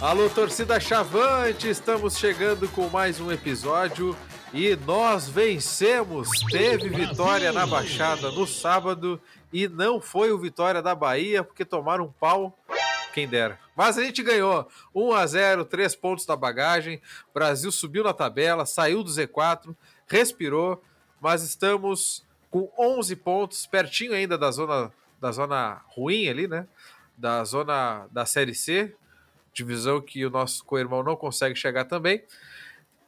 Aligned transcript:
Alô, 0.00 0.30
torcida 0.30 0.80
Chavante, 0.80 1.68
estamos 1.68 2.16
chegando 2.16 2.66
com 2.70 2.88
mais 2.88 3.20
um 3.20 3.30
episódio 3.30 4.16
e 4.50 4.74
nós 4.74 5.28
vencemos. 5.28 6.30
Teve 6.50 6.88
vitória 6.88 7.52
na 7.52 7.66
Baixada 7.66 8.30
no 8.30 8.46
sábado 8.46 9.20
e 9.52 9.68
não 9.68 10.00
foi 10.00 10.32
o 10.32 10.38
Vitória 10.38 10.80
da 10.80 10.94
Bahia 10.94 11.44
porque 11.44 11.66
tomaram 11.66 12.06
um 12.06 12.12
pau, 12.12 12.58
quem 13.12 13.28
dera. 13.28 13.58
Mas 13.76 13.98
a 13.98 14.02
gente 14.02 14.22
ganhou 14.22 14.66
1 14.94 15.12
a 15.12 15.26
0, 15.26 15.64
3 15.66 15.94
pontos 15.96 16.24
da 16.24 16.34
bagagem. 16.34 17.02
Brasil 17.34 17.70
subiu 17.70 18.02
na 18.02 18.14
tabela, 18.14 18.64
saiu 18.64 19.04
do 19.04 19.10
Z4, 19.10 19.76
respirou, 20.08 20.82
mas 21.20 21.42
estamos 21.42 22.24
com 22.50 22.72
11 22.78 23.16
pontos, 23.16 23.66
pertinho 23.66 24.14
ainda 24.14 24.38
da 24.38 24.50
zona 24.50 24.90
da 25.20 25.30
zona 25.30 25.82
ruim 25.88 26.26
ali, 26.26 26.48
né? 26.48 26.66
Da 27.18 27.44
zona 27.44 28.06
da 28.10 28.24
Série 28.24 28.54
C, 28.54 28.94
divisão 29.62 30.00
que 30.00 30.24
o 30.24 30.30
nosso 30.30 30.64
co-irmão 30.64 31.02
não 31.02 31.16
consegue 31.16 31.54
chegar 31.54 31.84
também. 31.84 32.22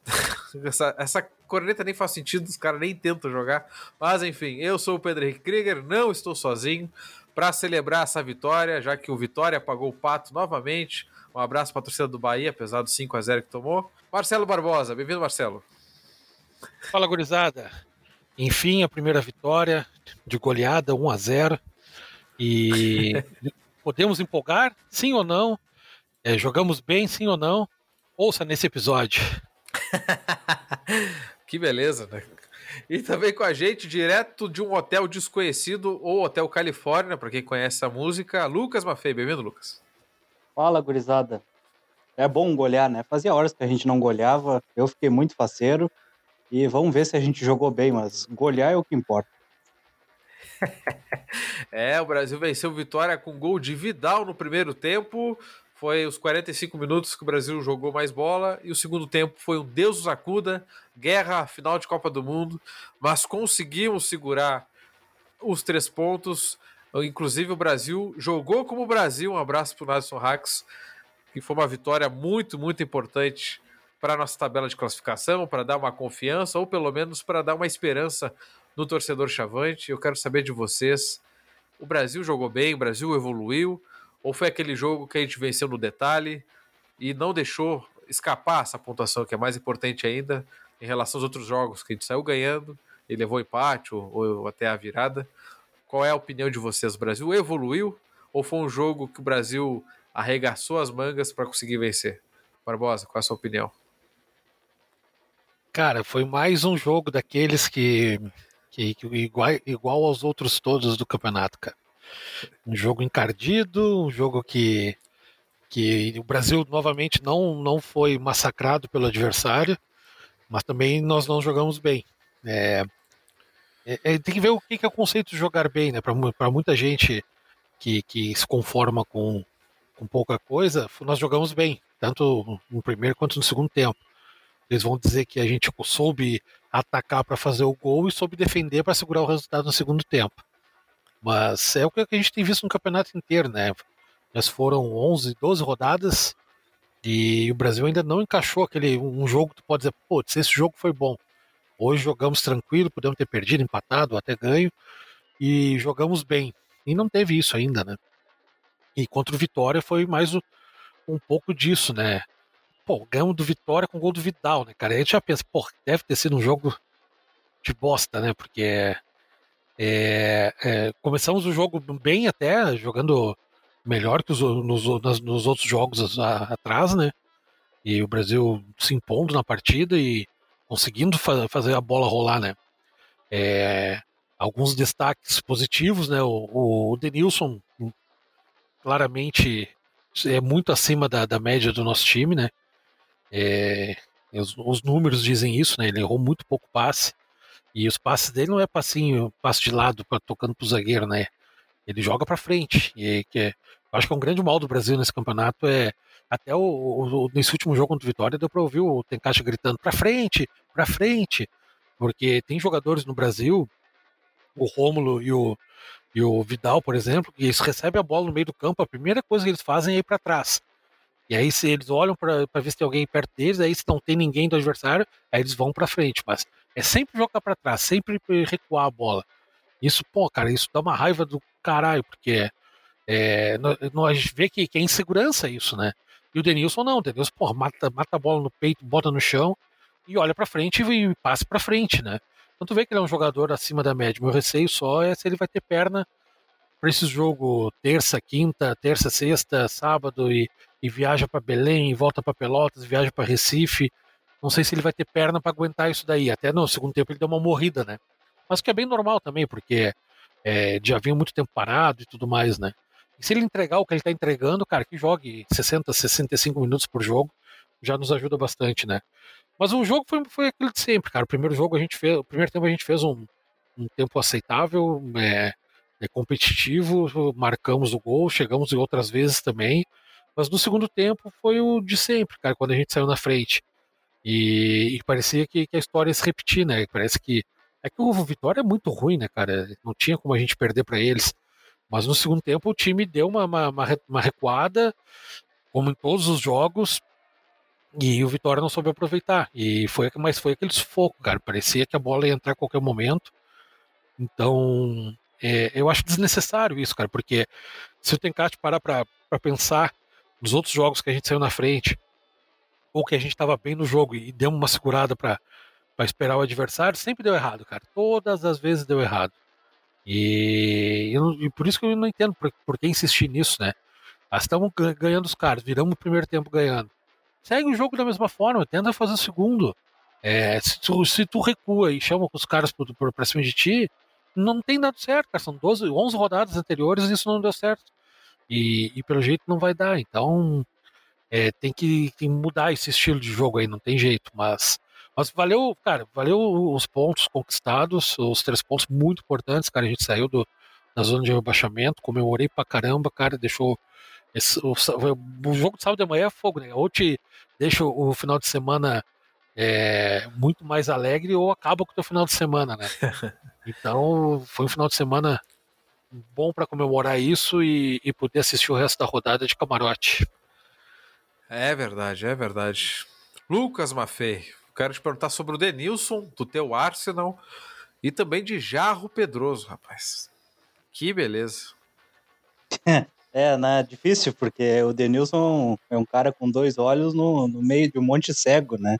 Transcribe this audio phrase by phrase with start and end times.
[0.65, 3.65] essa, essa corneta nem faz sentido, os caras nem tentam jogar.
[3.99, 6.91] Mas enfim, eu sou o Pedro Henrique Krieger, não estou sozinho
[7.33, 11.07] para celebrar essa vitória, já que o Vitória pagou o pato novamente.
[11.33, 13.91] Um abraço para a torcida do Bahia, apesar do 5 a 0 que tomou.
[14.11, 15.63] Marcelo Barbosa, bem-vindo, Marcelo.
[16.91, 17.71] Fala, gurizada.
[18.37, 19.85] Enfim, a primeira vitória
[20.25, 21.59] de goleada, 1 a 0
[22.39, 23.23] E
[23.83, 24.75] podemos empolgar?
[24.89, 25.57] Sim ou não?
[26.25, 27.67] É, jogamos bem, sim ou não?
[28.15, 29.21] Ouça nesse episódio.
[31.45, 32.23] que beleza, né?
[32.89, 37.43] E também com a gente, direto de um hotel desconhecido, ou Hotel Califórnia, para quem
[37.43, 39.13] conhece a música, Lucas Maffei.
[39.13, 39.83] Bem-vindo, Lucas.
[40.55, 41.43] Fala, gurizada.
[42.15, 43.03] É bom golear, né?
[43.03, 45.91] Fazia horas que a gente não goleava, eu fiquei muito faceiro.
[46.49, 49.27] E vamos ver se a gente jogou bem, mas golear é o que importa.
[51.69, 55.37] é, o Brasil venceu Vitória com gol de Vidal no primeiro tempo.
[55.75, 59.59] Foi os 45 minutos que o Brasil jogou mais bola e o segundo tempo foi
[59.59, 60.65] um Deus nos acuda,
[60.97, 62.61] guerra, final de Copa do Mundo,
[62.99, 64.67] mas conseguimos segurar
[65.41, 66.57] os três pontos.
[66.95, 69.33] Inclusive o Brasil jogou como o Brasil.
[69.33, 70.65] Um abraço para o Nadson Rax,
[71.33, 73.61] que foi uma vitória muito, muito importante
[73.99, 77.55] para a nossa tabela de classificação, para dar uma confiança ou pelo menos para dar
[77.55, 78.33] uma esperança
[78.75, 79.91] no torcedor chavante.
[79.91, 81.21] Eu quero saber de vocês.
[81.79, 83.81] O Brasil jogou bem, o Brasil evoluiu,
[84.23, 86.43] ou foi aquele jogo que a gente venceu no detalhe
[86.97, 90.45] e não deixou escapar essa pontuação, que é mais importante ainda
[90.81, 94.47] em relação aos outros jogos, que a gente saiu ganhando e levou empate ou, ou
[94.47, 95.27] até a virada.
[95.85, 96.95] Qual é a opinião de vocês?
[96.95, 97.99] O Brasil evoluiu
[98.31, 102.21] ou foi um jogo que o Brasil arregaçou as mangas para conseguir vencer?
[102.65, 103.69] Barbosa, qual é a sua opinião?
[105.71, 108.19] Cara, foi mais um jogo daqueles que
[108.69, 111.77] que, que igual, igual aos outros todos do campeonato, cara.
[112.65, 114.95] Um jogo encardido, um jogo que,
[115.69, 119.77] que o Brasil novamente não, não foi massacrado pelo adversário,
[120.49, 122.05] mas também nós não jogamos bem.
[122.45, 122.83] É,
[123.85, 126.01] é, é tem que ver o que é o conceito de jogar bem, né?
[126.01, 127.23] Para muita gente
[127.79, 129.43] que, que se conforma com,
[129.95, 133.97] com pouca coisa, nós jogamos bem, tanto no primeiro quanto no segundo tempo.
[134.69, 136.41] Eles vão dizer que a gente soube
[136.71, 140.43] atacar para fazer o gol e soube defender para segurar o resultado no segundo tempo.
[141.23, 143.73] Mas é o que a gente tem visto no campeonato inteiro, né?
[144.33, 146.35] Já foram 11, 12 rodadas
[147.03, 150.43] e o Brasil ainda não encaixou aquele um jogo que tu pode dizer, pô, esse
[150.43, 151.15] jogo foi bom.
[151.77, 154.71] Hoje jogamos tranquilo, podemos ter perdido, empatado, até ganho
[155.39, 156.53] e jogamos bem.
[156.85, 157.95] E não teve isso ainda, né?
[158.95, 160.33] E contra o Vitória foi mais
[161.07, 162.23] um pouco disso, né?
[162.85, 164.93] pô, ganhamos do Vitória com o gol do Vidal, né, cara?
[164.93, 166.75] a gente já pensa, pô, deve ter sido um jogo
[167.63, 168.33] de bosta, né?
[168.33, 168.95] Porque
[169.77, 173.35] é, é, começamos o jogo bem até, jogando
[173.85, 174.85] melhor que os, nos,
[175.21, 177.11] nos outros jogos atrás, né?
[177.83, 180.25] E o Brasil se impondo na partida e
[180.67, 182.55] conseguindo fa fazer a bola rolar, né?
[183.29, 183.99] É,
[184.37, 186.21] alguns destaques positivos, né?
[186.21, 187.59] O, o Denilson
[188.81, 189.69] claramente
[190.25, 192.49] é muito acima da, da média do nosso time, né?
[193.31, 193.95] É,
[194.33, 195.87] os, os, números dizem isso, né?
[195.87, 197.13] Ele errou muito pouco passe.
[197.73, 201.27] E os passes dele não é passinho, passe de lado, pra, tocando pro zagueiro, né?
[201.87, 202.93] Ele joga para frente.
[202.95, 205.91] E que é, eu acho que é um grande mal do Brasil nesse campeonato é
[206.29, 209.77] até o, o, nesse último jogo contra o Vitória deu para ouvir o Tencaixa gritando
[209.77, 211.47] para frente, para frente,
[211.97, 213.69] porque tem jogadores no Brasil,
[214.55, 215.55] o Rômulo e o,
[216.15, 218.87] e o Vidal, por exemplo, que eles recebem a bola no meio do campo, a
[218.87, 220.59] primeira coisa que eles fazem é ir para trás.
[221.29, 223.99] E aí, se eles olham para ver se tem alguém perto deles, aí se não
[223.99, 226.21] tem ninguém do adversário, aí eles vão para frente.
[226.25, 229.23] Mas é sempre jogar para trás, sempre recuar a bola.
[229.81, 232.49] Isso, pô, cara, isso dá uma raiva do caralho, porque
[233.07, 233.57] é,
[233.93, 235.91] nós vê que, que é insegurança isso, né?
[236.33, 239.19] E o Denilson não, o Denilson, pô, mata, mata a bola no peito, bota no
[239.19, 239.55] chão
[240.07, 242.19] e olha para frente e, e passa para frente, né?
[242.55, 244.21] Então tu vê que ele é um jogador acima da média.
[244.21, 246.07] Meu receio só é se ele vai ter perna
[246.79, 250.49] para esse jogo terça, quinta, terça, sexta, sábado e,
[250.83, 253.89] e viaja para Belém, volta para Pelotas, viaja para Recife.
[254.41, 256.29] Não sei se ele vai ter perna para aguentar isso daí.
[256.29, 257.97] Até no segundo tempo ele deu uma morrida, né?
[258.49, 259.93] Mas que é bem normal também, porque
[260.43, 262.73] é, já vinha muito tempo parado e tudo mais, né?
[263.17, 266.85] E se ele entregar o que ele está entregando, cara, que jogue 60, 65 minutos
[266.85, 267.31] por jogo,
[267.81, 268.99] já nos ajuda bastante, né?
[269.57, 271.23] Mas o jogo foi, foi aquilo de sempre, cara.
[271.23, 273.25] O primeiro jogo a gente fez, o primeiro tempo a gente fez um,
[273.77, 275.53] um tempo aceitável, é,
[276.01, 279.85] é competitivo, marcamos o gol, chegamos em outras vezes também.
[280.35, 283.61] Mas no segundo tempo foi o de sempre, cara, quando a gente saiu na frente.
[284.25, 286.85] E, e parecia que, que, a história ia se repetir, né?
[286.87, 287.43] Parece que.
[287.83, 289.67] É que o Vitória é muito ruim, né, cara?
[289.83, 291.33] Não tinha como a gente perder para eles.
[291.89, 293.69] Mas no segundo tempo o time deu uma, uma,
[294.07, 294.95] uma recuada,
[295.71, 297.01] como em todos os jogos,
[297.99, 299.49] e o Vitória não soube aproveitar.
[299.53, 301.39] E foi, mas foi aquele sufoco, cara.
[301.39, 303.31] Parecia que a bola ia entrar a qualquer momento.
[304.17, 307.45] Então, é, eu acho desnecessário isso, cara, porque
[308.01, 309.05] se o Tencate parar para
[309.41, 309.93] pensar
[310.43, 311.97] nos outros jogos que a gente saiu na frente,
[312.91, 315.39] ou que a gente estava bem no jogo e deu uma segurada para
[316.01, 317.81] esperar o adversário, sempre deu errado, cara.
[317.95, 319.31] Todas as vezes deu errado.
[320.05, 323.71] E, e por isso que eu não entendo por, por que insistir nisso, né?
[324.29, 326.91] Nós estamos ganhando os caras, viramos o primeiro tempo ganhando.
[327.41, 329.73] Segue o jogo da mesma forma, tenta fazer o segundo.
[330.21, 332.73] É, se, tu, se tu recua e chama os caras
[333.15, 333.89] para cima de ti,
[334.35, 335.41] não tem dado certo, cara.
[335.41, 337.93] São 12, 11 rodadas anteriores e isso não deu certo.
[338.49, 339.99] E, e pelo jeito não vai dar.
[339.99, 340.65] Então
[341.29, 344.31] é, tem, que, tem que mudar esse estilo de jogo aí, não tem jeito.
[344.35, 344.79] Mas,
[345.15, 346.39] mas valeu, cara, valeu
[346.73, 349.85] os pontos conquistados, os três pontos muito importantes, cara.
[349.85, 350.47] A gente saiu do,
[350.95, 353.79] da zona de rebaixamento, comemorei pra caramba, cara, deixou.
[354.33, 354.73] Esse, o,
[355.45, 356.73] o, jogo de sábado de manhã é fogo, né?
[356.73, 357.19] Ou te
[357.59, 359.03] deixa o final de semana
[359.55, 362.87] é, muito mais alegre ou acaba com o teu final de semana, né?
[363.65, 365.39] Então foi um final de semana
[366.35, 370.27] bom para comemorar isso e, e, poder assistir o resto da rodada de camarote.
[371.49, 373.05] É verdade, é verdade.
[373.49, 374.45] Lucas Maffei,
[374.75, 377.39] quero te perguntar sobre o Denilson, do teu Arsenal,
[378.01, 380.29] e também de Jarro Pedroso, rapaz.
[380.91, 381.73] Que beleza.
[383.35, 383.81] É, né?
[383.81, 388.03] Difícil, porque o Denilson é um cara com dois olhos no, no meio de um
[388.03, 388.95] monte cego, né?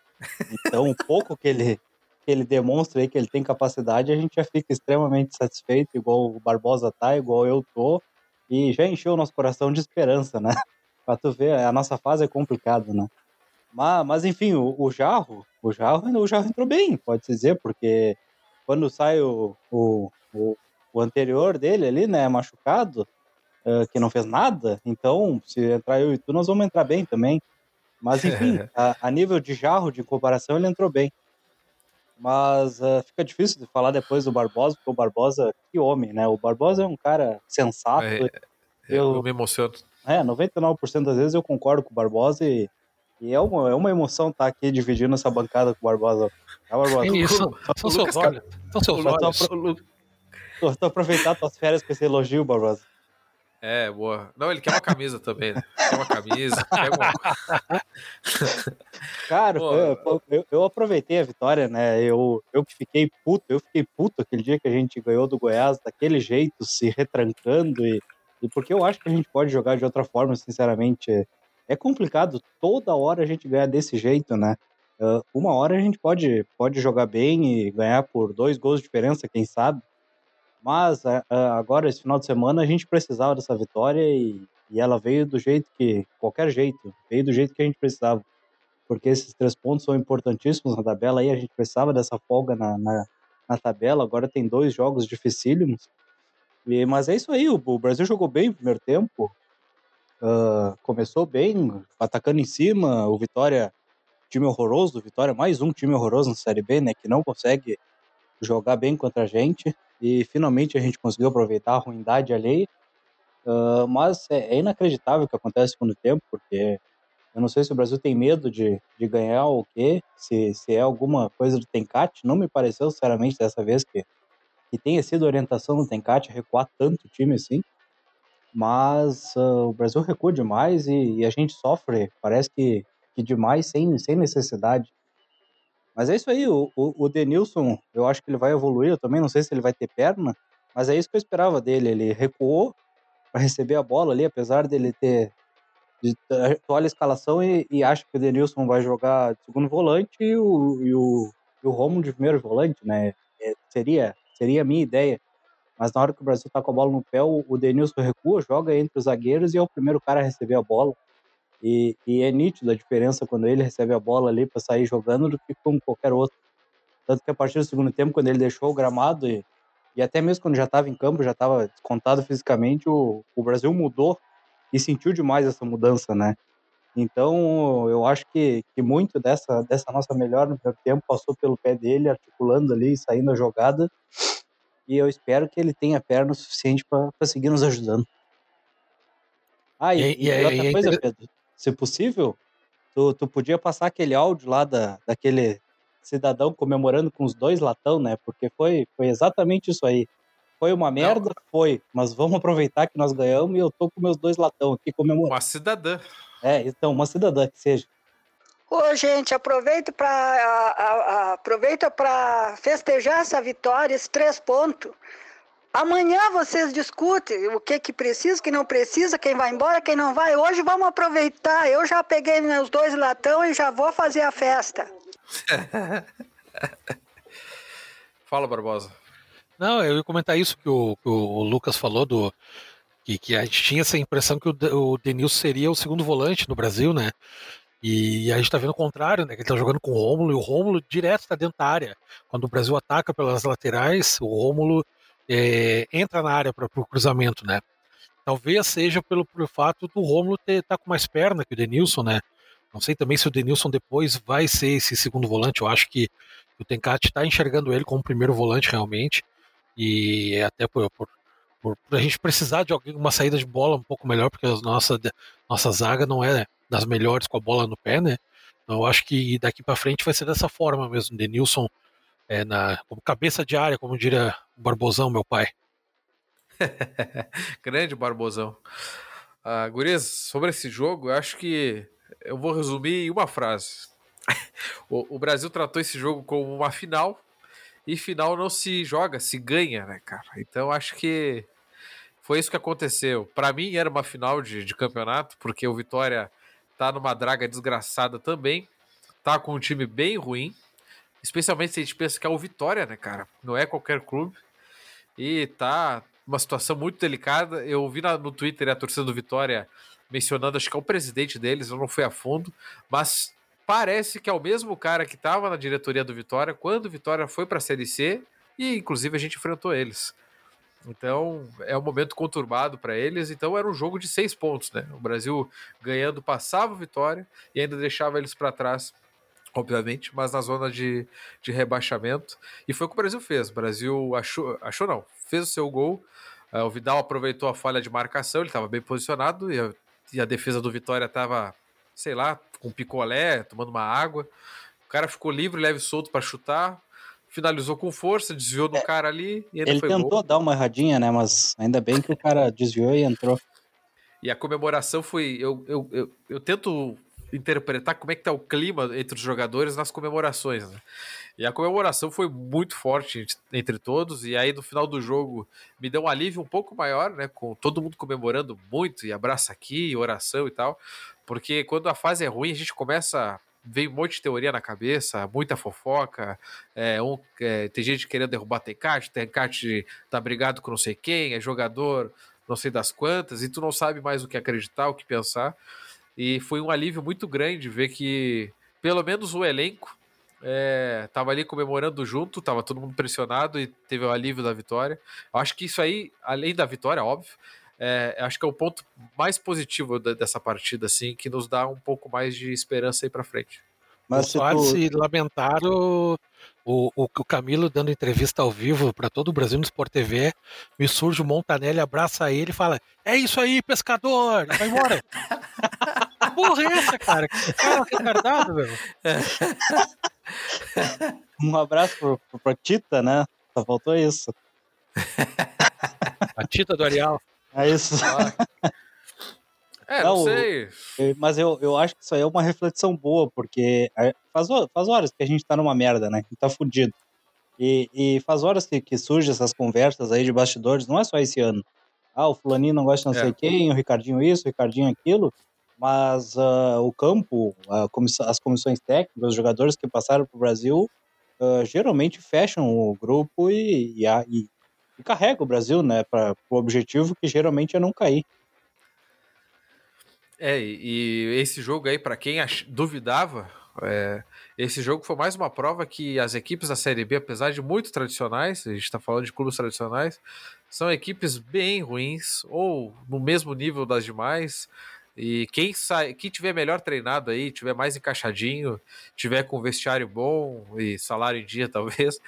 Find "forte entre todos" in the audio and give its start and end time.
362.76-364.24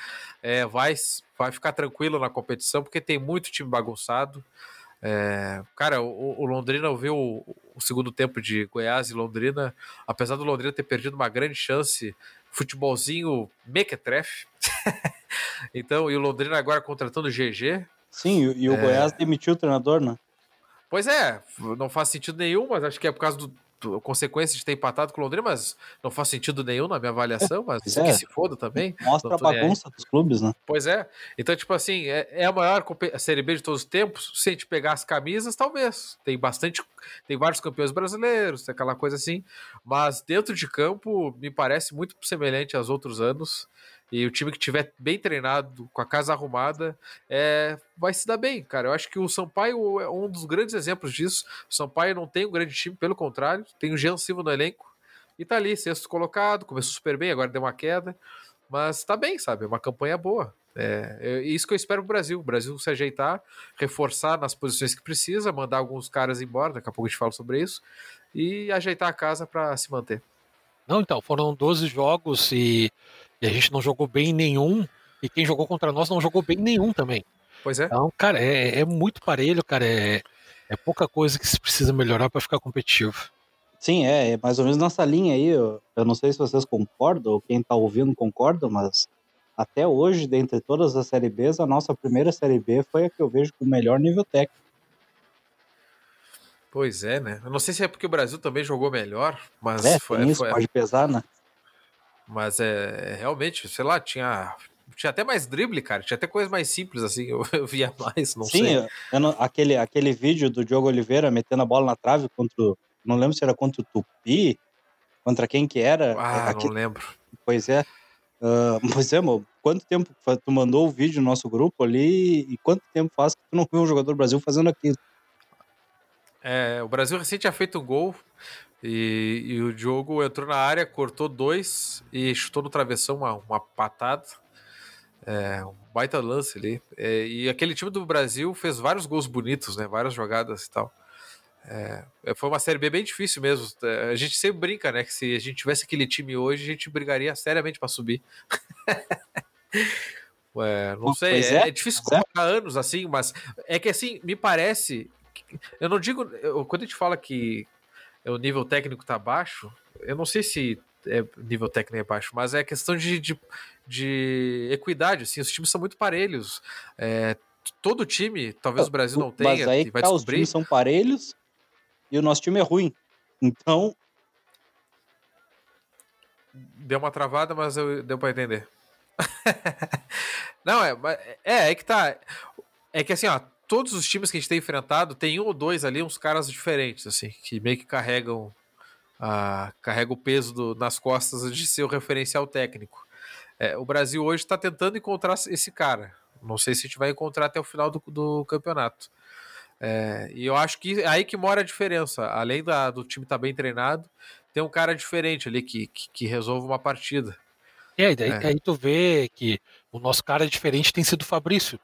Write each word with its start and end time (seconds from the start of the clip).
é, 0.41 0.65
vai, 0.65 0.93
vai 1.37 1.51
ficar 1.51 1.71
tranquilo 1.71 2.19
na 2.19 2.29
competição, 2.29 2.83
porque 2.83 3.01
tem 3.01 3.17
muito 3.17 3.51
time 3.51 3.69
bagunçado. 3.69 4.43
É, 5.01 5.61
cara, 5.75 6.01
o, 6.01 6.41
o, 6.41 6.45
Londrina 6.45 6.95
viu 6.95 7.15
o, 7.15 7.55
o, 7.75 7.81
segundo 7.81 8.11
tempo 8.11 8.41
de 8.41 8.65
Goiás 8.65 9.09
e 9.09 9.13
Londrina, 9.13 9.75
apesar 10.07 10.35
do 10.35 10.43
Londrina 10.43 10.71
ter 10.71 10.83
perdido 10.83 11.15
uma 11.15 11.29
grande 11.29 11.55
chance, 11.55 12.15
futebolzinho 12.51 13.49
mequetrefe. 13.65 14.47
então, 15.73 16.09
e 16.09 16.15
o 16.15 16.19
Londrina 16.19 16.57
agora 16.57 16.81
contratando 16.81 17.27
o 17.27 17.31
GG. 17.31 17.85
Sim, 18.09 18.53
e, 18.55 18.69
o 18.69 18.73
é... 18.73 18.77
Goiás 18.77 19.11
demitiu 19.11 19.53
o 19.53 19.55
treinador, 19.55 19.99
né? 19.99 20.17
Pois 20.95 21.07
é, 21.07 21.43
não 21.77 21.89
faz 21.89 22.07
sentido 22.07 22.37
nenhum, 22.37 22.69
mas 22.69 22.81
acho 22.81 22.97
que 22.97 23.05
é 23.05 23.11
por 23.11 23.19
causa 23.19 23.37
do, 23.37 23.53
consequência 23.99 24.57
de 24.57 24.63
ter 24.63 24.71
empatado 24.71 25.11
com 25.11 25.19
o 25.19 25.25
Londrina, 25.25 25.43
mas 25.43 25.75
não 26.01 26.09
faz 26.09 26.29
sentido 26.29 26.63
nenhum 26.63 26.87
na 26.87 26.97
minha 26.97 27.09
avaliação, 27.09 27.65
mas 27.67 27.97
é. 27.97 28.01
que 28.01 28.13
se 28.13 28.25
foda 28.27 28.55
também. 28.55 28.95
Mostra 29.01 29.35
a 29.35 29.37
bagunça 29.37 29.89
dos 29.89 30.05
clubes, 30.05 30.39
né? 30.39 30.53
Pois 30.65 30.87
é. 30.87 31.05
Então, 31.37 31.53
tipo 31.53 31.73
assim, 31.73 32.05
é, 32.05 32.29
é 32.31 32.45
a 32.45 32.51
maior 32.53 32.85
a 33.11 33.19
Série 33.19 33.41
B 33.41 33.55
de 33.55 33.61
todos 33.61 33.81
os 33.81 33.85
tempos. 33.85 34.31
Se 34.35 34.47
a 34.47 34.51
gente 34.53 34.65
pegar 34.67 34.93
as 34.93 35.03
camisas, 35.03 35.53
talvez. 35.53 36.17
Tem 36.23 36.39
bastante. 36.39 36.81
Tem 37.27 37.35
vários 37.35 37.59
campeões 37.59 37.91
brasileiros, 37.91 38.63
tem 38.63 38.71
aquela 38.71 38.95
coisa 38.95 39.17
assim. 39.17 39.43
Mas 39.83 40.21
dentro 40.21 40.55
de 40.55 40.65
campo, 40.65 41.35
me 41.37 41.51
parece 41.51 41.93
muito 41.93 42.15
semelhante 42.21 42.77
aos 42.77 42.89
outros 42.89 43.19
anos. 43.19 43.67
E 44.11 44.25
o 44.25 44.31
time 44.31 44.51
que 44.51 44.59
tiver 44.59 44.93
bem 44.99 45.17
treinado, 45.17 45.89
com 45.91 46.01
a 46.01 46.05
casa 46.05 46.31
arrumada, 46.33 46.97
é, 47.29 47.77
vai 47.97 48.13
se 48.13 48.27
dar 48.27 48.37
bem, 48.37 48.63
cara. 48.63 48.89
Eu 48.89 48.93
acho 48.93 49.09
que 49.09 49.17
o 49.17 49.27
Sampaio 49.27 49.99
é 49.99 50.09
um 50.09 50.29
dos 50.29 50.45
grandes 50.45 50.75
exemplos 50.75 51.13
disso. 51.13 51.45
O 51.69 51.73
Sampaio 51.73 52.15
não 52.15 52.27
tem 52.27 52.45
um 52.45 52.51
grande 52.51 52.73
time, 52.73 52.95
pelo 52.95 53.15
contrário, 53.15 53.65
tem 53.79 53.93
o 53.93 53.97
Jean 53.97 54.17
Silva 54.17 54.43
no 54.43 54.51
elenco 54.51 54.95
e 55.37 55.43
tá 55.43 55.57
ali, 55.57 55.75
sexto 55.75 56.07
colocado, 56.07 56.65
começou 56.65 56.93
super 56.93 57.17
bem, 57.17 57.31
agora 57.31 57.49
deu 57.49 57.61
uma 57.61 57.73
queda, 57.73 58.15
mas 58.69 59.03
tá 59.03 59.17
bem, 59.17 59.37
sabe? 59.37 59.65
É 59.65 59.67
uma 59.67 59.79
campanha 59.79 60.17
boa. 60.17 60.53
É, 60.75 61.17
é 61.21 61.41
isso 61.41 61.65
que 61.65 61.73
eu 61.73 61.75
espero 61.75 62.01
pro 62.01 62.09
Brasil. 62.09 62.39
O 62.39 62.43
Brasil 62.43 62.77
se 62.77 62.89
ajeitar, 62.89 63.41
reforçar 63.77 64.39
nas 64.39 64.53
posições 64.53 64.93
que 64.93 65.01
precisa, 65.01 65.51
mandar 65.51 65.77
alguns 65.77 66.09
caras 66.09 66.41
embora, 66.41 66.73
daqui 66.73 66.89
a 66.89 66.91
pouco 66.91 67.07
a 67.07 67.09
gente 67.09 67.17
fala 67.17 67.31
sobre 67.31 67.61
isso, 67.61 67.81
e 68.33 68.71
ajeitar 68.71 69.09
a 69.09 69.13
casa 69.13 69.45
para 69.45 69.75
se 69.77 69.91
manter. 69.91 70.21
Não, 70.87 71.01
então, 71.01 71.21
foram 71.21 71.55
12 71.55 71.87
jogos 71.87 72.51
e 72.51 72.91
e 73.41 73.47
a 73.47 73.49
gente 73.49 73.71
não 73.71 73.81
jogou 73.81 74.07
bem 74.07 74.33
nenhum, 74.33 74.87
e 75.21 75.29
quem 75.29 75.45
jogou 75.45 75.67
contra 75.67 75.91
nós 75.91 76.09
não 76.09 76.21
jogou 76.21 76.41
bem 76.41 76.57
nenhum 76.57 76.93
também. 76.93 77.23
Pois 77.63 77.79
é. 77.79 77.85
Então, 77.85 78.11
cara, 78.17 78.39
é, 78.39 78.79
é 78.79 78.85
muito 78.85 79.21
parelho, 79.21 79.63
cara. 79.63 79.85
É, 79.85 80.21
é 80.69 80.75
pouca 80.75 81.07
coisa 81.07 81.39
que 81.39 81.47
se 81.47 81.59
precisa 81.59 81.91
melhorar 81.91 82.29
para 82.29 82.41
ficar 82.41 82.59
competitivo. 82.59 83.29
Sim, 83.79 84.05
é, 84.05 84.31
é, 84.31 84.37
mais 84.37 84.59
ou 84.59 84.65
menos 84.65 84.77
nessa 84.79 85.03
linha 85.03 85.33
aí. 85.33 85.47
Eu, 85.47 85.81
eu 85.95 86.05
não 86.05 86.15
sei 86.15 86.31
se 86.31 86.39
vocês 86.39 86.65
concordam, 86.65 87.33
ou 87.33 87.41
quem 87.41 87.61
tá 87.63 87.75
ouvindo 87.75 88.15
concorda, 88.15 88.69
mas 88.69 89.07
até 89.57 89.87
hoje, 89.87 90.27
dentre 90.27 90.59
todas 90.59 90.95
as 90.95 91.07
Série 91.07 91.29
Bs, 91.29 91.59
a 91.59 91.65
nossa 91.65 91.95
primeira 91.95 92.31
Série 92.31 92.59
B 92.59 92.83
foi 92.83 93.05
a 93.05 93.09
que 93.09 93.21
eu 93.21 93.29
vejo 93.29 93.53
com 93.57 93.65
o 93.65 93.67
melhor 93.67 93.99
nível 93.99 94.23
técnico. 94.23 94.63
Pois 96.71 97.03
é, 97.03 97.19
né? 97.19 97.41
Eu 97.43 97.49
não 97.49 97.59
sei 97.59 97.73
se 97.73 97.83
é 97.83 97.87
porque 97.87 98.05
o 98.05 98.09
Brasil 98.09 98.37
também 98.37 98.63
jogou 98.63 98.91
melhor, 98.91 99.39
mas 99.61 99.85
é, 99.85 99.97
foi, 99.97 100.25
isso, 100.25 100.39
foi, 100.39 100.49
pode 100.49 100.67
pesar, 100.67 101.07
né? 101.07 101.23
Mas 102.27 102.59
é 102.59 103.15
realmente, 103.19 103.67
sei 103.67 103.85
lá, 103.85 103.99
tinha 103.99 104.55
tinha 104.95 105.09
até 105.09 105.23
mais 105.23 105.45
drible, 105.45 105.81
cara. 105.81 106.01
Tinha 106.01 106.15
até 106.15 106.25
coisas 106.27 106.49
mais 106.49 106.69
simples, 106.69 107.03
assim, 107.03 107.25
eu, 107.29 107.45
eu 107.51 107.67
via 107.67 107.93
mais, 107.99 108.35
não 108.35 108.45
Sim, 108.45 108.65
sei. 108.65 108.81
Sim, 108.81 109.35
aquele, 109.39 109.77
aquele 109.77 110.13
vídeo 110.13 110.49
do 110.49 110.63
Diogo 110.63 110.87
Oliveira 110.87 111.29
metendo 111.29 111.63
a 111.63 111.65
bola 111.65 111.85
na 111.85 111.95
trave 111.95 112.29
contra. 112.35 112.55
Não 113.03 113.17
lembro 113.17 113.35
se 113.35 113.43
era 113.43 113.53
contra 113.53 113.81
o 113.81 113.85
Tupi, 113.85 114.57
contra 115.23 115.47
quem 115.47 115.67
que 115.67 115.79
era. 115.79 116.15
Ah, 116.17 116.49
Aqui, 116.49 116.65
não 116.65 116.73
lembro. 116.73 117.03
Pois 117.45 117.69
é. 117.69 117.85
Uh, 118.41 118.79
pois 118.93 119.11
é, 119.13 119.21
mano. 119.21 119.45
Quanto 119.61 119.83
tempo 119.83 120.15
tu 120.23 120.51
mandou 120.51 120.87
o 120.87 120.91
vídeo 120.91 121.19
no 121.19 121.27
nosso 121.27 121.49
grupo 121.49 121.83
ali 121.83 122.41
e 122.41 122.57
quanto 122.61 122.83
tempo 122.93 123.11
faz 123.15 123.33
que 123.33 123.41
tu 123.49 123.55
não 123.55 123.67
viu 123.71 123.81
um 123.81 123.87
jogador 123.87 124.13
do 124.13 124.17
Brasil 124.17 124.39
fazendo 124.39 124.69
aquilo? 124.69 124.95
É, 126.43 126.83
o 126.83 126.87
Brasil 126.87 127.17
recente 127.17 127.41
tinha 127.41 127.51
feito 127.51 127.79
um 127.79 127.83
gol 127.83 128.13
e, 128.85 129.43
e, 129.47 129.61
o 129.61 129.73
Diogo 129.73 130.23
entrou 130.23 130.47
na 130.47 130.55
área, 130.55 130.85
cortou 130.85 131.27
dois 131.27 132.03
e 132.13 132.35
chutou 132.35 132.61
no 132.61 132.69
travessão 132.69 133.17
uma, 133.17 133.33
uma 133.33 133.59
patada. 133.59 134.25
É, 135.25 135.65
um 135.65 135.73
baita 135.93 136.19
lance 136.19 136.57
ali. 136.57 136.81
É, 136.95 137.25
e 137.25 137.49
aquele 137.49 137.73
time 137.73 137.89
do 137.89 138.05
Brasil 138.05 138.53
fez 138.53 138.77
vários 138.77 139.07
gols 139.07 139.25
bonitos, 139.25 139.75
né? 139.75 139.87
Várias 139.87 140.13
jogadas 140.13 140.65
e 140.65 140.69
tal. 140.69 140.93
É, 141.67 142.05
é 142.23 142.35
foi 142.35 142.47
uma 142.47 142.59
série 142.59 142.77
B 142.77 142.89
bem 142.91 143.03
difícil 143.03 143.41
mesmo. 143.41 143.67
É, 143.83 144.11
a 144.11 144.15
gente 144.15 144.35
sempre 144.35 144.59
brinca, 144.59 144.91
né? 144.91 145.03
Que 145.03 145.13
se 145.13 145.35
a 145.35 145.39
gente 145.39 145.55
tivesse 145.55 145.83
aquele 145.83 146.05
time 146.05 146.37
hoje, 146.37 146.63
a 146.63 146.67
gente 146.67 146.89
brigaria 146.89 147.35
seriamente 147.35 147.79
para 147.79 147.87
subir. 147.87 148.21
Ué, 150.55 150.95
não 151.01 151.13
sei, 151.13 151.41
é, 151.41 151.67
é, 151.67 151.71
difícil 151.71 152.01
é. 152.05 152.09
colocar 152.09 152.41
anos 152.41 152.77
assim, 152.77 153.07
mas 153.07 153.33
é 153.65 153.79
que 153.79 153.89
assim, 153.89 154.19
me 154.23 154.35
parece. 154.35 155.09
Eu 155.79 155.89
não 155.89 155.99
digo. 155.99 156.23
Eu, 156.41 156.63
quando 156.65 156.83
a 156.83 156.85
gente 156.85 156.95
fala 156.95 157.17
que 157.17 157.67
o 158.31 158.37
nível 158.37 158.65
técnico 158.65 159.05
tá 159.05 159.19
baixo, 159.19 159.71
eu 160.01 160.15
não 160.15 160.25
sei 160.25 160.43
se 160.43 160.79
é 161.07 161.23
nível 161.37 161.69
técnico 161.69 161.97
é 161.97 162.03
baixo, 162.03 162.31
mas 162.33 162.53
é 162.53 162.63
questão 162.63 162.95
de, 162.95 163.19
de, 163.19 163.39
de 163.87 164.69
equidade, 164.71 165.23
assim, 165.23 165.39
os 165.41 165.51
times 165.51 165.69
são 165.69 165.79
muito 165.79 165.97
parelhos. 165.97 166.61
É, 166.97 167.37
todo 167.81 168.05
time, 168.05 168.53
talvez 168.53 168.87
o 168.87 168.91
Brasil 168.91 169.19
não 169.19 169.31
tenha, 169.31 169.49
mas 169.51 169.67
aí 169.67 169.89
vai 169.89 170.01
tá, 170.01 170.09
descobrir. 170.09 170.35
Os 170.35 170.37
times 170.37 170.49
são 170.49 170.63
parelhos 170.63 171.35
e 172.11 172.17
o 172.17 172.21
nosso 172.21 172.41
time 172.41 172.59
é 172.59 172.63
ruim. 172.63 172.93
Então. 173.41 173.95
Deu 176.53 176.99
uma 176.99 177.11
travada, 177.11 177.53
mas 177.53 177.77
eu, 177.77 178.01
deu 178.03 178.17
para 178.17 178.29
entender. 178.29 178.67
não, 180.63 180.83
é, 180.83 180.97
é, 181.43 181.71
é 181.71 181.75
que 181.75 181.85
tá. 181.85 182.17
É 182.91 183.03
que 183.03 183.13
assim, 183.13 183.27
ó, 183.27 183.39
todos 183.67 183.93
os 183.93 184.07
times 184.07 184.31
que 184.31 184.37
a 184.37 184.39
gente 184.39 184.49
tem 184.49 184.57
enfrentado 184.57 185.15
tem 185.15 185.39
um 185.39 185.45
ou 185.45 185.53
dois 185.53 185.85
ali, 185.85 186.01
uns 186.01 186.17
caras 186.17 186.49
diferentes, 186.49 187.05
assim, 187.07 187.29
que 187.43 187.59
meio 187.59 187.77
que 187.77 187.85
carregam, 187.85 188.53
uh, 189.19 189.73
carregam 189.81 190.13
o 190.13 190.17
peso 190.17 190.53
do, 190.53 190.75
nas 190.75 190.99
costas 190.99 191.55
de 191.55 191.67
ser 191.67 191.83
o 191.83 191.87
referencial 191.87 192.45
técnico. 192.47 193.05
É, 193.59 193.77
o 193.77 193.85
Brasil 193.85 194.23
hoje 194.23 194.43
está 194.43 194.57
tentando 194.57 194.97
encontrar 194.97 195.35
esse 195.47 195.71
cara. 195.71 196.13
Não 196.41 196.57
sei 196.57 196.75
se 196.75 196.81
a 196.81 196.87
gente 196.87 196.99
vai 196.99 197.09
encontrar 197.09 197.45
até 197.45 197.59
o 197.59 197.63
final 197.63 197.89
do, 197.89 198.01
do 198.07 198.45
campeonato. 198.45 199.09
É, 199.79 200.29
e 200.33 200.45
eu 200.45 200.55
acho 200.55 200.79
que 200.79 201.01
é 201.01 201.07
aí 201.07 201.25
que 201.25 201.37
mora 201.37 201.61
a 201.61 201.63
diferença. 201.63 202.25
Além 202.25 202.63
da, 202.63 202.91
do 202.91 203.03
time 203.03 203.25
estar 203.25 203.35
tá 203.35 203.41
bem 203.41 203.53
treinado, 203.53 204.09
tem 204.53 204.61
um 204.61 204.69
cara 204.69 204.95
diferente 204.95 205.47
ali 205.47 205.61
que, 205.61 205.87
que, 205.87 206.09
que 206.11 206.27
resolve 206.27 206.65
uma 206.65 206.79
partida. 206.79 207.35
É, 207.97 208.13
daí, 208.15 208.29
é. 208.29 208.47
aí 208.47 208.59
tu 208.59 208.73
vê 208.73 209.29
que 209.33 209.59
o 209.91 209.99
nosso 209.99 210.23
cara 210.23 210.47
diferente 210.47 210.91
tem 210.91 211.03
sido 211.03 211.21
o 211.21 211.25
Fabrício 211.25 211.79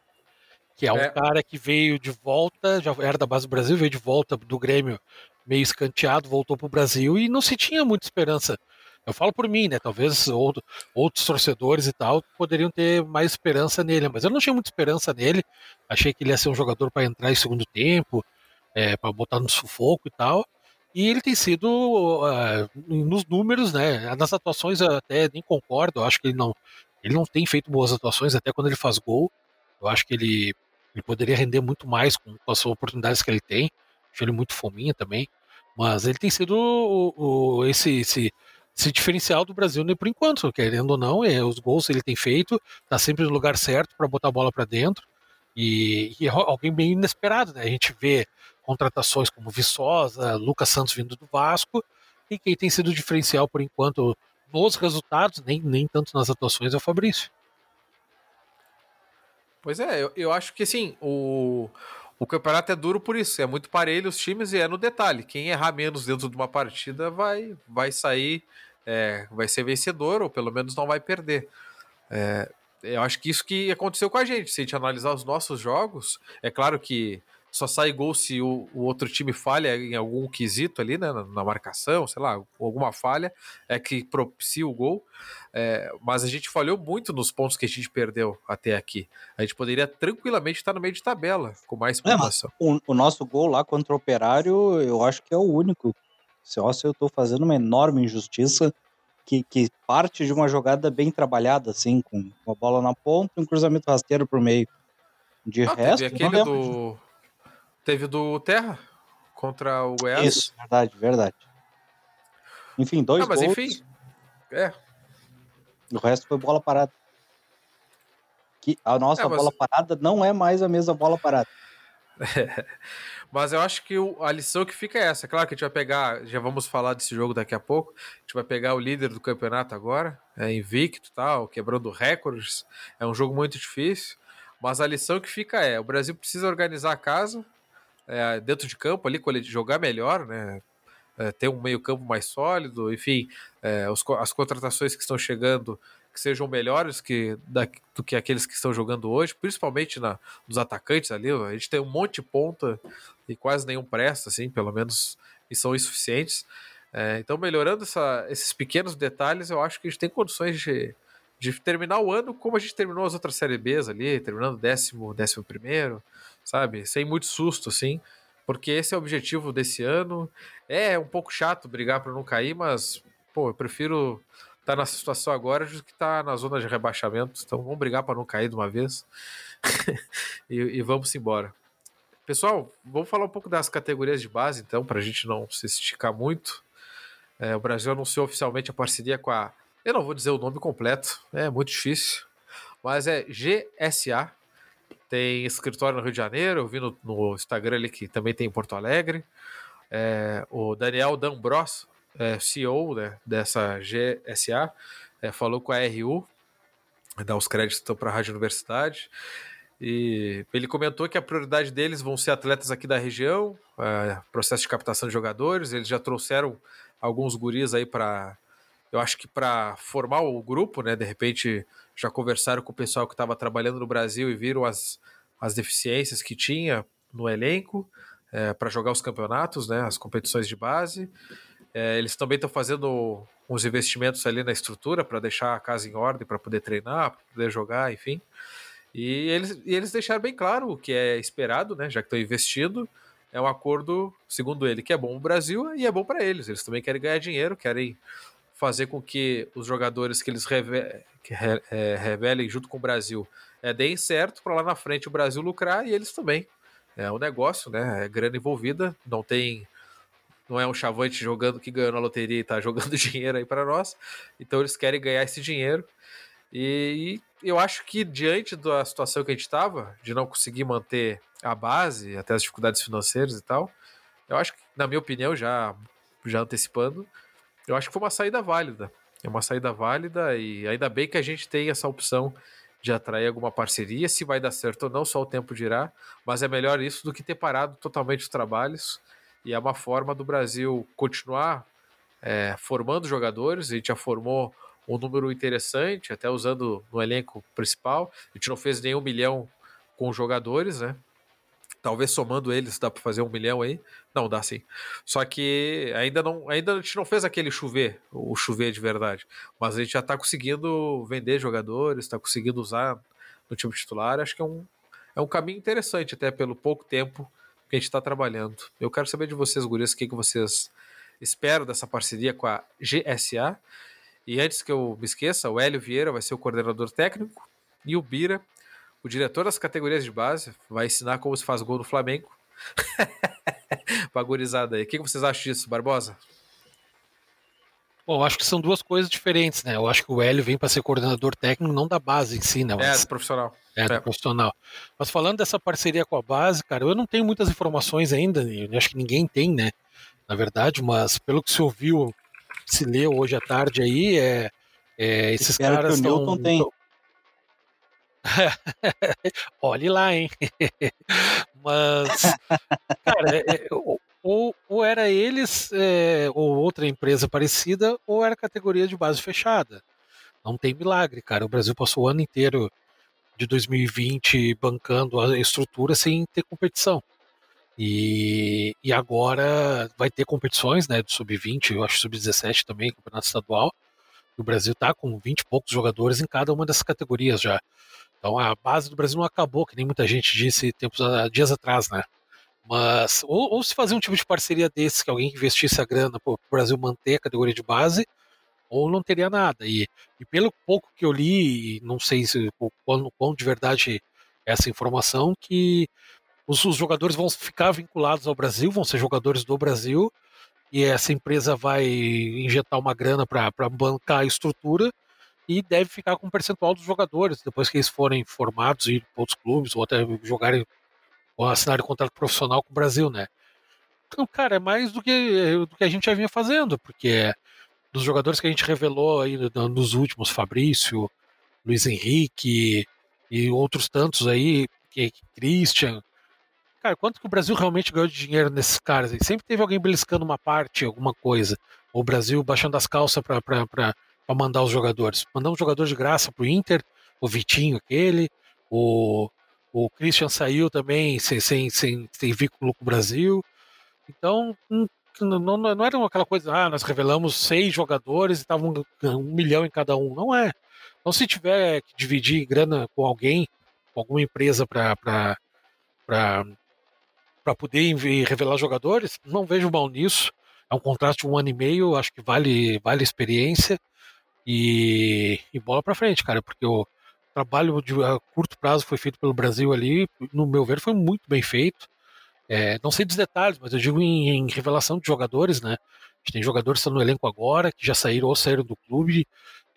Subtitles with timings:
[0.75, 1.09] que é um é.
[1.09, 4.59] cara que veio de volta, já era da base do Brasil, veio de volta do
[4.59, 4.99] Grêmio
[5.45, 8.57] meio escanteado, voltou para o Brasil e não se tinha muita esperança.
[9.05, 9.79] Eu falo por mim, né?
[9.79, 14.53] Talvez outro, outros torcedores e tal poderiam ter mais esperança nele, mas eu não tinha
[14.53, 15.43] muita esperança nele.
[15.89, 18.23] Achei que ele ia ser um jogador para entrar em segundo tempo,
[18.75, 20.45] é, para botar no sufoco e tal.
[20.93, 24.13] E ele tem sido uh, nos números, né?
[24.15, 26.01] Nas atuações eu até nem concordo.
[26.01, 26.53] Eu acho que ele não,
[27.03, 29.31] ele não tem feito boas atuações até quando ele faz gol.
[29.81, 30.53] Eu acho que ele,
[30.93, 33.69] ele poderia render muito mais com, com as oportunidades que ele tem.
[34.13, 35.27] Acho ele muito fominha também.
[35.77, 37.13] Mas ele tem sido o,
[37.57, 38.31] o, esse, esse,
[38.77, 42.15] esse diferencial do Brasil né, por enquanto, querendo ou não, é, os gols ele tem
[42.15, 45.05] feito, tá sempre no lugar certo para botar a bola para dentro.
[45.55, 47.63] E, e, é alguém bem inesperado, né?
[47.63, 48.25] A gente vê
[48.63, 51.83] contratações como Viçosa, Lucas Santos vindo do Vasco,
[52.29, 54.15] e quem tem sido diferencial por enquanto
[54.53, 57.29] nos resultados, nem, nem tanto nas atuações, é o Fabrício.
[59.61, 61.69] Pois é, eu, eu acho que assim, o,
[62.17, 65.23] o campeonato é duro por isso, é muito parelho os times e é no detalhe.
[65.23, 68.43] Quem errar menos dentro de uma partida vai, vai sair
[68.85, 71.47] é, vai ser vencedor, ou pelo menos não vai perder.
[72.09, 72.51] É,
[72.83, 74.51] eu acho que isso que aconteceu com a gente.
[74.51, 78.69] Se a gente analisar os nossos jogos, é claro que só sai gol se o,
[78.73, 82.93] o, outro time falha em algum quesito ali, né, na, na, marcação, sei lá, alguma
[82.93, 83.31] falha
[83.67, 85.05] é que propicia o gol.
[85.53, 89.09] É, mas a gente falhou muito nos pontos que a gente perdeu até aqui.
[89.37, 92.49] A gente poderia tranquilamente estar no meio de tabela com mais pontuação.
[92.49, 95.93] É, o, o, nosso gol lá contra o Operário, eu acho que é o único.
[96.41, 98.73] Se eu estou fazendo uma enorme injustiça.
[99.23, 103.41] Que, que, parte de uma jogada bem trabalhada, assim, com uma bola na ponta e
[103.41, 104.67] um cruzamento rasteiro por meio.
[105.45, 106.97] De ah, resto, teve aquele do,
[107.83, 108.77] Teve do Terra
[109.33, 110.25] contra o Goiás.
[110.25, 111.35] Isso, verdade, verdade.
[112.77, 113.57] Enfim, dois ah, mas gols.
[113.57, 113.83] enfim.
[114.51, 114.73] É.
[115.91, 116.91] O resto foi bola parada.
[118.61, 119.37] Que a nossa é, mas...
[119.37, 121.47] bola parada não é mais a mesma bola parada.
[122.19, 122.65] É.
[123.31, 125.25] Mas eu acho que a lição que fica é essa.
[125.25, 127.93] Claro que a gente vai pegar, já vamos falar desse jogo daqui a pouco.
[127.95, 132.65] A gente vai pegar o líder do campeonato agora, é invicto tal, quebrando recordes.
[132.99, 134.17] É um jogo muito difícil.
[134.61, 137.43] Mas a lição que fica é: o Brasil precisa organizar a casa,
[138.11, 140.61] é, dentro de campo ali, jogar melhor, né?
[141.17, 143.27] É, ter um meio-campo mais sólido, enfim,
[143.61, 145.79] é, os, as contratações que estão chegando
[146.13, 150.57] que sejam melhores que, da, do que aqueles que estão jogando hoje, principalmente na, nos
[150.57, 151.31] atacantes ali.
[151.31, 152.79] A gente tem um monte de ponta
[153.29, 155.17] e quase nenhum presta, assim, pelo menos,
[155.49, 156.45] e são insuficientes.
[156.91, 160.93] É, então, melhorando essa, esses pequenos detalhes, eu acho que a gente tem condições de,
[161.39, 165.13] de terminar o ano como a gente terminou as outras Série Bs ali, terminando décimo,
[165.13, 166.03] décimo primeiro,
[166.51, 166.85] sabe?
[166.85, 168.01] Sem muito susto, assim,
[168.45, 170.29] porque esse é o objetivo desse ano.
[170.67, 173.01] É um pouco chato brigar para não cair, mas,
[173.33, 174.21] pô, eu prefiro
[174.59, 177.41] estar tá nessa situação agora do que estar tá na zona de rebaixamento.
[177.45, 179.05] Então vamos brigar para não cair de uma vez
[180.49, 181.53] e, e, vamos embora.
[182.25, 185.65] Pessoal, vamos falar um pouco das categorias de base, então, para a gente não se
[185.65, 186.63] esticar muito.
[187.39, 189.53] É, o Brasil anunciou oficialmente a parceria com a.
[189.85, 192.25] Eu não vou dizer o nome completo, é muito difícil,
[192.83, 194.31] mas é GSA,
[195.09, 198.47] tem escritório no Rio de Janeiro, eu vi no, no Instagram ali que também tem
[198.47, 199.23] em Porto Alegre.
[199.89, 204.71] É, o Daniel D'Ambros, é, CEO né, dessa GSA,
[205.21, 206.27] é, falou com a RU,
[207.25, 209.09] dá os créditos para a Rádio Universidade,
[209.79, 214.63] e ele comentou que a prioridade deles vão ser atletas aqui da região, é, processo
[214.63, 216.57] de captação de jogadores, eles já trouxeram
[217.01, 218.37] alguns guris aí para,
[218.91, 221.65] eu acho que para formar o grupo, né, de repente
[222.01, 224.99] já conversaram com o pessoal que estava trabalhando no Brasil e viram as,
[225.39, 226.83] as deficiências que tinha
[227.13, 227.87] no elenco
[228.31, 231.07] é, para jogar os campeonatos, né, as competições de base.
[231.73, 235.93] É, eles também estão fazendo uns investimentos ali na estrutura para deixar a casa em
[235.93, 238.19] ordem, para poder treinar, para poder jogar, enfim.
[238.93, 242.19] E eles, e eles deixaram bem claro o que é esperado, né, já que estão
[242.19, 242.89] investindo.
[243.31, 246.23] É um acordo, segundo ele, que é bom para o Brasil e é bom para
[246.23, 246.49] eles.
[246.49, 247.95] Eles também querem ganhar dinheiro, querem
[248.61, 250.77] fazer com que os jogadores que eles reve
[251.71, 253.27] é, revelem junto com o Brasil
[253.59, 256.47] é, deem certo para lá na frente o Brasil lucrar e eles também.
[256.95, 258.05] É um negócio, né?
[258.05, 259.67] É grana envolvida, não tem.
[260.47, 263.65] Não é um chavante jogando que ganhou na loteria e está jogando dinheiro aí para
[263.65, 263.97] nós.
[264.39, 265.83] Então eles querem ganhar esse dinheiro.
[266.53, 270.65] E, e eu acho que diante da situação que a gente estava, de não conseguir
[270.65, 273.71] manter a base, até as dificuldades financeiras e tal,
[274.29, 275.73] eu acho que, na minha opinião, já,
[276.23, 277.07] já antecipando,
[277.67, 278.91] eu acho que foi uma saída válida.
[279.23, 282.33] É uma saída válida e ainda bem que a gente tem essa opção
[282.81, 284.09] de atrair alguma parceria.
[284.09, 285.91] Se vai dar certo ou não, só o tempo dirá.
[286.25, 288.99] Mas é melhor isso do que ter parado totalmente os trabalhos.
[289.45, 291.65] E é uma forma do Brasil continuar
[292.21, 293.71] é, formando jogadores.
[293.71, 294.53] A gente já formou
[294.87, 298.11] um número interessante, até usando no elenco principal.
[298.33, 299.47] A gente não fez nenhum milhão
[299.95, 300.95] com jogadores, né?
[301.81, 303.79] Talvez somando eles dá para fazer um milhão aí.
[304.13, 304.61] Não, dá sim.
[305.03, 309.25] Só que ainda não, ainda a gente não fez aquele chover, o chover de verdade.
[309.59, 312.99] Mas a gente já está conseguindo vender jogadores, está conseguindo usar
[313.49, 314.19] no time titular.
[314.19, 314.65] Acho que é um,
[315.15, 317.29] é um caminho interessante, até pelo pouco tempo
[317.67, 318.57] que a gente está trabalhando.
[318.79, 320.69] Eu quero saber de vocês, gurias, o que, que vocês
[321.19, 323.57] esperam dessa parceria com a GSA.
[324.27, 327.49] E antes que eu me esqueça, o Hélio Vieira vai ser o coordenador técnico
[327.85, 328.41] e o Bira
[329.03, 332.29] o diretor das categorias de base vai ensinar como se faz gol no Flamengo.
[334.13, 334.83] Pagorizada aí.
[334.83, 336.15] O que vocês acham disso, Barbosa?
[338.05, 339.75] Bom, eu acho que são duas coisas diferentes, né?
[339.75, 342.63] Eu acho que o Hélio vem para ser coordenador técnico, não da base em si,
[342.63, 342.75] né?
[342.75, 342.99] Mas...
[342.99, 343.55] É, do profissional.
[343.75, 343.99] É, do é.
[343.99, 344.55] profissional.
[344.97, 348.75] Mas falando dessa parceria com a base, cara, eu não tenho muitas informações ainda, eu
[348.77, 349.71] acho que ninguém tem, né?
[350.27, 352.13] Na verdade, mas pelo que se ouviu,
[352.65, 354.49] se leu hoje à tarde aí, é,
[354.97, 356.01] é esses Espero caras.
[356.01, 356.65] Que o Newton tão, tem.
[359.61, 360.29] Olhe lá, hein?
[361.63, 362.21] Mas,
[363.03, 363.67] cara, é, é,
[364.23, 369.83] ou, ou era eles, é, ou outra empresa parecida, ou era categoria de base fechada.
[370.43, 371.45] Não tem milagre, cara.
[371.45, 372.71] O Brasil passou o ano inteiro
[373.37, 377.01] de 2020 bancando a estrutura sem ter competição.
[377.77, 383.73] E, e agora vai ter competições, né, do sub-20, eu acho sub-17 também, campeonato estadual.
[384.37, 387.59] O Brasil tá com 20 e poucos jogadores em cada uma dessas categorias já.
[388.21, 390.99] Então a base do Brasil não acabou, que nem muita gente disse tempos,
[391.31, 392.03] dias atrás, né?
[392.69, 396.19] Mas, ou, ou se fazer um tipo de parceria desse, que alguém investisse a grana
[396.19, 398.05] para o Brasil manter a categoria de base,
[398.69, 399.65] ou não teria nada.
[399.65, 399.87] E,
[400.19, 403.99] e pelo pouco que eu li, não sei se o quão, quão de verdade
[404.45, 405.89] é essa informação, que
[406.45, 410.13] os, os, jogadores vão ficar vinculados ao Brasil, vão ser jogadores do Brasil,
[410.71, 414.91] e essa empresa vai injetar uma grana para bancar a estrutura
[415.57, 419.01] e deve ficar com um percentual dos jogadores depois que eles forem formados e ir
[419.01, 420.65] para outros clubes ou até jogarem
[421.35, 423.27] ou assinarem contrato profissional com o Brasil, né?
[424.07, 427.33] Então, cara, é mais do que, do que a gente já vinha fazendo, porque
[427.91, 431.09] dos jogadores que a gente revelou aí nos últimos, Fabrício,
[431.65, 432.85] Luiz Henrique
[433.29, 434.67] e outros tantos aí,
[435.35, 436.01] Christian.
[436.81, 439.11] Cara, quanto que o Brasil realmente ganhou de dinheiro nesses caras?
[439.21, 441.57] Sempre teve alguém beliscando uma parte, alguma coisa.
[441.93, 443.95] O Brasil baixando as calças para
[444.35, 445.25] mandar os jogadores.
[445.33, 446.83] Mandar um jogador de graça pro Inter,
[447.19, 448.29] o Vitinho aquele,
[448.69, 449.29] o,
[449.71, 453.43] o Christian saiu também sem, sem, sem, sem vínculo com o Brasil.
[454.09, 454.87] Então, hum,
[455.19, 459.23] não, não, não era aquela coisa, ah, nós revelamos seis jogadores e estavam um, um
[459.23, 460.15] milhão em cada um.
[460.15, 460.51] Não é.
[460.99, 463.47] Então, se tiver que dividir grana com alguém,
[463.93, 465.37] com alguma empresa para
[467.57, 470.31] poder revelar jogadores, não vejo mal nisso.
[470.69, 473.77] É um contrato de um ano e meio, acho que vale, vale experiência
[474.45, 476.87] e, e bola para frente, cara, porque o
[477.33, 481.23] trabalho de a curto prazo foi feito pelo Brasil ali, no meu ver, foi muito
[481.27, 481.89] bem feito.
[482.49, 485.73] É, não sei dos detalhes, mas eu digo em, em, revelação de jogadores, né?
[485.73, 488.75] A gente tem jogadores que estão no elenco agora, que já saíram ou saíram do
[488.75, 489.25] clube,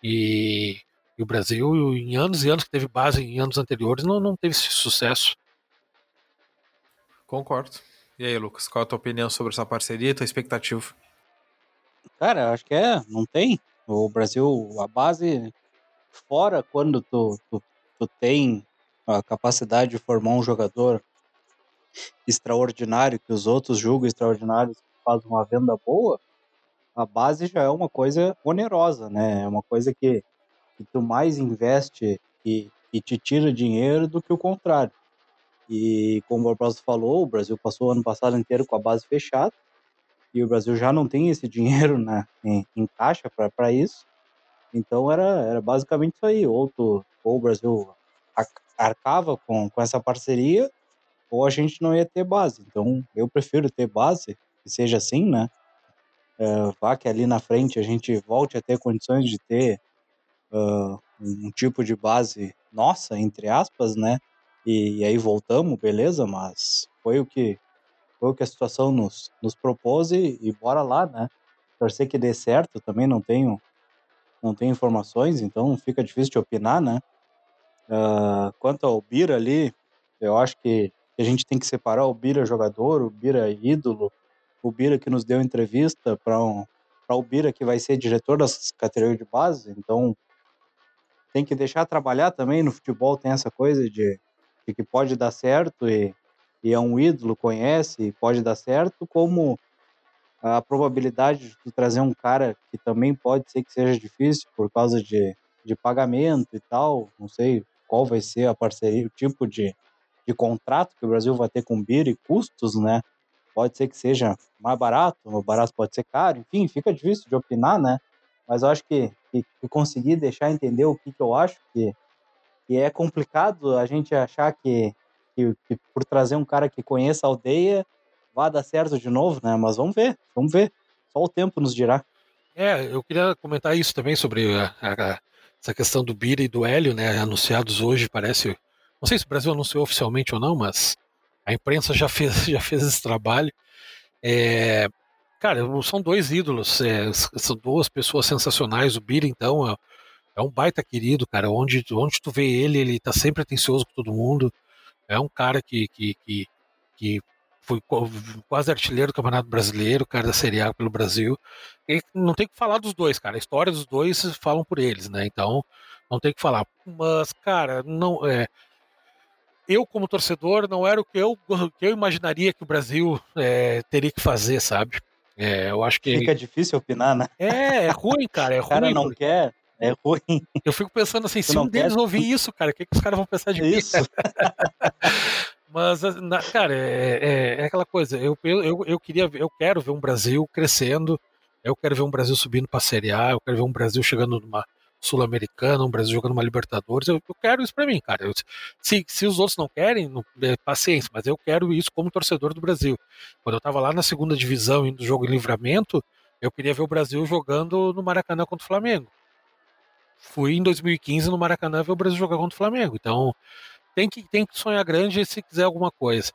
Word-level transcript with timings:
e, 0.03 0.81
e 1.17 1.23
o 1.23 1.25
Brasil, 1.25 1.95
em 1.95 2.17
anos 2.17 2.43
e 2.43 2.49
anos 2.49 2.65
que 2.65 2.69
teve 2.69 2.87
base 2.87 3.23
em 3.23 3.39
anos 3.39 3.57
anteriores, 3.57 4.03
não, 4.03 4.19
não 4.19 4.35
teve 4.35 4.51
esse 4.53 4.69
sucesso. 4.69 5.37
Concordo. 7.25 7.79
E 8.19 8.25
aí, 8.25 8.37
Lucas, 8.37 8.67
qual 8.67 8.83
a 8.83 8.85
tua 8.85 8.97
opinião 8.97 9.29
sobre 9.29 9.53
essa 9.53 9.65
parceria 9.65 10.09
e 10.09 10.13
tua 10.13 10.25
expectativa? 10.25 10.93
Cara, 12.19 12.51
acho 12.51 12.65
que 12.65 12.73
é, 12.73 13.01
não 13.07 13.25
tem. 13.25 13.59
O 13.87 14.09
Brasil, 14.09 14.75
a 14.79 14.87
base, 14.87 15.53
fora 16.27 16.63
quando 16.63 17.01
tu, 17.01 17.37
tu, 17.51 17.61
tu 17.99 18.07
tem 18.19 18.65
a 19.05 19.21
capacidade 19.21 19.91
de 19.91 19.99
formar 19.99 20.31
um 20.31 20.41
jogador 20.41 21.03
extraordinário, 22.27 23.19
que 23.19 23.31
os 23.31 23.45
outros 23.45 23.77
julgam 23.77 24.07
extraordinários, 24.07 24.77
faz 25.03 25.23
uma 25.23 25.45
venda 25.45 25.77
boa, 25.85 26.19
a 26.95 27.05
base 27.05 27.45
já 27.45 27.61
é 27.61 27.69
uma 27.69 27.87
coisa 27.87 28.35
onerosa, 28.43 29.09
né? 29.09 29.43
É 29.43 29.47
uma 29.47 29.61
coisa 29.61 29.93
que, 29.93 30.23
que 30.77 30.85
tu 30.91 31.01
mais 31.01 31.37
investe 31.37 32.19
e, 32.43 32.69
e 32.91 33.01
te 33.01 33.17
tira 33.17 33.53
dinheiro 33.53 34.07
do 34.07 34.21
que 34.21 34.33
o 34.33 34.37
contrário. 34.37 34.91
E 35.69 36.23
como 36.27 36.41
o 36.41 36.45
Barbosa 36.45 36.81
falou, 36.83 37.23
o 37.23 37.27
Brasil 37.27 37.57
passou 37.61 37.89
o 37.89 37.91
ano 37.91 38.03
passado 38.03 38.37
inteiro 38.37 38.65
com 38.65 38.75
a 38.75 38.79
base 38.79 39.05
fechada 39.07 39.53
e 40.35 40.43
o 40.43 40.47
Brasil 40.47 40.75
já 40.75 40.91
não 40.91 41.07
tem 41.07 41.29
esse 41.29 41.47
dinheiro 41.47 41.97
né, 41.97 42.27
em, 42.43 42.65
em 42.75 42.85
caixa 42.85 43.31
para 43.55 43.71
isso. 43.71 44.05
Então 44.73 45.09
era, 45.09 45.23
era 45.23 45.61
basicamente 45.61 46.15
isso 46.15 46.25
aí. 46.25 46.45
Ou, 46.45 46.67
tu, 46.67 47.05
ou 47.23 47.37
o 47.37 47.39
Brasil 47.39 47.89
arcava 48.77 49.37
com, 49.37 49.69
com 49.69 49.81
essa 49.81 49.97
parceria, 49.97 50.69
ou 51.31 51.45
a 51.45 51.49
gente 51.49 51.81
não 51.81 51.95
ia 51.95 52.05
ter 52.05 52.25
base. 52.25 52.61
Então 52.67 53.01
eu 53.15 53.29
prefiro 53.29 53.71
ter 53.71 53.87
base, 53.87 54.37
que 54.61 54.69
seja 54.69 54.97
assim, 54.97 55.25
né? 55.29 55.49
É, 56.37 56.45
vá 56.81 56.97
que 56.97 57.07
ali 57.07 57.25
na 57.25 57.39
frente 57.39 57.79
a 57.79 57.81
gente 57.81 58.17
volte 58.27 58.57
a 58.57 58.61
ter 58.61 58.77
condições 58.77 59.29
de 59.29 59.39
ter 59.39 59.79
uh, 60.51 60.99
um 61.21 61.49
tipo 61.51 61.81
de 61.81 61.95
base 61.95 62.53
nossa, 62.73 63.17
entre 63.17 63.47
aspas, 63.47 63.95
né? 63.95 64.19
E, 64.65 64.97
e, 64.97 65.05
aí 65.05 65.17
voltamos, 65.17 65.79
beleza, 65.79 66.27
mas 66.27 66.89
foi 67.01 67.21
o 67.21 67.25
que 67.25 67.57
foi 68.25 68.31
o 68.31 68.33
que 68.33 68.41
a 68.41 68.47
situação 68.47 68.91
nos, 68.91 69.31
nos 69.39 69.53
propôs 69.53 70.11
e, 70.11 70.39
e 70.41 70.51
bora 70.51 70.81
lá, 70.81 71.05
né? 71.05 71.29
Torcer 71.77 72.07
que 72.07 72.17
dê 72.17 72.33
certo, 72.33 72.79
também 72.79 73.05
não 73.05 73.21
tenho 73.21 73.61
não 74.41 74.53
tenho 74.53 74.71
informações, 74.71 75.41
então 75.41 75.75
fica 75.77 76.03
difícil 76.03 76.31
de 76.31 76.39
opinar, 76.39 76.81
né? 76.81 76.99
Uh, 77.87 78.51
quanto 78.59 78.85
ao 78.85 79.01
Bira 79.01 79.35
ali, 79.35 79.73
eu 80.19 80.37
acho 80.37 80.57
que 80.57 80.91
a 81.19 81.23
gente 81.23 81.45
tem 81.45 81.59
que 81.59 81.67
separar 81.67 82.05
o 82.05 82.13
Bira 82.13 82.45
jogador, 82.45 83.01
o 83.01 83.09
Bira 83.09 83.49
ídolo, 83.49 84.11
o 84.61 84.71
Bira 84.71 84.97
que 84.97 85.09
nos 85.09 85.23
deu 85.23 85.39
entrevista 85.39 86.17
para 86.17 86.43
um, 86.43 86.65
o 87.07 87.23
Bira 87.23 87.53
que 87.53 87.63
vai 87.63 87.77
ser 87.79 87.97
diretor 87.97 88.37
das 88.37 88.71
categorias 88.71 89.17
de 89.19 89.25
base, 89.25 89.71
então 89.77 90.15
tem 91.31 91.45
que 91.45 91.53
deixar 91.53 91.85
trabalhar 91.85 92.31
também 92.31 92.63
no 92.63 92.71
futebol, 92.71 93.17
tem 93.17 93.31
essa 93.31 93.51
coisa 93.51 93.87
de, 93.87 94.19
de 94.67 94.73
que 94.73 94.83
pode 94.83 95.15
dar 95.15 95.31
certo 95.31 95.87
e, 95.87 96.15
e 96.65 96.73
é 96.73 96.79
um 96.79 96.99
ídolo, 96.99 97.35
conhece, 97.35 98.11
pode 98.19 98.41
dar 98.41 98.55
certo, 98.55 99.05
como 99.05 99.55
a 100.41 100.59
probabilidade 100.63 101.55
de 101.63 101.71
trazer 101.71 102.01
um 102.01 102.11
cara 102.11 102.57
que 102.71 102.77
também 102.79 103.13
pode 103.13 103.51
ser 103.51 103.63
que 103.63 103.71
seja 103.71 103.99
difícil 103.99 104.49
por 104.57 104.71
causa 104.71 104.99
de, 104.99 105.37
de 105.63 105.75
pagamento 105.75 106.55
e 106.55 106.59
tal, 106.59 107.07
não 107.19 107.27
sei 107.27 107.63
qual 107.87 108.03
vai 108.03 108.19
ser 108.19 108.47
a 108.47 108.55
parceria, 108.55 109.05
o 109.05 109.11
tipo 109.11 109.45
de, 109.45 109.75
de 110.27 110.33
contrato 110.33 110.95
que 110.97 111.05
o 111.05 111.09
Brasil 111.09 111.35
vai 111.35 111.47
ter 111.47 111.63
com 111.63 111.77
o 111.77 111.83
BIR 111.85 112.07
e 112.07 112.15
custos, 112.27 112.73
né? 112.81 112.99
Pode 113.53 113.77
ser 113.77 113.87
que 113.87 113.95
seja 113.95 114.35
mais 114.59 114.79
barato, 114.79 115.19
ou 115.23 115.43
barato 115.43 115.71
pode 115.71 115.93
ser 115.93 116.03
caro, 116.11 116.39
enfim, 116.39 116.67
fica 116.67 116.91
difícil 116.91 117.29
de 117.29 117.35
opinar, 117.35 117.79
né? 117.79 117.99
Mas 118.47 118.63
eu 118.63 118.69
acho 118.69 118.83
que, 118.85 119.11
que, 119.31 119.43
que 119.61 119.69
conseguir 119.69 120.15
deixar 120.15 120.49
entender 120.49 120.85
o 120.85 120.97
que, 120.97 121.13
que 121.13 121.21
eu 121.21 121.35
acho 121.35 121.59
que, 121.71 121.93
que 122.65 122.77
é 122.77 122.89
complicado 122.89 123.77
a 123.77 123.85
gente 123.85 124.15
achar 124.15 124.51
que, 124.51 124.95
que, 125.35 125.53
que 125.67 125.77
por 125.93 126.05
trazer 126.05 126.35
um 126.35 126.45
cara 126.45 126.69
que 126.69 126.81
conheça 126.81 127.25
a 127.25 127.29
aldeia 127.29 127.85
vai 128.33 128.49
dar 128.51 128.63
certo 128.63 128.99
de 128.99 129.09
novo, 129.09 129.39
né? 129.43 129.55
Mas 129.55 129.77
vamos 129.77 129.95
ver, 129.95 130.17
vamos 130.35 130.51
ver. 130.51 130.71
Só 131.11 131.23
o 131.23 131.29
tempo 131.29 131.61
nos 131.61 131.73
dirá. 131.73 132.03
É, 132.55 132.85
eu 132.85 133.03
queria 133.03 133.35
comentar 133.35 133.77
isso 133.77 133.93
também 133.93 134.15
sobre 134.15 134.53
a, 134.53 134.73
a, 134.81 135.19
essa 135.61 135.73
questão 135.73 136.03
do 136.03 136.13
Bira 136.13 136.41
e 136.41 136.47
do 136.47 136.65
Hélio, 136.65 136.93
né? 136.93 137.17
Anunciados 137.17 137.81
hoje, 137.81 138.09
parece. 138.09 138.57
Não 139.01 139.07
sei 139.07 139.17
se 139.17 139.25
o 139.25 139.29
Brasil 139.29 139.51
anunciou 139.51 139.83
oficialmente 139.83 140.33
ou 140.33 140.39
não, 140.39 140.55
mas 140.55 140.95
a 141.45 141.53
imprensa 141.53 141.93
já 141.93 142.07
fez, 142.09 142.33
já 142.47 142.59
fez 142.59 142.83
esse 142.83 143.01
trabalho. 143.01 143.51
É, 144.21 144.87
cara, 145.39 145.61
são 145.83 146.01
dois 146.01 146.31
ídolos, 146.31 146.81
é, 146.81 147.11
são 147.13 147.55
duas 147.55 147.87
pessoas 147.87 148.25
sensacionais. 148.25 148.95
O 148.95 149.01
Bira, 149.01 149.27
então, 149.27 149.69
é, 149.69 149.75
é, 150.37 150.41
um 150.41 150.49
baita 150.49 150.83
querido, 150.83 151.27
cara. 151.27 151.49
Onde, 151.49 151.83
onde 151.91 152.21
tu 152.21 152.31
vê 152.31 152.45
ele, 152.45 152.77
ele 152.77 152.99
tá 152.99 153.13
sempre 153.13 153.41
atencioso 153.43 153.85
com 153.85 153.93
todo 153.93 154.13
mundo. 154.13 154.51
É 155.07 155.19
um 155.19 155.29
cara 155.29 155.61
que, 155.61 155.87
que, 155.87 156.15
que, 156.25 156.45
que 156.97 157.21
foi 157.61 157.81
quase 158.47 158.69
artilheiro 158.69 159.11
do 159.11 159.15
Campeonato 159.15 159.49
Brasileiro, 159.49 160.05
cara 160.05 160.27
da 160.27 160.33
Série 160.33 160.61
A 160.61 160.73
pelo 160.73 160.89
Brasil. 160.89 161.37
E 161.89 162.01
não 162.13 162.33
tem 162.33 162.47
que 162.47 162.55
falar 162.55 162.77
dos 162.77 162.93
dois, 162.93 163.17
cara. 163.17 163.35
A 163.35 163.39
história 163.39 163.71
dos 163.71 163.85
dois 163.85 164.37
falam 164.37 164.63
por 164.63 164.77
eles, 164.77 165.09
né? 165.09 165.25
Então, 165.25 165.63
não 166.09 166.19
tem 166.19 166.31
que 166.33 166.41
falar. 166.41 166.65
Mas, 166.85 167.33
cara, 167.33 167.81
não 167.83 168.25
é. 168.25 168.47
eu 169.67 169.85
como 169.85 170.07
torcedor 170.07 170.67
não 170.69 170.85
era 170.85 171.01
o 171.01 171.05
que 171.05 171.17
eu, 171.17 171.37
que 171.79 171.85
eu 171.87 171.91
imaginaria 171.91 172.53
que 172.53 172.63
o 172.63 172.67
Brasil 172.67 173.19
é, 173.35 173.81
teria 173.89 174.11
que 174.11 174.21
fazer, 174.21 174.59
sabe? 174.59 174.99
É, 175.37 175.71
eu 175.71 175.83
acho 175.83 175.99
que 175.99 176.19
fica 176.19 176.35
difícil 176.35 176.77
opinar, 176.77 177.15
né? 177.15 177.27
É, 177.37 177.87
é 177.87 177.91
ruim, 177.91 178.27
cara, 178.31 178.55
é 178.55 178.59
ruim. 178.59 178.65
O 178.65 178.69
cara 178.69 178.91
não 178.91 179.09
quer, 179.09 179.53
é 179.79 179.93
ruim. 180.03 180.41
Eu 180.63 180.73
fico 180.73 180.89
pensando 180.89 181.25
assim, 181.25 181.41
tu 181.41 181.51
se 181.51 181.57
um 181.57 181.67
deles 181.67 181.93
quer... 181.93 181.99
ouvir 181.99 182.29
isso, 182.29 182.51
cara, 182.51 182.71
o 182.71 182.73
que, 182.73 182.85
que 182.85 182.95
os 182.95 183.01
caras 183.01 183.17
vão 183.17 183.25
pensar 183.25 183.51
de 183.51 183.61
mim? 183.61 183.69
Isso. 183.69 183.97
Mas, 185.75 186.01
cara, 186.53 186.73
é, 186.73 187.19
é, 187.21 187.61
é, 187.61 187.65
aquela 187.65 187.85
coisa. 187.85 188.17
Eu, 188.17 188.37
eu, 188.43 188.85
eu 188.85 188.99
queria, 188.99 189.29
eu 189.33 189.49
quero 189.49 189.81
ver 189.81 189.91
um 189.91 189.99
Brasil 189.99 190.47
crescendo. 190.53 191.19
Eu 191.61 191.75
quero 191.75 191.95
ver 191.95 192.03
um 192.03 192.09
Brasil 192.09 192.35
subindo 192.35 192.67
para 192.67 192.77
a 192.77 192.81
Série 192.81 193.11
A. 193.11 193.31
Eu 193.31 193.41
quero 193.41 193.57
ver 193.57 193.63
um 193.63 193.71
Brasil 193.71 194.01
chegando 194.01 194.39
numa 194.39 194.65
Sul-Americana, 195.01 195.83
um 195.83 195.89
Brasil 195.89 196.13
jogando 196.13 196.31
uma 196.31 196.43
Libertadores. 196.43 197.09
Eu, 197.09 197.15
eu 197.15 197.35
quero 197.41 197.61
isso 197.61 197.73
para 197.73 197.85
mim, 197.85 197.99
cara. 197.99 198.25
Eu, 198.25 198.31
se, 198.81 199.03
se 199.05 199.27
os 199.27 199.37
outros 199.37 199.57
não 199.57 199.67
querem, 199.67 200.07
não, 200.07 200.23
é, 200.41 200.55
paciência. 200.63 201.09
Mas 201.13 201.25
eu 201.25 201.37
quero 201.37 201.73
isso 201.73 201.91
como 201.93 202.09
torcedor 202.09 202.53
do 202.53 202.61
Brasil. 202.61 202.97
Quando 203.43 203.55
eu 203.55 203.57
estava 203.57 203.81
lá 203.81 203.91
na 203.91 204.01
segunda 204.01 204.35
divisão 204.35 204.87
indo 204.87 205.03
jogo 205.03 205.25
em 205.25 205.29
livramento, 205.29 206.01
eu 206.41 206.51
queria 206.51 206.73
ver 206.73 206.83
o 206.83 206.87
Brasil 206.87 207.25
jogando 207.25 207.91
no 207.93 208.01
Maracanã 208.01 208.45
contra 208.45 208.63
o 208.63 208.67
Flamengo. 208.67 209.11
Fui 210.17 210.55
em 210.55 210.63
2015 210.63 211.29
no 211.29 211.37
Maracanã 211.37 211.83
ver 211.83 211.91
o 211.91 211.95
Brasil 211.95 212.17
jogar 212.17 212.37
contra 212.37 212.55
o 212.55 212.57
Flamengo. 212.57 212.95
Então 212.95 213.33
tem 213.95 214.09
que, 214.09 214.23
tem 214.23 214.45
que 214.45 214.57
sonhar 214.57 214.83
grande 214.83 215.25
se 215.25 215.41
quiser 215.41 215.63
alguma 215.63 215.91
coisa. 215.91 216.31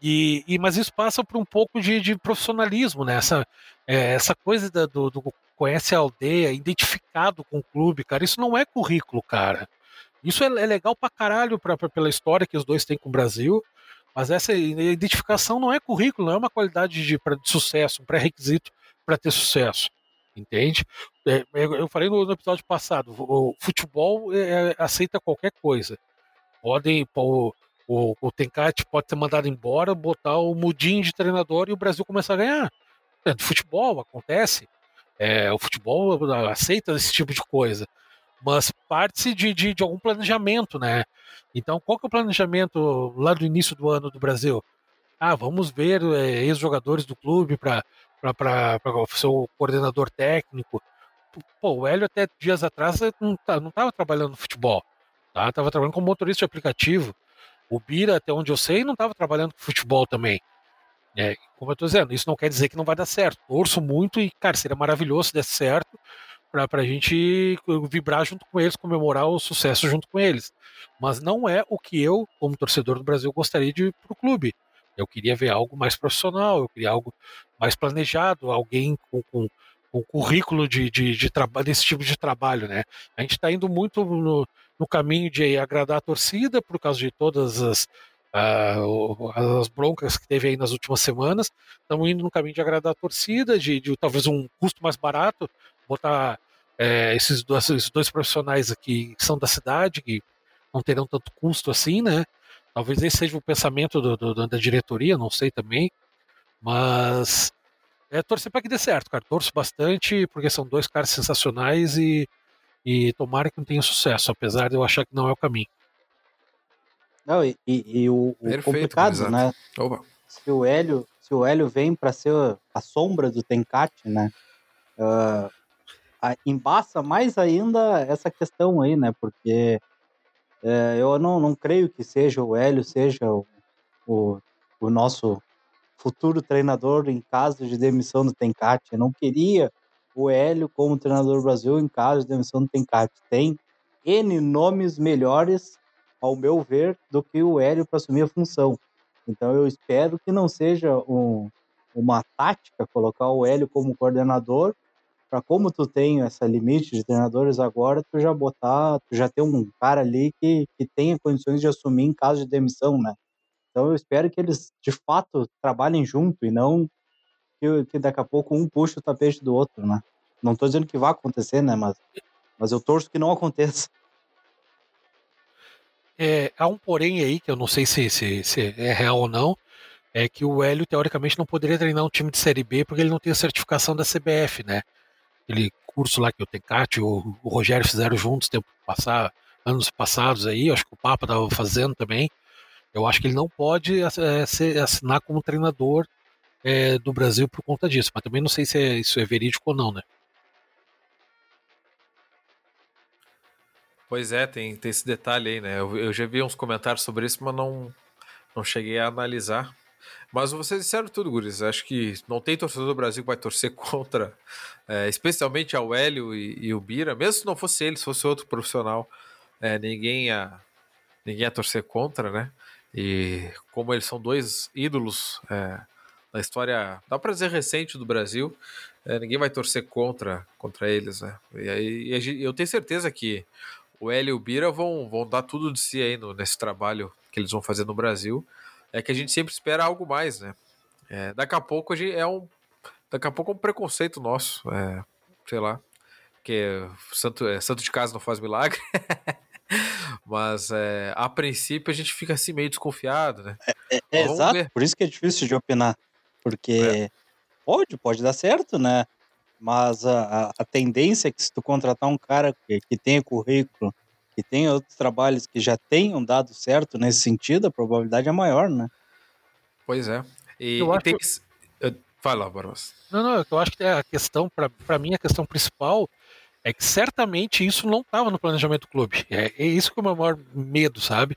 E, 0.00 0.44
e 0.46 0.58
mas 0.58 0.76
isso 0.76 0.92
passa 0.92 1.24
por 1.24 1.36
um 1.36 1.44
pouco 1.44 1.80
de, 1.80 2.00
de 2.00 2.16
profissionalismo, 2.16 3.04
né? 3.04 3.16
Essa, 3.16 3.46
é, 3.86 4.14
essa 4.14 4.34
coisa 4.34 4.70
da, 4.70 4.86
do, 4.86 5.10
do, 5.10 5.22
conhece 5.56 5.94
a 5.94 5.98
aldeia, 5.98 6.52
identificado 6.52 7.44
com 7.44 7.58
o 7.58 7.62
clube, 7.62 8.04
cara. 8.04 8.24
Isso 8.24 8.40
não 8.40 8.56
é 8.56 8.64
currículo, 8.64 9.22
cara. 9.22 9.68
Isso 10.22 10.44
é, 10.44 10.46
é 10.46 10.66
legal 10.66 10.94
pra 10.94 11.10
caralho 11.10 11.58
pra, 11.58 11.76
pra, 11.76 11.88
pela 11.88 12.08
história 12.08 12.46
que 12.46 12.56
os 12.56 12.64
dois 12.64 12.84
têm 12.84 12.96
com 12.96 13.08
o 13.08 13.12
Brasil, 13.12 13.62
mas 14.14 14.30
essa 14.30 14.52
identificação 14.52 15.58
não 15.60 15.72
é 15.72 15.80
currículo, 15.80 16.28
não 16.28 16.34
é 16.34 16.38
uma 16.38 16.50
qualidade 16.50 17.04
de, 17.04 17.18
pra, 17.18 17.34
de 17.34 17.48
sucesso, 17.48 18.02
um 18.02 18.04
pré-requisito 18.04 18.70
para 19.04 19.18
ter 19.18 19.30
sucesso. 19.30 19.90
Entende? 20.36 20.84
É, 21.28 21.44
é, 21.54 21.64
eu 21.64 21.88
falei 21.88 22.08
no, 22.08 22.30
episódio 22.32 22.64
passado, 22.64 23.14
o 23.18 23.54
futebol 23.60 24.32
é, 24.34 24.74
aceita 24.78 25.20
qualquer 25.20 25.52
coisa 25.62 25.98
podem 26.62 27.06
o, 27.14 27.54
o, 27.86 28.14
o 28.20 28.32
pode 28.90 29.08
ser 29.08 29.16
mandado 29.16 29.48
embora, 29.48 29.94
botar 29.94 30.36
o 30.38 30.54
mudinho 30.54 31.02
de 31.02 31.12
treinador 31.12 31.68
e 31.68 31.72
o 31.72 31.76
Brasil 31.76 32.04
começar 32.04 32.34
a 32.34 32.38
ganhar. 32.38 32.72
É, 33.24 33.34
futebol 33.38 34.00
acontece. 34.00 34.68
É, 35.18 35.52
o 35.52 35.58
futebol 35.58 36.18
aceita 36.48 36.92
esse 36.92 37.12
tipo 37.12 37.32
de 37.32 37.40
coisa. 37.40 37.86
Mas 38.44 38.70
parte 38.88 39.34
de, 39.34 39.52
de, 39.52 39.74
de, 39.74 39.82
algum 39.82 39.98
planejamento, 39.98 40.78
né? 40.78 41.04
Então, 41.54 41.80
qual 41.80 41.98
que 41.98 42.06
é 42.06 42.08
o 42.08 42.10
planejamento 42.10 43.12
lá 43.16 43.34
do 43.34 43.44
início 43.44 43.74
do 43.74 43.90
ano 43.90 44.10
do 44.10 44.20
Brasil? 44.20 44.62
Ah, 45.18 45.34
vamos 45.34 45.70
ver 45.70 46.02
é, 46.02 46.44
ex-jogadores 46.44 47.04
do 47.04 47.16
clube 47.16 47.56
para 47.56 47.82
ser 49.08 49.26
o 49.26 49.48
coordenador 49.58 50.08
técnico. 50.10 50.80
Pô, 51.60 51.72
o 51.72 51.86
Hélio 51.86 52.06
até 52.06 52.26
dias 52.38 52.62
atrás 52.62 53.00
não 53.20 53.36
tá, 53.36 53.92
trabalhando 53.92 54.30
no 54.30 54.36
futebol. 54.36 54.82
Tá? 55.32 55.50
Tava 55.52 55.70
trabalhando 55.70 55.94
como 55.94 56.06
motorista 56.06 56.40
de 56.40 56.44
aplicativo. 56.44 57.14
O 57.70 57.78
Bira, 57.80 58.16
até 58.16 58.32
onde 58.32 58.50
eu 58.50 58.56
sei, 58.56 58.84
não 58.84 58.94
estava 58.94 59.14
trabalhando 59.14 59.52
com 59.52 59.60
futebol 59.60 60.06
também. 60.06 60.40
É, 61.16 61.34
como 61.56 61.70
eu 61.70 61.74
estou 61.74 61.86
dizendo, 61.86 62.14
isso 62.14 62.28
não 62.28 62.36
quer 62.36 62.48
dizer 62.48 62.68
que 62.68 62.76
não 62.76 62.84
vai 62.84 62.96
dar 62.96 63.06
certo. 63.06 63.38
Torço 63.48 63.80
muito 63.80 64.20
e, 64.20 64.30
cara, 64.30 64.56
seria 64.56 64.76
maravilhoso 64.76 65.28
se 65.28 65.34
desse 65.34 65.50
certo 65.50 65.98
para 66.50 66.80
a 66.80 66.84
gente 66.84 67.58
vibrar 67.90 68.24
junto 68.24 68.46
com 68.46 68.58
eles, 68.58 68.76
comemorar 68.76 69.26
o 69.26 69.38
sucesso 69.38 69.88
junto 69.88 70.08
com 70.08 70.18
eles. 70.18 70.52
Mas 71.00 71.20
não 71.20 71.48
é 71.48 71.62
o 71.68 71.78
que 71.78 72.00
eu, 72.00 72.26
como 72.40 72.56
torcedor 72.56 72.98
do 72.98 73.04
Brasil, 73.04 73.32
gostaria 73.32 73.72
de 73.72 73.86
ir 73.86 73.92
para 73.92 74.12
o 74.12 74.16
clube. 74.16 74.54
Eu 74.96 75.06
queria 75.06 75.36
ver 75.36 75.50
algo 75.50 75.76
mais 75.76 75.96
profissional, 75.96 76.58
eu 76.58 76.68
queria 76.68 76.90
algo 76.90 77.14
mais 77.60 77.76
planejado, 77.76 78.50
alguém 78.50 78.98
com, 79.10 79.22
com, 79.30 79.48
com 79.90 80.02
currículo 80.02 80.68
de, 80.68 80.90
de, 80.90 81.16
de 81.16 81.30
desse 81.64 81.84
tipo 81.84 82.04
de 82.04 82.16
trabalho, 82.16 82.68
né? 82.68 82.84
A 83.16 83.22
gente 83.22 83.32
está 83.32 83.50
indo 83.50 83.68
muito 83.68 84.04
no, 84.04 84.46
no 84.78 84.86
caminho 84.86 85.30
de 85.30 85.56
agradar 85.56 85.98
a 85.98 86.00
torcida, 86.00 86.60
por 86.60 86.78
causa 86.78 86.98
de 86.98 87.10
todas 87.10 87.62
as, 87.62 87.88
uh, 88.34 89.60
as 89.60 89.68
broncas 89.68 90.16
que 90.16 90.28
teve 90.28 90.48
aí 90.48 90.56
nas 90.56 90.72
últimas 90.72 91.00
semanas. 91.00 91.50
Estamos 91.82 92.08
indo 92.08 92.22
no 92.22 92.30
caminho 92.30 92.54
de 92.54 92.60
agradar 92.60 92.92
a 92.92 93.00
torcida, 93.00 93.58
de, 93.58 93.80
de 93.80 93.96
talvez 93.96 94.26
um 94.26 94.48
custo 94.60 94.82
mais 94.82 94.96
barato, 94.96 95.48
botar 95.88 96.38
é, 96.78 97.14
esses, 97.16 97.42
dois, 97.42 97.68
esses 97.70 97.90
dois 97.90 98.10
profissionais 98.10 98.70
aqui 98.70 99.14
que 99.16 99.24
são 99.24 99.38
da 99.38 99.46
cidade, 99.46 100.02
que 100.02 100.22
não 100.72 100.82
terão 100.82 101.06
tanto 101.06 101.32
custo 101.32 101.70
assim, 101.70 102.02
né? 102.02 102.24
Talvez 102.74 103.02
esse 103.02 103.16
seja 103.16 103.36
o 103.36 103.42
pensamento 103.42 104.00
do, 104.00 104.16
do, 104.16 104.46
da 104.46 104.58
diretoria, 104.58 105.18
não 105.18 105.30
sei 105.30 105.50
também. 105.50 105.90
Mas 106.60 107.52
é 108.10 108.22
torcer 108.22 108.50
para 108.50 108.62
que 108.62 108.68
dê 108.68 108.78
certo, 108.78 109.10
cara. 109.10 109.24
Torço 109.28 109.50
bastante, 109.54 110.26
porque 110.28 110.50
são 110.50 110.66
dois 110.66 110.86
caras 110.86 111.10
sensacionais 111.10 111.96
e 111.96 112.28
e 112.84 113.12
tomara 113.12 113.50
que 113.50 113.58
não 113.58 113.64
tenha 113.66 113.82
sucesso, 113.82 114.30
apesar 114.30 114.70
de 114.70 114.76
eu 114.76 114.82
achar 114.82 115.04
que 115.04 115.14
não 115.14 115.28
é 115.28 115.32
o 115.32 115.36
caminho. 115.36 115.66
Não, 117.26 117.44
e, 117.44 117.54
e, 117.66 118.04
e 118.04 118.10
o, 118.10 118.34
o 118.40 118.62
complicado, 118.62 119.28
né? 119.30 119.52
Opa. 119.76 120.00
Se 120.26 120.50
o 120.50 120.64
Hélio, 120.64 121.06
se 121.20 121.34
o 121.34 121.44
Hélio 121.44 121.68
vem 121.68 121.94
para 121.94 122.12
ser 122.12 122.32
a 122.74 122.80
sombra 122.80 123.30
do 123.30 123.42
Tencate, 123.42 124.08
né? 124.08 124.32
Uh, 124.98 125.50
embaça 126.46 127.02
mais 127.02 127.36
ainda 127.36 128.00
essa 128.00 128.30
questão 128.30 128.80
aí, 128.80 128.96
né? 128.96 129.12
Porque 129.20 129.78
uh, 130.62 130.96
eu 130.98 131.18
não, 131.18 131.38
não 131.38 131.54
creio 131.54 131.90
que 131.90 132.02
seja 132.02 132.42
o 132.42 132.56
Hélio, 132.56 132.82
seja 132.82 133.30
o, 133.30 133.46
o, 134.06 134.40
o 134.80 134.88
nosso 134.88 135.42
futuro 135.98 136.40
treinador 136.40 137.08
em 137.08 137.20
caso 137.30 137.66
de 137.66 137.76
demissão 137.76 138.24
do 138.24 138.32
Tencate. 138.32 138.92
Eu 138.92 138.98
não 138.98 139.12
queria 139.12 139.70
o 140.14 140.30
Hélio 140.30 140.68
como 140.68 140.98
treinador 140.98 141.36
do 141.36 141.42
Brasil 141.42 141.78
em 141.78 141.88
caso 141.88 142.22
de 142.22 142.28
demissão 142.28 142.62
do 142.62 142.68
Tencate. 142.68 143.14
Tem 143.28 143.58
N 144.04 144.40
nomes 144.40 144.98
melhores, 144.98 145.78
ao 146.20 146.34
meu 146.34 146.62
ver, 146.62 146.98
do 147.10 147.22
que 147.22 147.42
o 147.42 147.60
Hélio 147.60 147.86
para 147.86 147.98
assumir 147.98 148.22
a 148.22 148.28
função. 148.28 148.78
Então 149.26 149.52
eu 149.52 149.66
espero 149.66 150.18
que 150.18 150.32
não 150.32 150.48
seja 150.48 150.96
um, 151.08 151.48
uma 151.94 152.22
tática 152.36 152.86
colocar 152.92 153.28
o 153.28 153.44
Hélio 153.44 153.68
como 153.68 153.96
coordenador, 153.96 154.74
para 155.30 155.42
como 155.42 155.70
tu 155.70 155.86
tem 155.86 156.22
essa 156.22 156.46
limite 156.46 156.96
de 156.96 157.04
treinadores 157.04 157.58
agora, 157.58 158.02
tu 158.10 158.18
já 158.18 158.32
botar, 158.32 158.98
tu 159.00 159.14
já 159.14 159.28
ter 159.28 159.42
um 159.42 159.68
cara 159.78 160.00
ali 160.00 160.32
que, 160.40 160.66
que 160.78 160.86
tenha 160.96 161.18
condições 161.18 161.60
de 161.60 161.66
assumir 161.66 162.04
em 162.04 162.14
caso 162.14 162.44
de 162.44 162.50
demissão, 162.50 162.96
né? 162.96 163.14
Então 163.78 163.90
eu 163.90 163.94
espero 163.94 164.28
que 164.28 164.40
eles 164.40 164.72
de 164.82 164.90
fato 164.90 165.48
trabalhem 165.62 166.04
junto 166.04 166.44
e 166.44 166.50
não 166.50 166.90
que, 167.60 167.84
que 167.84 167.98
daqui 168.00 168.18
a 168.18 168.24
pouco 168.24 168.56
um 168.56 168.68
puxa 168.68 168.98
o 168.98 169.02
tapete 169.02 169.44
do 169.44 169.54
outro, 169.54 169.86
né? 169.86 170.02
Não 170.42 170.54
estou 170.54 170.66
dizendo 170.66 170.84
que 170.84 170.98
vai 170.98 171.12
acontecer, 171.12 171.62
né? 171.62 171.76
Mas, 171.76 171.96
mas 172.58 172.72
eu 172.72 172.80
torço 172.80 173.08
que 173.08 173.20
não 173.20 173.30
aconteça. 173.30 173.88
É, 176.18 176.52
há 176.58 176.66
um 176.66 176.76
porém 176.76 177.22
aí, 177.22 177.38
que 177.38 177.48
eu 177.48 177.54
não 177.54 177.68
sei 177.68 177.86
se, 177.86 178.10
se, 178.10 178.42
se, 178.42 178.74
é 178.76 178.92
real 178.92 179.16
ou 179.16 179.28
não, 179.28 179.56
é 180.12 180.28
que 180.28 180.44
o 180.44 180.60
Hélio, 180.60 180.84
teoricamente, 180.84 181.38
não 181.38 181.46
poderia 181.46 181.78
treinar 181.78 182.04
um 182.04 182.10
time 182.10 182.32
de 182.32 182.38
Série 182.38 182.64
B 182.64 182.84
porque 182.84 183.00
ele 183.00 183.10
não 183.10 183.20
tem 183.20 183.30
a 183.30 183.36
certificação 183.36 183.94
da 183.94 184.02
CBF, 184.02 184.64
né? 184.66 184.82
Aquele 185.44 185.70
curso 185.86 186.20
lá 186.20 186.32
que 186.32 186.42
o 186.42 186.46
Tecate 186.46 186.98
e 186.98 187.02
o, 187.02 187.36
o 187.44 187.48
Rogério 187.48 187.86
fizeram 187.86 188.16
juntos 188.16 188.48
tempo 188.48 188.66
passar, 188.84 189.32
anos 189.64 189.88
passados 189.88 190.48
aí, 190.48 190.68
acho 190.68 190.84
que 190.84 190.94
o 190.94 190.98
Papa 191.00 191.26
estava 191.26 191.48
fazendo 191.48 191.94
também. 191.94 192.28
Eu 192.98 193.06
acho 193.06 193.20
que 193.20 193.28
ele 193.28 193.34
não 193.34 193.48
pode 193.48 194.00
é, 194.02 194.42
assinar 194.82 195.20
como 195.20 195.40
treinador 195.40 196.06
é, 196.64 196.98
do 196.98 197.12
Brasil 197.12 197.48
por 197.48 197.62
conta 197.62 197.88
disso, 197.88 198.10
mas 198.12 198.22
também 198.22 198.42
não 198.42 198.48
sei 198.48 198.66
se 198.66 198.76
é, 198.76 198.94
isso 198.94 199.20
é 199.20 199.24
verídico 199.24 199.70
ou 199.70 199.76
não, 199.76 199.92
né? 199.92 200.02
Pois 204.08 204.32
é, 204.32 204.46
tem, 204.46 204.74
tem 204.74 204.90
esse 204.90 205.06
detalhe 205.06 205.50
aí, 205.50 205.60
né? 205.60 205.78
Eu, 205.78 205.96
eu 205.96 206.12
já 206.12 206.26
vi 206.26 206.42
uns 206.42 206.56
comentários 206.56 207.02
sobre 207.04 207.24
isso, 207.24 207.44
mas 207.44 207.54
não, 207.54 207.94
não 208.56 208.64
cheguei 208.64 208.98
a 208.98 209.06
analisar. 209.06 209.72
Mas 210.32 210.50
vocês 210.50 210.82
disseram 210.82 211.06
tudo, 211.06 211.30
Guris. 211.30 211.62
Acho 211.62 211.84
que 211.84 212.14
não 212.26 212.40
tem 212.40 212.56
torcedor 212.56 212.88
do 212.88 212.94
Brasil 212.94 213.22
que 213.22 213.28
vai 213.28 213.36
torcer 213.36 213.70
contra, 213.76 214.36
é, 214.88 215.08
especialmente 215.08 215.76
ao 215.76 215.94
Hélio 215.94 216.34
e, 216.34 216.66
e, 216.66 216.74
o 216.74 216.80
Bira. 216.80 217.14
Mesmo 217.14 217.32
se 217.34 217.46
não 217.46 217.54
fosse 217.54 217.84
ele, 217.84 217.96
se 217.96 218.04
fosse 218.04 218.26
outro 218.26 218.46
profissional, 218.46 219.08
é, 219.60 219.78
ninguém, 219.78 220.26
ia, 220.26 220.52
ninguém 221.24 221.42
ia 221.42 221.50
torcer 221.50 221.84
contra, 221.84 222.32
né? 222.32 222.50
E 222.94 223.50
como 223.72 223.92
eles 223.92 224.04
são 224.04 224.20
dois 224.20 224.70
ídolos 224.74 225.40
é, 225.50 225.80
na 226.32 226.40
história, 226.40 227.02
dá 227.08 227.18
pra 227.18 227.32
dizer, 227.32 227.50
recente 227.50 227.98
do 227.98 228.06
Brasil, 228.06 228.56
é, 229.04 229.18
ninguém 229.18 229.38
vai 229.38 229.50
torcer 229.50 229.86
contra, 229.86 230.46
contra 230.56 230.88
eles, 230.88 231.20
né? 231.20 231.38
E 231.54 231.68
aí 232.14 232.42
eu 232.42 232.52
tenho 232.52 232.66
certeza 232.66 233.10
que 233.10 233.44
o 234.00 234.10
Hélio 234.10 234.32
e 234.32 234.34
o 234.34 234.38
Bira 234.38 234.70
vão, 234.70 235.08
vão 235.08 235.26
dar 235.26 235.42
tudo 235.42 235.72
de 235.72 235.80
si 235.80 236.00
aí 236.00 236.16
no, 236.16 236.32
nesse 236.32 236.56
trabalho 236.56 237.12
que 237.32 237.40
eles 237.40 237.50
vão 237.50 237.62
fazer 237.62 237.84
no 237.84 237.94
Brasil. 237.94 238.46
É 238.92 239.02
que 239.02 239.12
a 239.12 239.14
gente 239.14 239.32
sempre 239.32 239.52
espera 239.52 239.84
algo 239.84 240.06
mais, 240.06 240.40
né? 240.40 240.54
É, 241.10 241.32
daqui 241.34 241.54
a 241.54 241.60
pouco 241.60 241.92
a 241.92 241.96
gente 241.96 242.14
é 242.14 242.26
um. 242.26 242.46
Daqui 243.10 243.26
a 243.26 243.30
pouco 243.30 243.52
é 243.52 243.54
um 243.54 243.58
preconceito 243.58 244.20
nosso. 244.20 244.68
É, 244.70 245.04
sei 245.46 245.58
lá. 245.58 245.80
Porque 246.34 246.88
santo, 247.12 247.46
é, 247.46 247.60
santo 247.60 247.82
de 247.82 247.90
casa 247.90 248.12
não 248.12 248.20
faz 248.20 248.40
milagre. 248.40 248.78
Mas 250.26 250.70
é, 250.70 251.12
a 251.16 251.28
princípio 251.28 251.90
a 251.90 251.94
gente 251.94 252.12
fica 252.12 252.34
assim 252.34 252.52
meio 252.52 252.68
desconfiado, 252.68 253.42
né? 253.42 253.56
É, 253.90 253.96
é, 253.96 254.00
é 254.12 254.22
exato, 254.24 254.54
ver. 254.54 254.70
por 254.70 254.82
isso 254.82 254.96
que 254.96 255.04
é 255.04 255.06
difícil 255.06 255.48
de 255.48 255.54
opinar. 255.54 255.96
Porque 256.42 256.72
é. 256.72 257.10
pode, 257.64 257.96
pode 257.96 258.22
dar 258.22 258.32
certo, 258.32 258.78
né? 258.78 259.04
Mas 259.60 260.06
a, 260.06 260.52
a, 260.56 260.64
tendência 260.64 261.28
é 261.28 261.32
que 261.32 261.42
se 261.42 261.52
tu 261.52 261.60
contratar 261.60 262.08
um 262.08 262.16
cara 262.16 262.54
que, 262.66 262.80
que 262.88 262.96
tenha 262.96 263.22
currículo, 263.22 263.92
que 264.34 264.42
tenha 264.42 264.72
outros 264.72 264.94
trabalhos 264.94 265.46
que 265.46 265.58
já 265.58 265.76
tenham 265.76 266.24
dado 266.24 266.54
certo 266.54 266.96
nesse 266.96 267.20
sentido, 267.20 267.66
a 267.66 267.70
probabilidade 267.70 268.28
é 268.28 268.32
maior, 268.32 268.68
né? 268.68 268.88
Pois 269.84 270.06
é. 270.06 270.24
E, 270.60 270.78
eu 270.78 270.94
e 270.94 270.98
tem 271.00 271.16
que... 271.16 271.26
Fala, 272.20 272.50
Barros. 272.50 272.92
Não, 273.10 273.22
não, 273.22 273.44
eu 273.48 273.58
acho 273.58 273.72
que 273.72 273.84
a 273.84 274.02
questão, 274.02 274.50
para 274.86 274.98
mim, 274.98 275.14
a 275.14 275.18
questão 275.18 275.46
principal 275.46 276.08
é 276.68 276.72
que 276.74 276.84
certamente 276.84 277.64
isso 277.64 277.88
não 277.88 278.02
estava 278.02 278.30
no 278.30 278.38
planejamento 278.38 278.82
do 278.82 278.88
clube. 278.88 279.24
É, 279.30 279.46
é, 279.58 279.66
isso 279.66 279.90
que 279.90 279.98
é 279.98 280.02
o 280.02 280.04
meu 280.04 280.14
maior 280.14 280.38
medo, 280.54 281.00
sabe? 281.00 281.34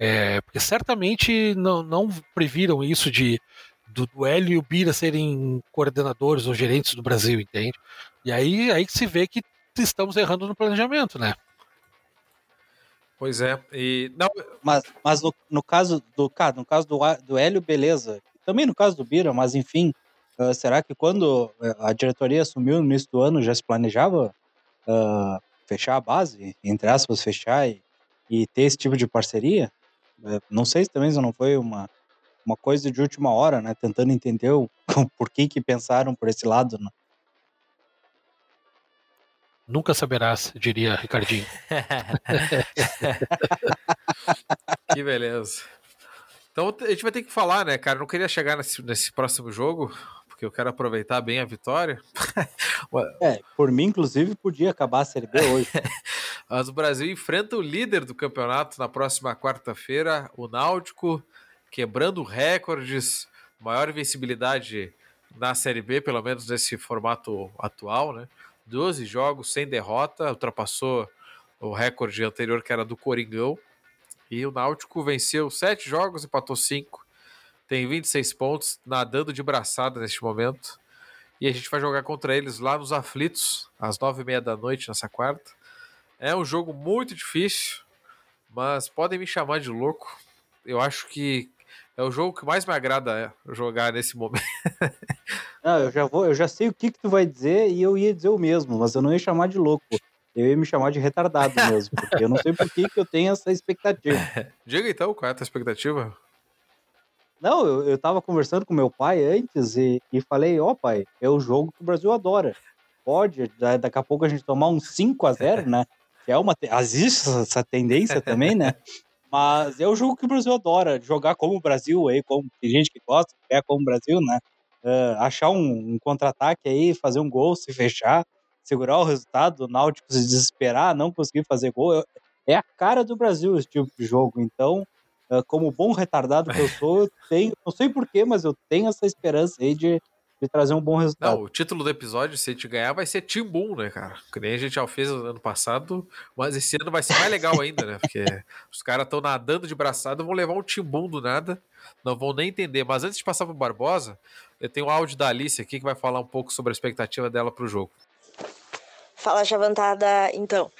É, 0.00 0.40
porque 0.40 0.58
certamente 0.58 1.54
não, 1.54 1.80
não 1.84 2.08
previram 2.34 2.82
isso 2.82 3.08
de 3.08 3.40
do, 3.86 4.04
do 4.08 4.26
Hélio 4.26 4.54
e 4.54 4.58
o 4.58 4.62
Bira 4.62 4.92
serem 4.92 5.62
coordenadores 5.70 6.48
ou 6.48 6.54
gerentes 6.54 6.96
do 6.96 7.02
Brasil, 7.02 7.38
entende? 7.38 7.78
E 8.24 8.32
aí, 8.32 8.72
aí 8.72 8.84
se 8.88 9.06
vê 9.06 9.28
que 9.28 9.42
estamos 9.78 10.16
errando 10.16 10.48
no 10.48 10.56
planejamento, 10.56 11.20
né? 11.20 11.34
Pois 13.16 13.40
é. 13.40 13.62
E 13.72 14.10
não... 14.16 14.28
Mas, 14.60 14.82
mas 15.04 15.22
no, 15.22 15.32
no 15.48 15.62
caso 15.62 16.02
do 16.16 16.32
no 16.56 16.64
caso 16.66 16.88
do, 16.88 16.98
do 17.24 17.38
Hélio, 17.38 17.60
beleza. 17.60 18.20
Também 18.44 18.66
no 18.66 18.74
caso 18.74 18.96
do 18.96 19.04
Bira, 19.04 19.32
mas 19.32 19.54
enfim, 19.54 19.92
uh, 20.36 20.52
será 20.52 20.82
que 20.82 20.96
quando 20.96 21.48
eh, 21.62 21.76
a 21.78 21.92
diretoria 21.92 22.42
assumiu 22.42 22.80
no 22.80 22.84
início 22.84 23.08
do 23.12 23.20
ano 23.20 23.40
já 23.40 23.54
se 23.54 23.62
planejava 23.62 24.34
uh, 24.86 25.40
fechar 25.66 25.96
a 25.96 26.00
base, 26.00 26.56
entre 26.62 26.88
aspas, 26.88 27.22
fechar 27.22 27.68
e, 27.68 27.82
e 28.28 28.46
ter 28.46 28.62
esse 28.62 28.76
tipo 28.76 28.96
de 28.96 29.06
parceria? 29.06 29.72
Uh, 30.20 30.40
não 30.50 30.64
sei 30.64 30.84
se 30.84 30.90
também 30.90 31.12
não 31.12 31.32
foi 31.32 31.56
uma, 31.56 31.88
uma 32.44 32.56
coisa 32.56 32.90
de 32.90 33.00
última 33.00 33.32
hora, 33.32 33.62
né? 33.62 33.74
Tentando 33.74 34.12
entender 34.12 34.50
o, 34.50 34.68
por 35.16 35.30
que 35.30 35.48
que 35.48 35.60
pensaram 35.60 36.14
por 36.14 36.28
esse 36.28 36.46
lado, 36.46 36.78
né? 36.78 36.90
Nunca 39.66 39.94
saberás, 39.94 40.52
diria 40.54 40.94
Ricardinho. 40.94 41.46
que 44.92 45.02
beleza. 45.02 45.62
Então 46.52 46.76
a 46.82 46.90
gente 46.90 47.02
vai 47.02 47.10
ter 47.10 47.22
que 47.22 47.32
falar, 47.32 47.64
né, 47.64 47.78
cara? 47.78 47.96
Eu 47.96 48.00
não 48.00 48.06
queria 48.06 48.28
chegar 48.28 48.58
nesse, 48.58 48.82
nesse 48.82 49.10
próximo 49.10 49.50
jogo, 49.50 49.90
porque 50.34 50.44
eu 50.44 50.50
quero 50.50 50.68
aproveitar 50.68 51.20
bem 51.20 51.38
a 51.38 51.44
vitória. 51.44 52.00
é, 53.22 53.40
por 53.56 53.70
mim, 53.70 53.84
inclusive, 53.84 54.34
podia 54.34 54.70
acabar 54.70 55.00
a 55.00 55.04
Série 55.04 55.28
B 55.28 55.40
hoje. 55.40 55.68
Mas 56.50 56.68
o 56.68 56.72
Brasil 56.72 57.08
enfrenta 57.08 57.56
o 57.56 57.62
líder 57.62 58.04
do 58.04 58.16
campeonato 58.16 58.76
na 58.78 58.88
próxima 58.88 59.34
quarta-feira, 59.36 60.28
o 60.36 60.48
Náutico, 60.48 61.22
quebrando 61.70 62.24
recordes, 62.24 63.28
maior 63.60 63.88
invencibilidade 63.88 64.92
na 65.36 65.54
Série 65.54 65.80
B, 65.80 66.00
pelo 66.00 66.20
menos 66.20 66.48
nesse 66.48 66.76
formato 66.76 67.48
atual, 67.56 68.12
né? 68.12 68.28
12 68.66 69.06
jogos 69.06 69.52
sem 69.52 69.68
derrota, 69.68 70.30
ultrapassou 70.30 71.08
o 71.60 71.72
recorde 71.72 72.24
anterior 72.24 72.60
que 72.60 72.72
era 72.72 72.84
do 72.84 72.96
Coringão. 72.96 73.56
E 74.28 74.44
o 74.44 74.50
Náutico 74.50 75.04
venceu 75.04 75.48
7 75.48 75.88
jogos, 75.88 76.24
empatou 76.24 76.56
5, 76.56 77.03
tem 77.68 77.86
26 77.86 78.32
pontos, 78.34 78.78
nadando 78.86 79.32
de 79.32 79.42
braçada 79.42 80.00
neste 80.00 80.22
momento. 80.22 80.78
E 81.40 81.48
a 81.48 81.52
gente 81.52 81.68
vai 81.70 81.80
jogar 81.80 82.02
contra 82.02 82.36
eles 82.36 82.58
lá 82.58 82.78
nos 82.78 82.92
Aflitos, 82.92 83.68
às 83.78 83.98
9h30 83.98 84.40
da 84.40 84.56
noite, 84.56 84.88
nessa 84.88 85.08
quarta. 85.08 85.50
É 86.18 86.34
um 86.34 86.44
jogo 86.44 86.72
muito 86.72 87.14
difícil, 87.14 87.80
mas 88.48 88.88
podem 88.88 89.18
me 89.18 89.26
chamar 89.26 89.60
de 89.60 89.68
louco. 89.68 90.18
Eu 90.64 90.80
acho 90.80 91.06
que 91.08 91.50
é 91.96 92.02
o 92.02 92.10
jogo 92.10 92.38
que 92.38 92.44
mais 92.44 92.66
me 92.66 92.72
agrada 92.72 93.12
é, 93.18 93.52
jogar 93.54 93.92
nesse 93.92 94.16
momento. 94.16 94.42
Não, 95.62 95.78
eu 95.78 95.90
já 95.90 96.06
vou, 96.06 96.26
eu 96.26 96.34
já 96.34 96.48
sei 96.48 96.68
o 96.68 96.74
que, 96.74 96.90
que 96.90 96.98
tu 96.98 97.08
vai 97.08 97.24
dizer 97.24 97.70
e 97.70 97.80
eu 97.80 97.96
ia 97.96 98.12
dizer 98.12 98.28
o 98.28 98.38
mesmo, 98.38 98.78
mas 98.78 98.94
eu 98.94 99.00
não 99.00 99.10
ia 99.10 99.18
chamar 99.18 99.48
de 99.48 99.56
louco. 99.56 99.84
Eu 100.36 100.46
ia 100.46 100.56
me 100.56 100.66
chamar 100.66 100.90
de 100.90 100.98
retardado 100.98 101.54
mesmo, 101.70 101.96
porque 101.96 102.22
eu 102.22 102.28
não 102.28 102.36
sei 102.36 102.52
por 102.52 102.68
que, 102.70 102.86
que 102.86 103.00
eu 103.00 103.06
tenho 103.06 103.32
essa 103.32 103.50
expectativa. 103.50 104.18
Diga 104.66 104.88
então, 104.90 105.14
qual 105.14 105.28
é 105.28 105.32
a 105.32 105.34
tua 105.34 105.44
expectativa? 105.44 106.14
Não, 107.44 107.66
eu, 107.66 107.86
eu 107.90 107.98
tava 107.98 108.22
conversando 108.22 108.64
com 108.64 108.72
meu 108.72 108.90
pai 108.90 109.22
antes 109.22 109.76
e, 109.76 110.00
e 110.10 110.18
falei, 110.22 110.58
ó 110.58 110.70
oh, 110.70 110.74
pai, 110.74 111.04
é 111.20 111.28
o 111.28 111.38
jogo 111.38 111.70
que 111.72 111.82
o 111.82 111.84
Brasil 111.84 112.10
adora. 112.10 112.56
Pode, 113.04 113.52
daqui 113.78 113.98
a 113.98 114.02
pouco 114.02 114.24
a 114.24 114.28
gente 114.30 114.42
tomar 114.42 114.68
um 114.68 114.80
5 114.80 115.26
a 115.26 115.32
0 115.34 115.68
né? 115.68 115.84
Que 116.24 116.32
é 116.32 116.38
uma. 116.38 116.54
Existe 116.80 117.28
essa 117.28 117.62
tendência 117.62 118.22
também, 118.22 118.54
né? 118.54 118.72
Mas 119.30 119.78
é 119.78 119.86
o 119.86 119.94
jogo 119.94 120.16
que 120.16 120.24
o 120.24 120.28
Brasil 120.28 120.54
adora, 120.54 120.98
jogar 120.98 121.34
como 121.34 121.54
o 121.54 121.60
Brasil 121.60 122.08
aí, 122.08 122.22
como 122.22 122.48
tem 122.62 122.70
gente 122.70 122.90
que 122.90 122.98
gosta, 123.06 123.34
é 123.50 123.60
como 123.60 123.82
o 123.82 123.84
Brasil, 123.84 124.20
né? 124.22 124.38
Uh, 124.82 125.20
achar 125.20 125.50
um, 125.50 125.94
um 125.94 125.98
contra-ataque 126.02 126.66
aí, 126.66 126.94
fazer 126.94 127.20
um 127.20 127.28
gol, 127.28 127.54
se 127.54 127.74
fechar, 127.74 128.24
segurar 128.62 128.96
o 128.96 129.04
resultado, 129.04 129.64
o 129.64 129.68
Náutico 129.68 130.10
se 130.10 130.20
desesperar, 130.20 130.94
não 130.94 131.12
conseguir 131.12 131.44
fazer 131.46 131.72
gol. 131.72 132.02
É 132.46 132.56
a 132.56 132.62
cara 132.62 133.04
do 133.04 133.14
Brasil 133.14 133.58
esse 133.58 133.68
tipo 133.68 133.90
de 133.98 134.06
jogo. 134.06 134.40
Então, 134.40 134.86
como 135.46 135.70
bom 135.70 135.92
retardado 135.92 136.50
que 136.50 136.60
eu 136.60 136.68
sou, 136.68 137.00
eu 137.00 137.10
tenho, 137.28 137.52
não 137.64 137.72
sei 137.72 137.88
porquê, 137.88 138.24
mas 138.24 138.44
eu 138.44 138.54
tenho 138.68 138.88
essa 138.88 139.06
esperança 139.06 139.56
aí 139.60 139.74
de, 139.74 140.00
de 140.40 140.48
trazer 140.48 140.74
um 140.74 140.80
bom 140.80 140.96
resultado. 140.96 141.36
Não, 141.36 141.42
o 141.44 141.48
título 141.48 141.82
do 141.82 141.90
episódio, 141.90 142.36
se 142.36 142.50
a 142.50 142.52
gente 142.52 142.68
ganhar, 142.68 142.92
vai 142.92 143.06
ser 143.06 143.22
Timbum, 143.22 143.74
né, 143.74 143.90
cara? 143.90 144.16
Que 144.32 144.38
nem 144.38 144.54
a 144.54 144.58
gente 144.58 144.74
já 144.74 144.86
fez 144.86 145.08
no 145.10 145.24
ano 145.24 145.40
passado, 145.40 146.06
mas 146.36 146.54
esse 146.56 146.76
ano 146.80 146.90
vai 146.90 147.02
ser 147.02 147.14
mais 147.14 147.30
legal 147.30 147.60
ainda, 147.60 147.84
né? 147.84 147.98
Porque 147.98 148.24
os 148.70 148.82
caras 148.82 149.06
estão 149.06 149.20
nadando 149.20 149.66
de 149.66 149.74
braçada, 149.74 150.22
vão 150.22 150.34
levar 150.34 150.52
um 150.52 150.62
Timbum 150.62 151.08
do 151.08 151.20
nada, 151.20 151.60
não 152.04 152.16
vão 152.16 152.32
nem 152.32 152.48
entender. 152.48 152.84
Mas 152.84 153.04
antes 153.04 153.18
de 153.18 153.24
passar 153.24 153.46
pro 153.46 153.54
Barbosa, 153.54 154.18
eu 154.60 154.68
tenho 154.68 154.86
um 154.86 154.90
áudio 154.90 155.16
da 155.16 155.28
Alice 155.28 155.60
aqui 155.60 155.78
que 155.78 155.84
vai 155.84 155.94
falar 155.94 156.20
um 156.20 156.26
pouco 156.26 156.52
sobre 156.52 156.70
a 156.70 156.74
expectativa 156.74 157.30
dela 157.30 157.50
pro 157.50 157.66
jogo. 157.66 157.90
Fala, 159.14 159.44
Chavantada. 159.44 160.30
Então, 160.34 160.70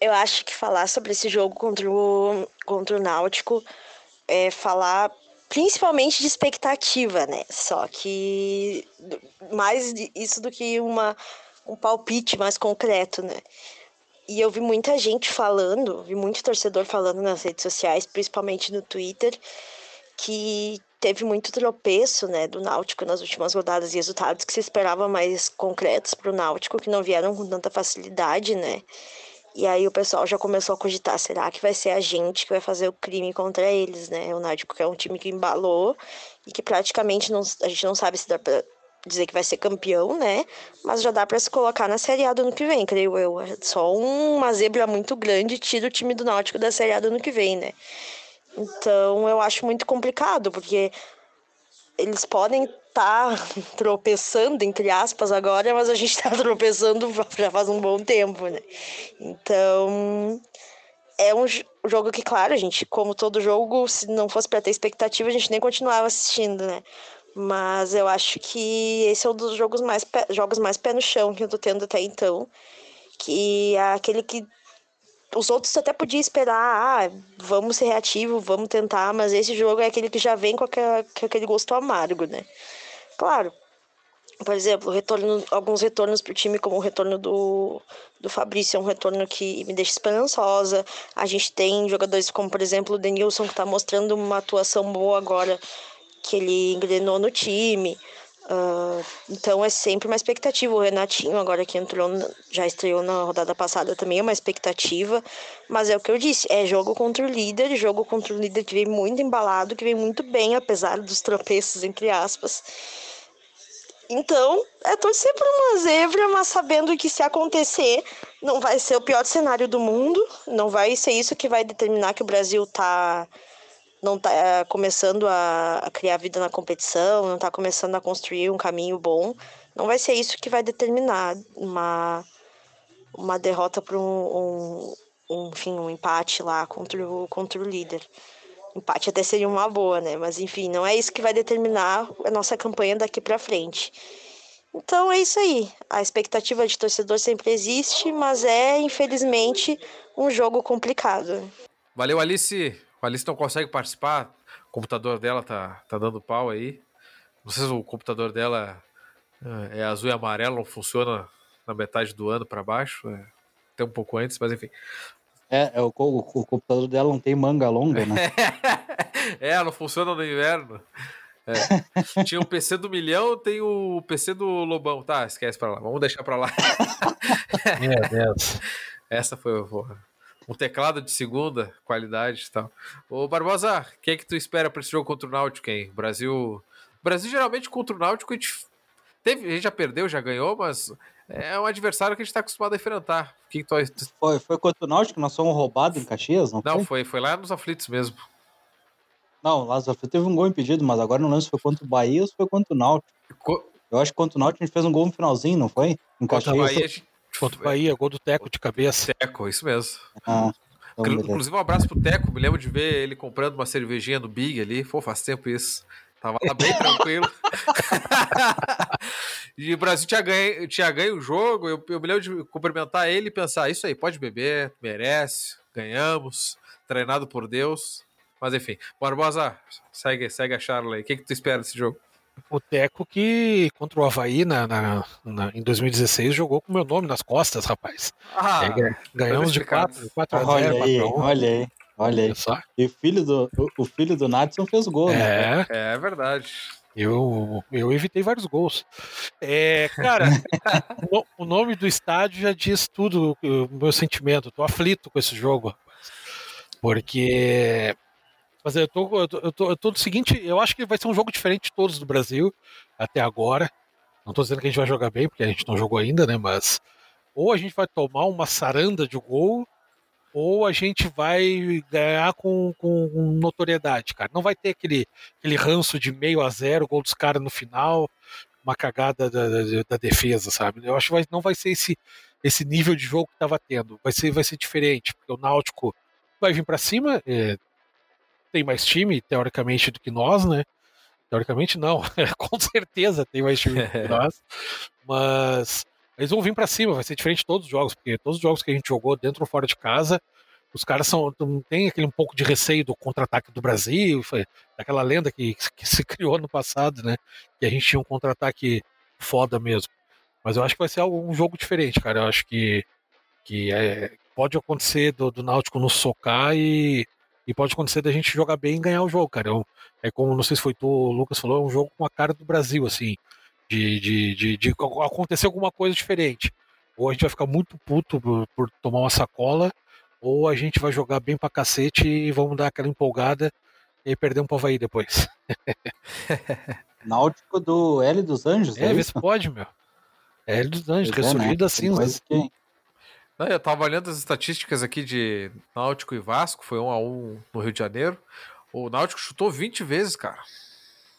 eu 0.00 0.12
acho 0.12 0.44
que 0.44 0.54
falar 0.54 0.86
sobre 0.86 1.12
esse 1.12 1.28
jogo 1.30 1.54
contra 1.54 1.90
o, 1.90 2.46
contra 2.66 2.96
o 2.98 3.00
Náutico 3.00 3.64
é 4.28 4.50
falar 4.50 5.10
principalmente 5.48 6.20
de 6.20 6.26
expectativa, 6.26 7.26
né? 7.26 7.44
Só 7.48 7.86
que 7.86 8.86
mais 9.52 9.92
isso 10.14 10.40
do 10.40 10.50
que 10.50 10.80
uma, 10.80 11.16
um 11.66 11.76
palpite 11.76 12.38
mais 12.38 12.58
concreto, 12.58 13.22
né? 13.22 13.36
E 14.26 14.40
eu 14.40 14.50
vi 14.50 14.60
muita 14.60 14.98
gente 14.98 15.30
falando, 15.30 16.02
vi 16.02 16.14
muito 16.14 16.42
torcedor 16.42 16.84
falando 16.84 17.20
nas 17.20 17.42
redes 17.42 17.62
sociais, 17.62 18.06
principalmente 18.06 18.72
no 18.72 18.80
Twitter, 18.80 19.38
que 20.16 20.80
teve 20.98 21.24
muito 21.24 21.52
tropeço, 21.52 22.26
né, 22.26 22.46
do 22.46 22.62
Náutico 22.62 23.04
nas 23.04 23.20
últimas 23.20 23.52
rodadas 23.52 23.92
e 23.92 23.96
resultados 23.96 24.44
que 24.44 24.52
se 24.54 24.60
esperava 24.60 25.06
mais 25.06 25.50
concretos 25.50 26.14
para 26.14 26.30
o 26.30 26.34
Náutico, 26.34 26.80
que 26.80 26.88
não 26.88 27.02
vieram 27.02 27.36
com 27.36 27.46
tanta 27.46 27.70
facilidade, 27.70 28.54
né? 28.54 28.80
E 29.54 29.66
aí 29.66 29.86
o 29.86 29.90
pessoal 29.90 30.26
já 30.26 30.36
começou 30.36 30.74
a 30.74 30.78
cogitar, 30.78 31.16
será 31.18 31.48
que 31.50 31.62
vai 31.62 31.72
ser 31.72 31.90
a 31.90 32.00
gente 32.00 32.44
que 32.44 32.50
vai 32.50 32.60
fazer 32.60 32.88
o 32.88 32.92
crime 32.92 33.32
contra 33.32 33.70
eles, 33.70 34.08
né? 34.08 34.34
O 34.34 34.40
Náutico 34.40 34.74
que 34.74 34.82
é 34.82 34.86
um 34.86 34.96
time 34.96 35.16
que 35.18 35.28
embalou 35.28 35.96
e 36.44 36.50
que 36.50 36.60
praticamente 36.60 37.30
não, 37.30 37.40
a 37.62 37.68
gente 37.68 37.84
não 37.84 37.94
sabe 37.94 38.18
se 38.18 38.28
dá 38.28 38.36
pra 38.36 38.64
dizer 39.06 39.26
que 39.26 39.32
vai 39.34 39.44
ser 39.44 39.58
campeão, 39.58 40.18
né? 40.18 40.44
Mas 40.82 41.02
já 41.02 41.12
dá 41.12 41.24
para 41.24 41.38
se 41.38 41.48
colocar 41.48 41.88
na 41.88 41.98
Série 41.98 42.24
A 42.24 42.32
do 42.32 42.42
ano 42.42 42.52
que 42.52 42.66
vem, 42.66 42.84
creio 42.84 43.16
eu. 43.16 43.40
É 43.40 43.56
só 43.60 43.94
uma 43.94 44.52
zebra 44.52 44.86
muito 44.88 45.14
grande 45.14 45.58
tira 45.58 45.86
o 45.86 45.90
time 45.90 46.14
do 46.14 46.24
Náutico 46.24 46.58
da 46.58 46.72
Série 46.72 46.92
A 46.92 47.00
do 47.00 47.08
ano 47.08 47.20
que 47.20 47.30
vem, 47.30 47.56
né? 47.56 47.72
Então 48.56 49.28
eu 49.28 49.40
acho 49.40 49.64
muito 49.64 49.86
complicado, 49.86 50.50
porque 50.50 50.90
eles 51.96 52.24
podem 52.24 52.68
tá 52.94 53.34
tropeçando, 53.76 54.64
entre 54.64 54.88
aspas, 54.88 55.32
agora, 55.32 55.74
mas 55.74 55.90
a 55.90 55.94
gente 55.94 56.12
está 56.12 56.30
tropeçando 56.38 57.12
já 57.36 57.50
faz 57.50 57.68
um 57.68 57.80
bom 57.80 57.98
tempo, 57.98 58.46
né? 58.46 58.60
Então, 59.20 60.40
é 61.18 61.34
um 61.34 61.44
jogo 61.86 62.12
que, 62.12 62.22
claro, 62.22 62.54
a 62.54 62.56
gente, 62.56 62.86
como 62.86 63.14
todo 63.14 63.40
jogo, 63.40 63.88
se 63.88 64.06
não 64.06 64.28
fosse 64.28 64.48
para 64.48 64.62
ter 64.62 64.70
expectativa, 64.70 65.28
a 65.28 65.32
gente 65.32 65.50
nem 65.50 65.60
continuava 65.60 66.06
assistindo, 66.06 66.64
né? 66.64 66.82
Mas 67.34 67.94
eu 67.94 68.06
acho 68.06 68.38
que 68.38 69.06
esse 69.08 69.26
é 69.26 69.30
um 69.30 69.34
dos 69.34 69.56
jogos 69.56 69.80
mais, 69.80 70.06
jogos 70.30 70.58
mais 70.58 70.76
pé 70.76 70.92
no 70.92 71.02
chão 71.02 71.34
que 71.34 71.42
eu 71.42 71.48
tô 71.48 71.58
tendo 71.58 71.84
até 71.84 72.00
então. 72.00 72.48
Que 73.18 73.74
é 73.74 73.92
aquele 73.92 74.22
que 74.22 74.46
os 75.34 75.50
outros 75.50 75.76
até 75.76 75.92
podiam 75.92 76.20
esperar, 76.20 76.54
ah, 76.54 77.10
vamos 77.38 77.76
ser 77.76 77.86
reativos, 77.86 78.44
vamos 78.44 78.68
tentar, 78.68 79.12
mas 79.12 79.32
esse 79.32 79.54
jogo 79.56 79.80
é 79.80 79.86
aquele 79.86 80.08
que 80.08 80.18
já 80.18 80.36
vem 80.36 80.54
com 80.54 80.64
aquele 80.64 81.46
gosto 81.46 81.74
amargo, 81.74 82.24
né? 82.26 82.44
Claro, 83.16 83.52
por 84.44 84.54
exemplo, 84.54 84.90
retorno, 84.90 85.44
alguns 85.50 85.80
retornos 85.80 86.20
para 86.20 86.32
o 86.32 86.34
time, 86.34 86.58
como 86.58 86.76
o 86.76 86.80
retorno 86.80 87.18
do, 87.18 87.80
do 88.20 88.28
Fabrício, 88.28 88.76
é 88.76 88.80
um 88.80 88.84
retorno 88.84 89.26
que 89.26 89.64
me 89.64 89.72
deixa 89.72 89.92
esperançosa. 89.92 90.84
A 91.14 91.26
gente 91.26 91.52
tem 91.52 91.88
jogadores 91.88 92.30
como, 92.30 92.50
por 92.50 92.60
exemplo, 92.60 92.96
o 92.96 92.98
Denilson, 92.98 93.44
que 93.44 93.50
está 93.50 93.64
mostrando 93.64 94.14
uma 94.14 94.38
atuação 94.38 94.92
boa 94.92 95.18
agora, 95.18 95.58
que 96.22 96.36
ele 96.36 96.74
engrenou 96.74 97.18
no 97.18 97.30
time. 97.30 97.96
Uh, 98.44 99.02
então 99.30 99.64
é 99.64 99.70
sempre 99.70 100.06
uma 100.06 100.16
expectativa. 100.16 100.74
O 100.74 100.80
Renatinho, 100.80 101.38
agora 101.38 101.64
que 101.64 101.78
entrou, 101.78 102.10
já 102.50 102.66
estreou 102.66 103.02
na 103.02 103.22
rodada 103.22 103.54
passada, 103.54 103.96
também 103.96 104.18
é 104.18 104.22
uma 104.22 104.32
expectativa. 104.32 105.22
Mas 105.68 105.88
é 105.88 105.96
o 105.96 106.00
que 106.00 106.10
eu 106.10 106.18
disse: 106.18 106.46
é 106.50 106.66
jogo 106.66 106.94
contra 106.94 107.24
o 107.24 107.28
líder, 107.28 107.74
jogo 107.76 108.04
contra 108.04 108.34
o 108.34 108.38
líder 108.38 108.64
que 108.64 108.74
vem 108.74 108.86
muito 108.86 109.22
embalado, 109.22 109.74
que 109.74 109.84
vem 109.84 109.94
muito 109.94 110.22
bem, 110.22 110.54
apesar 110.54 111.00
dos 111.00 111.20
tropeços, 111.22 111.82
entre 111.82 112.10
aspas. 112.10 112.62
Então, 114.10 114.62
é 114.84 114.96
torcer 114.96 115.32
por 115.32 115.46
uma 115.46 115.80
zebra, 115.80 116.28
mas 116.28 116.48
sabendo 116.48 116.96
que 116.96 117.08
se 117.08 117.22
acontecer, 117.22 118.04
não 118.42 118.60
vai 118.60 118.78
ser 118.78 118.96
o 118.96 119.00
pior 119.00 119.24
cenário 119.24 119.66
do 119.66 119.80
mundo, 119.80 120.22
não 120.46 120.68
vai 120.68 120.94
ser 120.94 121.12
isso 121.12 121.34
que 121.34 121.48
vai 121.48 121.64
determinar 121.64 122.12
que 122.12 122.22
o 122.22 122.26
Brasil 122.26 122.66
tá 122.66 123.26
não 124.04 124.16
está 124.16 124.30
eh, 124.30 124.64
começando 124.64 125.26
a, 125.26 125.88
criar 125.92 126.18
vida 126.18 126.38
na 126.38 126.50
competição, 126.50 127.26
não 127.26 127.36
está 127.36 127.50
começando 127.50 127.94
a 127.94 128.00
construir 128.00 128.50
um 128.50 128.56
caminho 128.58 128.98
bom, 128.98 129.34
não 129.74 129.86
vai 129.86 129.98
ser 129.98 130.12
isso 130.12 130.36
que 130.36 130.50
vai 130.50 130.62
determinar 130.62 131.34
uma, 131.56 132.22
uma 133.14 133.38
derrota 133.38 133.80
para 133.80 133.98
um, 133.98 134.02
um, 134.02 134.94
um, 135.30 135.48
enfim, 135.48 135.72
um 135.72 135.88
empate 135.88 136.42
lá 136.42 136.66
contra 136.66 137.08
o, 137.08 137.26
contra 137.28 137.58
o 137.58 137.64
líder. 137.64 138.06
Empate 138.76 139.08
até 139.08 139.22
seria 139.22 139.48
uma 139.48 139.68
boa, 139.68 140.00
né? 140.00 140.16
Mas 140.16 140.38
enfim, 140.38 140.68
não 140.68 140.84
é 140.84 140.94
isso 140.94 141.12
que 141.12 141.22
vai 141.22 141.32
determinar 141.32 142.08
a 142.24 142.30
nossa 142.30 142.56
campanha 142.56 142.96
daqui 142.96 143.20
para 143.20 143.38
frente. 143.38 143.90
Então 144.74 145.10
é 145.10 145.20
isso 145.20 145.38
aí. 145.38 145.70
A 145.88 146.02
expectativa 146.02 146.66
de 146.66 146.76
torcedor 146.76 147.18
sempre 147.18 147.52
existe, 147.52 148.12
mas 148.12 148.44
é, 148.44 148.78
infelizmente, 148.78 149.78
um 150.16 150.28
jogo 150.30 150.62
complicado. 150.62 151.50
Valeu, 151.94 152.18
Alice. 152.18 152.76
A 153.04 153.08
Alice 153.08 153.26
não 153.26 153.36
consegue 153.36 153.70
participar. 153.70 154.34
O 154.68 154.72
computador 154.72 155.18
dela 155.18 155.42
tá, 155.42 155.82
tá 155.88 155.98
dando 155.98 156.20
pau 156.20 156.48
aí. 156.48 156.80
Não 157.44 157.52
sei 157.52 157.66
se 157.66 157.70
o 157.70 157.84
computador 157.84 158.32
dela 158.32 158.82
é, 159.72 159.80
é 159.80 159.84
azul 159.84 160.08
e 160.08 160.12
amarelo, 160.12 160.56
não 160.56 160.64
funciona 160.64 161.28
na 161.66 161.74
metade 161.74 162.14
do 162.14 162.30
ano 162.30 162.46
para 162.46 162.62
baixo. 162.62 163.08
É, 163.08 163.26
até 163.74 163.84
um 163.84 163.90
pouco 163.90 164.16
antes, 164.16 164.38
mas 164.38 164.52
enfim. 164.52 164.70
É, 165.50 165.72
é 165.74 165.82
o, 165.82 165.92
o, 165.94 166.18
o, 166.18 166.46
computador 166.46 166.88
dela 166.88 167.10
não 167.10 167.20
tem 167.20 167.34
manga 167.34 167.68
longa, 167.68 168.06
né? 168.06 168.32
é, 169.38 169.62
não 169.62 169.70
funciona 169.70 170.14
no 170.14 170.24
inverno. 170.24 170.80
É. 171.46 172.24
Tinha 172.24 172.40
o 172.40 172.46
PC 172.46 172.78
do 172.78 172.88
milhão, 172.88 173.36
tem 173.36 173.60
o 173.60 174.00
PC 174.08 174.32
do 174.32 174.46
Lobão. 174.46 175.02
Tá, 175.02 175.26
esquece 175.26 175.58
pra 175.58 175.72
lá. 175.72 175.78
Vamos 175.78 176.00
deixar 176.00 176.24
pra 176.24 176.36
lá. 176.36 176.50
Meu 177.78 178.08
Deus. 178.08 178.58
Essa 179.10 179.36
foi, 179.36 179.62
porra 179.68 180.13
um 180.48 180.54
teclado 180.54 181.00
de 181.00 181.10
segunda 181.10 181.72
qualidade 181.84 182.46
e 182.48 182.50
tal. 182.50 182.70
Ô 183.08 183.26
Barbosa, 183.26 183.80
o 183.80 184.00
que 184.00 184.10
é 184.12 184.16
que 184.16 184.26
tu 184.26 184.36
espera 184.36 184.70
para 184.70 184.80
esse 184.80 184.90
jogo 184.90 185.06
contra 185.06 185.28
o 185.28 185.32
Náutico, 185.32 185.70
hein? 185.70 185.90
Brasil. 185.94 186.62
Brasil 187.02 187.30
geralmente 187.30 187.68
contra 187.68 187.94
o 187.94 187.98
Náutico 187.98 188.32
a 188.32 188.36
gente, 188.36 188.66
teve, 189.22 189.46
a 189.46 189.50
gente 189.50 189.62
já 189.62 189.70
perdeu, 189.70 190.08
já 190.08 190.20
ganhou, 190.20 190.56
mas 190.56 190.92
é 191.28 191.58
um 191.58 191.66
adversário 191.66 192.16
que 192.16 192.22
a 192.22 192.24
gente 192.24 192.30
está 192.30 192.40
acostumado 192.40 192.72
a 192.72 192.76
enfrentar. 192.76 193.34
O 193.46 193.50
que, 193.50 193.64
que 193.64 193.86
tu... 193.92 194.06
foi, 194.18 194.38
foi 194.38 194.58
contra 194.58 194.84
o 194.84 194.88
Náutico, 194.88 195.20
nós 195.20 195.34
fomos 195.34 195.54
roubados 195.54 196.00
em 196.00 196.04
Caxias, 196.04 196.52
não, 196.52 196.62
não 196.64 196.76
foi? 196.76 196.84
foi? 196.84 197.04
Foi 197.04 197.20
lá 197.20 197.36
nos 197.36 197.52
aflitos 197.52 197.88
mesmo. 197.88 198.16
Não, 199.42 199.64
lá 199.64 199.76
nos 199.76 199.88
aflitos 199.88 200.10
teve 200.10 200.24
um 200.24 200.34
gol 200.34 200.46
impedido, 200.46 200.84
mas 200.84 200.98
agora 200.98 201.20
não 201.20 201.28
lembro 201.28 201.42
se 201.42 201.50
foi 201.50 201.60
contra 201.60 201.84
o 201.84 201.88
Bahia 201.88 202.22
ou 202.22 202.26
se 202.26 202.34
foi 202.34 202.46
contra 202.46 202.74
o 202.74 202.76
Náutico. 202.76 203.12
Co... 203.38 203.64
Eu 203.90 203.98
acho 203.98 204.10
que 204.10 204.16
contra 204.16 204.38
o 204.38 204.40
Náutico 204.40 204.64
a 204.64 204.66
gente 204.66 204.72
fez 204.72 204.84
um 204.84 204.92
gol 204.92 205.06
no 205.06 205.12
finalzinho, 205.12 205.58
não 205.58 205.68
foi? 205.68 205.98
Em 206.20 206.26
Caxias. 206.26 206.44
Contra 206.44 206.54
o 206.54 206.66
Bahia, 206.66 206.84
a 206.84 206.88
gente 206.88 207.04
Contra 207.44 207.60
o 207.60 207.64
Bahia, 207.64 207.94
gol 207.94 208.08
do 208.08 208.18
Teco 208.18 208.48
de 208.48 208.58
cabeça. 208.58 209.12
Teco, 209.14 209.48
isso 209.48 209.64
mesmo. 209.66 210.00
Ah, 210.26 210.50
então 210.92 211.12
Inclusive, 211.12 211.54
um 211.54 211.58
abraço 211.58 211.86
pro 211.86 212.00
Teco. 212.00 212.32
Me 212.32 212.40
lembro 212.40 212.58
de 212.58 212.68
ver 212.68 213.02
ele 213.02 213.14
comprando 213.14 213.54
uma 213.54 213.66
cervejinha 213.66 214.18
no 214.18 214.28
Big 214.28 214.60
ali. 214.60 214.82
Pô, 214.82 215.02
faz 215.02 215.20
tempo 215.20 215.48
isso. 215.50 215.84
Tava 216.22 216.38
lá 216.42 216.54
bem 216.54 216.72
tranquilo. 216.78 217.30
e 219.58 219.74
o 219.74 219.76
Brasil 219.76 220.08
tinha 220.08 220.22
ganho, 220.22 220.66
tinha 220.66 220.90
ganho 220.90 221.16
o 221.16 221.20
jogo. 221.20 221.68
Eu, 221.68 221.84
eu 221.90 222.00
me 222.00 222.08
lembro 222.08 222.22
de 222.22 222.44
cumprimentar 222.44 223.10
ele 223.10 223.28
e 223.28 223.30
pensar: 223.30 223.68
isso 223.68 223.86
aí, 223.86 223.94
pode 223.94 224.18
beber, 224.18 224.72
merece, 224.80 225.58
ganhamos, 225.74 226.56
treinado 226.88 227.26
por 227.26 227.46
Deus. 227.46 228.02
Mas 228.40 228.54
enfim, 228.54 228.78
Barbosa, 228.98 229.58
segue, 229.92 230.30
segue 230.30 230.54
a 230.54 230.58
Charla 230.58 230.96
aí. 230.96 231.02
O 231.02 231.04
que, 231.04 231.16
que 231.16 231.24
tu 231.24 231.32
espera 231.34 231.58
desse 231.58 231.76
jogo? 231.76 231.98
O 232.50 232.60
Teco 232.60 233.04
que 233.06 233.70
contra 233.78 234.00
o 234.00 234.04
Havaí 234.04 234.44
na, 234.44 234.66
na, 234.66 235.04
na, 235.24 235.50
em 235.54 235.62
2016 235.62 236.34
jogou 236.34 236.60
com 236.60 236.72
meu 236.72 236.84
nome 236.84 237.08
nas 237.08 237.22
costas, 237.22 237.64
rapaz. 237.64 238.12
Ah, 238.36 238.66
é, 238.66 238.94
ganhamos 239.14 239.52
de 239.52 239.64
4, 239.64 240.10
4 240.14 240.38
a 240.38 240.44
0. 240.44 240.48
Olha 240.50 240.84
aí, 240.84 241.00
olha 241.00 241.48
aí. 241.48 241.68
Olha 241.96 242.24
aí. 242.24 242.34
E 242.76 242.86
o 242.86 242.88
filho 242.88 243.24
do, 243.24 243.50
o, 243.56 243.82
o 243.82 243.84
filho 243.84 244.16
do 244.16 244.28
Natson 244.28 244.66
fez 244.66 244.86
gol, 244.88 245.10
é, 245.10 245.16
né? 245.16 245.66
É, 245.68 245.96
verdade. 245.96 246.52
Eu, 246.96 247.62
eu 247.72 247.92
evitei 247.92 248.22
vários 248.22 248.46
gols. 248.46 248.86
É, 249.40 249.90
cara, 249.96 250.26
o 251.36 251.44
nome 251.44 251.74
do 251.74 251.86
estádio 251.86 252.40
já 252.40 252.52
diz 252.52 252.86
tudo 252.86 253.36
o 253.42 253.68
meu 253.70 253.92
sentimento. 253.92 254.50
Tô 254.50 254.62
aflito 254.62 255.10
com 255.10 255.18
esse 255.18 255.34
jogo, 255.34 255.68
rapaz. 255.68 256.12
Porque 256.80 257.96
mas 258.64 258.76
eu 258.76 258.88
tô, 258.88 259.20
eu 259.20 259.28
tô, 259.28 259.38
eu 259.38 259.52
tô, 259.52 259.70
eu 259.70 259.76
tô 259.76 259.90
do 259.90 259.98
seguinte, 259.98 260.40
eu 260.42 260.58
acho 260.58 260.74
que 260.74 260.86
vai 260.86 260.96
ser 260.96 261.06
um 261.06 261.14
jogo 261.14 261.30
diferente 261.30 261.64
de 261.64 261.72
todos 261.72 261.98
do 261.98 262.06
Brasil 262.06 262.52
até 262.98 263.20
agora. 263.20 263.70
Não 264.24 264.32
tô 264.32 264.42
dizendo 264.42 264.60
que 264.60 264.66
a 264.66 264.70
gente 264.70 264.78
vai 264.78 264.86
jogar 264.86 265.10
bem, 265.10 265.28
porque 265.28 265.42
a 265.42 265.46
gente 265.46 265.68
não 265.68 265.76
jogou 265.76 265.98
ainda, 265.98 266.26
né? 266.26 266.38
Mas 266.38 266.80
ou 267.34 267.52
a 267.52 267.56
gente 267.56 267.74
vai 267.74 267.86
tomar 267.86 268.24
uma 268.26 268.46
saranda 268.46 269.06
de 269.06 269.18
gol, 269.18 269.68
ou 270.32 270.66
a 270.66 270.72
gente 270.72 271.08
vai 271.16 271.82
ganhar 271.90 272.32
com, 272.34 272.72
com 272.78 273.08
notoriedade, 273.40 274.14
cara. 274.14 274.30
Não 274.32 274.42
vai 274.42 274.54
ter 274.54 274.70
aquele, 274.70 275.06
aquele 275.38 275.56
ranço 275.56 275.98
de 275.98 276.10
meio 276.12 276.40
a 276.40 276.48
zero, 276.48 276.88
gol 276.88 277.02
dos 277.02 277.14
caras 277.14 277.42
no 277.42 277.50
final, 277.50 278.10
uma 278.64 278.74
cagada 278.74 279.30
da, 279.30 279.48
da, 279.48 279.62
da, 279.88 279.96
defesa, 279.96 280.50
sabe? 280.50 280.80
Eu 280.84 280.96
acho 280.96 281.08
que 281.08 281.12
vai, 281.12 281.24
não 281.30 281.40
vai 281.40 281.54
ser 281.54 281.70
esse, 281.70 281.96
esse 282.42 282.64
nível 282.64 282.96
de 282.96 283.04
jogo 283.04 283.26
que 283.26 283.34
estava 283.34 283.58
tendo. 283.58 284.00
Vai 284.02 284.12
ser, 284.12 284.30
vai 284.30 284.42
ser 284.42 284.56
diferente, 284.56 285.14
porque 285.14 285.32
o 285.32 285.36
Náutico 285.36 285.94
vai 286.40 286.52
vir 286.52 286.64
para 286.64 286.78
cima, 286.78 287.22
é, 287.26 287.56
tem 288.54 288.62
mais 288.62 288.84
time, 288.84 289.20
teoricamente, 289.20 289.90
do 289.90 289.98
que 289.98 290.12
nós, 290.12 290.44
né? 290.44 290.62
Teoricamente, 291.28 291.76
não. 291.76 292.02
Com 292.38 292.60
certeza 292.60 293.26
tem 293.26 293.42
mais 293.42 293.58
time 293.58 293.82
do 293.82 293.90
que 293.90 293.98
nós. 294.06 294.40
Mas 295.04 295.84
eles 296.16 296.30
vão 296.30 296.40
vir 296.40 296.54
para 296.54 296.68
cima, 296.68 296.94
vai 296.94 297.02
ser 297.02 297.16
diferente 297.16 297.38
de 297.38 297.46
todos 297.46 297.66
os 297.66 297.70
jogos, 297.70 297.96
porque 297.96 298.16
todos 298.18 298.36
os 298.36 298.42
jogos 298.42 298.62
que 298.62 298.70
a 298.70 298.74
gente 298.74 298.86
jogou 298.86 299.16
dentro 299.16 299.42
ou 299.42 299.46
fora 299.46 299.66
de 299.66 299.74
casa, 299.74 300.22
os 300.72 300.84
caras 300.84 301.08
são 301.08 301.34
tem 301.68 301.88
aquele 301.88 302.06
um 302.06 302.12
pouco 302.12 302.36
de 302.36 302.44
receio 302.44 302.84
do 302.84 302.94
contra-ataque 302.94 303.50
do 303.50 303.60
Brasil, 303.60 304.22
foi 304.22 304.44
aquela 304.78 305.02
lenda 305.02 305.32
que, 305.32 305.56
que 305.76 305.84
se 305.84 306.04
criou 306.06 306.38
no 306.38 306.48
passado, 306.48 307.02
né? 307.02 307.16
Que 307.58 307.66
a 307.66 307.70
gente 307.70 307.84
tinha 307.84 307.98
um 307.98 308.04
contra-ataque 308.04 308.82
foda 309.18 309.58
mesmo. 309.58 309.92
Mas 310.44 310.56
eu 310.56 310.62
acho 310.62 310.76
que 310.76 310.78
vai 310.78 310.88
ser 310.88 311.02
um 311.02 311.34
jogo 311.34 311.58
diferente, 311.58 312.00
cara. 312.00 312.20
Eu 312.20 312.28
acho 312.28 312.46
que, 312.46 312.84
que 313.44 313.72
é, 313.72 314.12
pode 314.36 314.56
acontecer 314.56 315.10
do, 315.10 315.32
do 315.32 315.42
Náutico 315.42 315.80
nos 315.80 315.94
socar 315.94 316.54
e, 316.54 317.04
e 317.46 317.54
pode 317.54 317.72
acontecer 317.72 318.02
da 318.02 318.12
gente 318.12 318.32
jogar 318.32 318.56
bem 318.56 318.76
e 318.76 318.80
ganhar 318.80 319.02
o 319.02 319.08
jogo, 319.08 319.28
cara. 319.28 319.50
É, 319.50 320.08
é 320.08 320.10
como, 320.10 320.34
não 320.34 320.42
sei 320.42 320.56
se 320.56 320.62
foi 320.62 320.74
tu, 320.74 320.86
o 320.86 321.12
Lucas 321.12 321.38
falou, 321.38 321.62
é 321.62 321.66
um 321.66 321.70
jogo 321.70 321.90
com 321.96 322.04
a 322.04 322.10
cara 322.10 322.32
do 322.32 322.44
Brasil, 322.44 322.86
assim. 322.86 323.16
De, 323.68 323.98
de, 324.00 324.34
de, 324.34 324.56
de 324.56 324.70
acontecer 324.70 325.46
alguma 325.46 325.70
coisa 325.70 325.94
diferente. 325.94 326.52
Ou 326.96 327.08
a 327.08 327.12
gente 327.12 327.22
vai 327.22 327.30
ficar 327.30 327.46
muito 327.46 327.78
puto 327.78 328.20
por, 328.20 328.46
por 328.54 328.70
tomar 328.82 329.00
uma 329.00 329.10
sacola, 329.10 329.72
ou 330.20 330.48
a 330.48 330.54
gente 330.54 330.78
vai 330.78 330.92
jogar 330.92 331.20
bem 331.20 331.36
pra 331.36 331.50
cacete 331.50 332.06
e 332.06 332.30
vamos 332.30 332.56
dar 332.56 332.68
aquela 332.68 332.88
empolgada 332.88 333.52
e 334.04 334.14
perder 334.14 334.40
um 334.40 334.46
pro 334.46 334.56
Havaí 334.56 334.78
depois. 334.78 335.28
Náutico 337.04 337.60
do 337.60 338.02
L 338.02 338.22
dos 338.22 338.46
Anjos, 338.46 338.76
é, 338.78 338.86
é 338.86 338.94
vê 338.94 339.02
se 339.02 339.12
pode, 339.12 339.50
meu. 339.50 339.66
É 340.46 340.58
L 340.60 340.68
dos 340.68 340.88
Anjos, 340.88 341.14
ressurgido 341.14 341.64
é, 341.64 341.66
né? 341.66 341.66
assim. 341.66 342.20
Que... 342.26 342.52
Não, 343.38 343.46
eu 343.46 343.58
tava 343.58 343.82
olhando 343.84 344.10
as 344.10 344.18
estatísticas 344.18 344.82
aqui 344.82 345.02
de 345.02 345.50
Náutico 345.74 346.14
e 346.14 346.18
Vasco, 346.18 346.64
foi 346.64 346.78
um 346.78 346.90
a 346.90 346.98
um 346.98 347.38
no 347.52 347.60
Rio 347.60 347.72
de 347.72 347.78
Janeiro. 347.78 348.16
O 348.72 348.88
Náutico 348.88 349.20
chutou 349.20 349.50
20 349.50 349.82
vezes, 349.82 350.14
cara. 350.14 350.38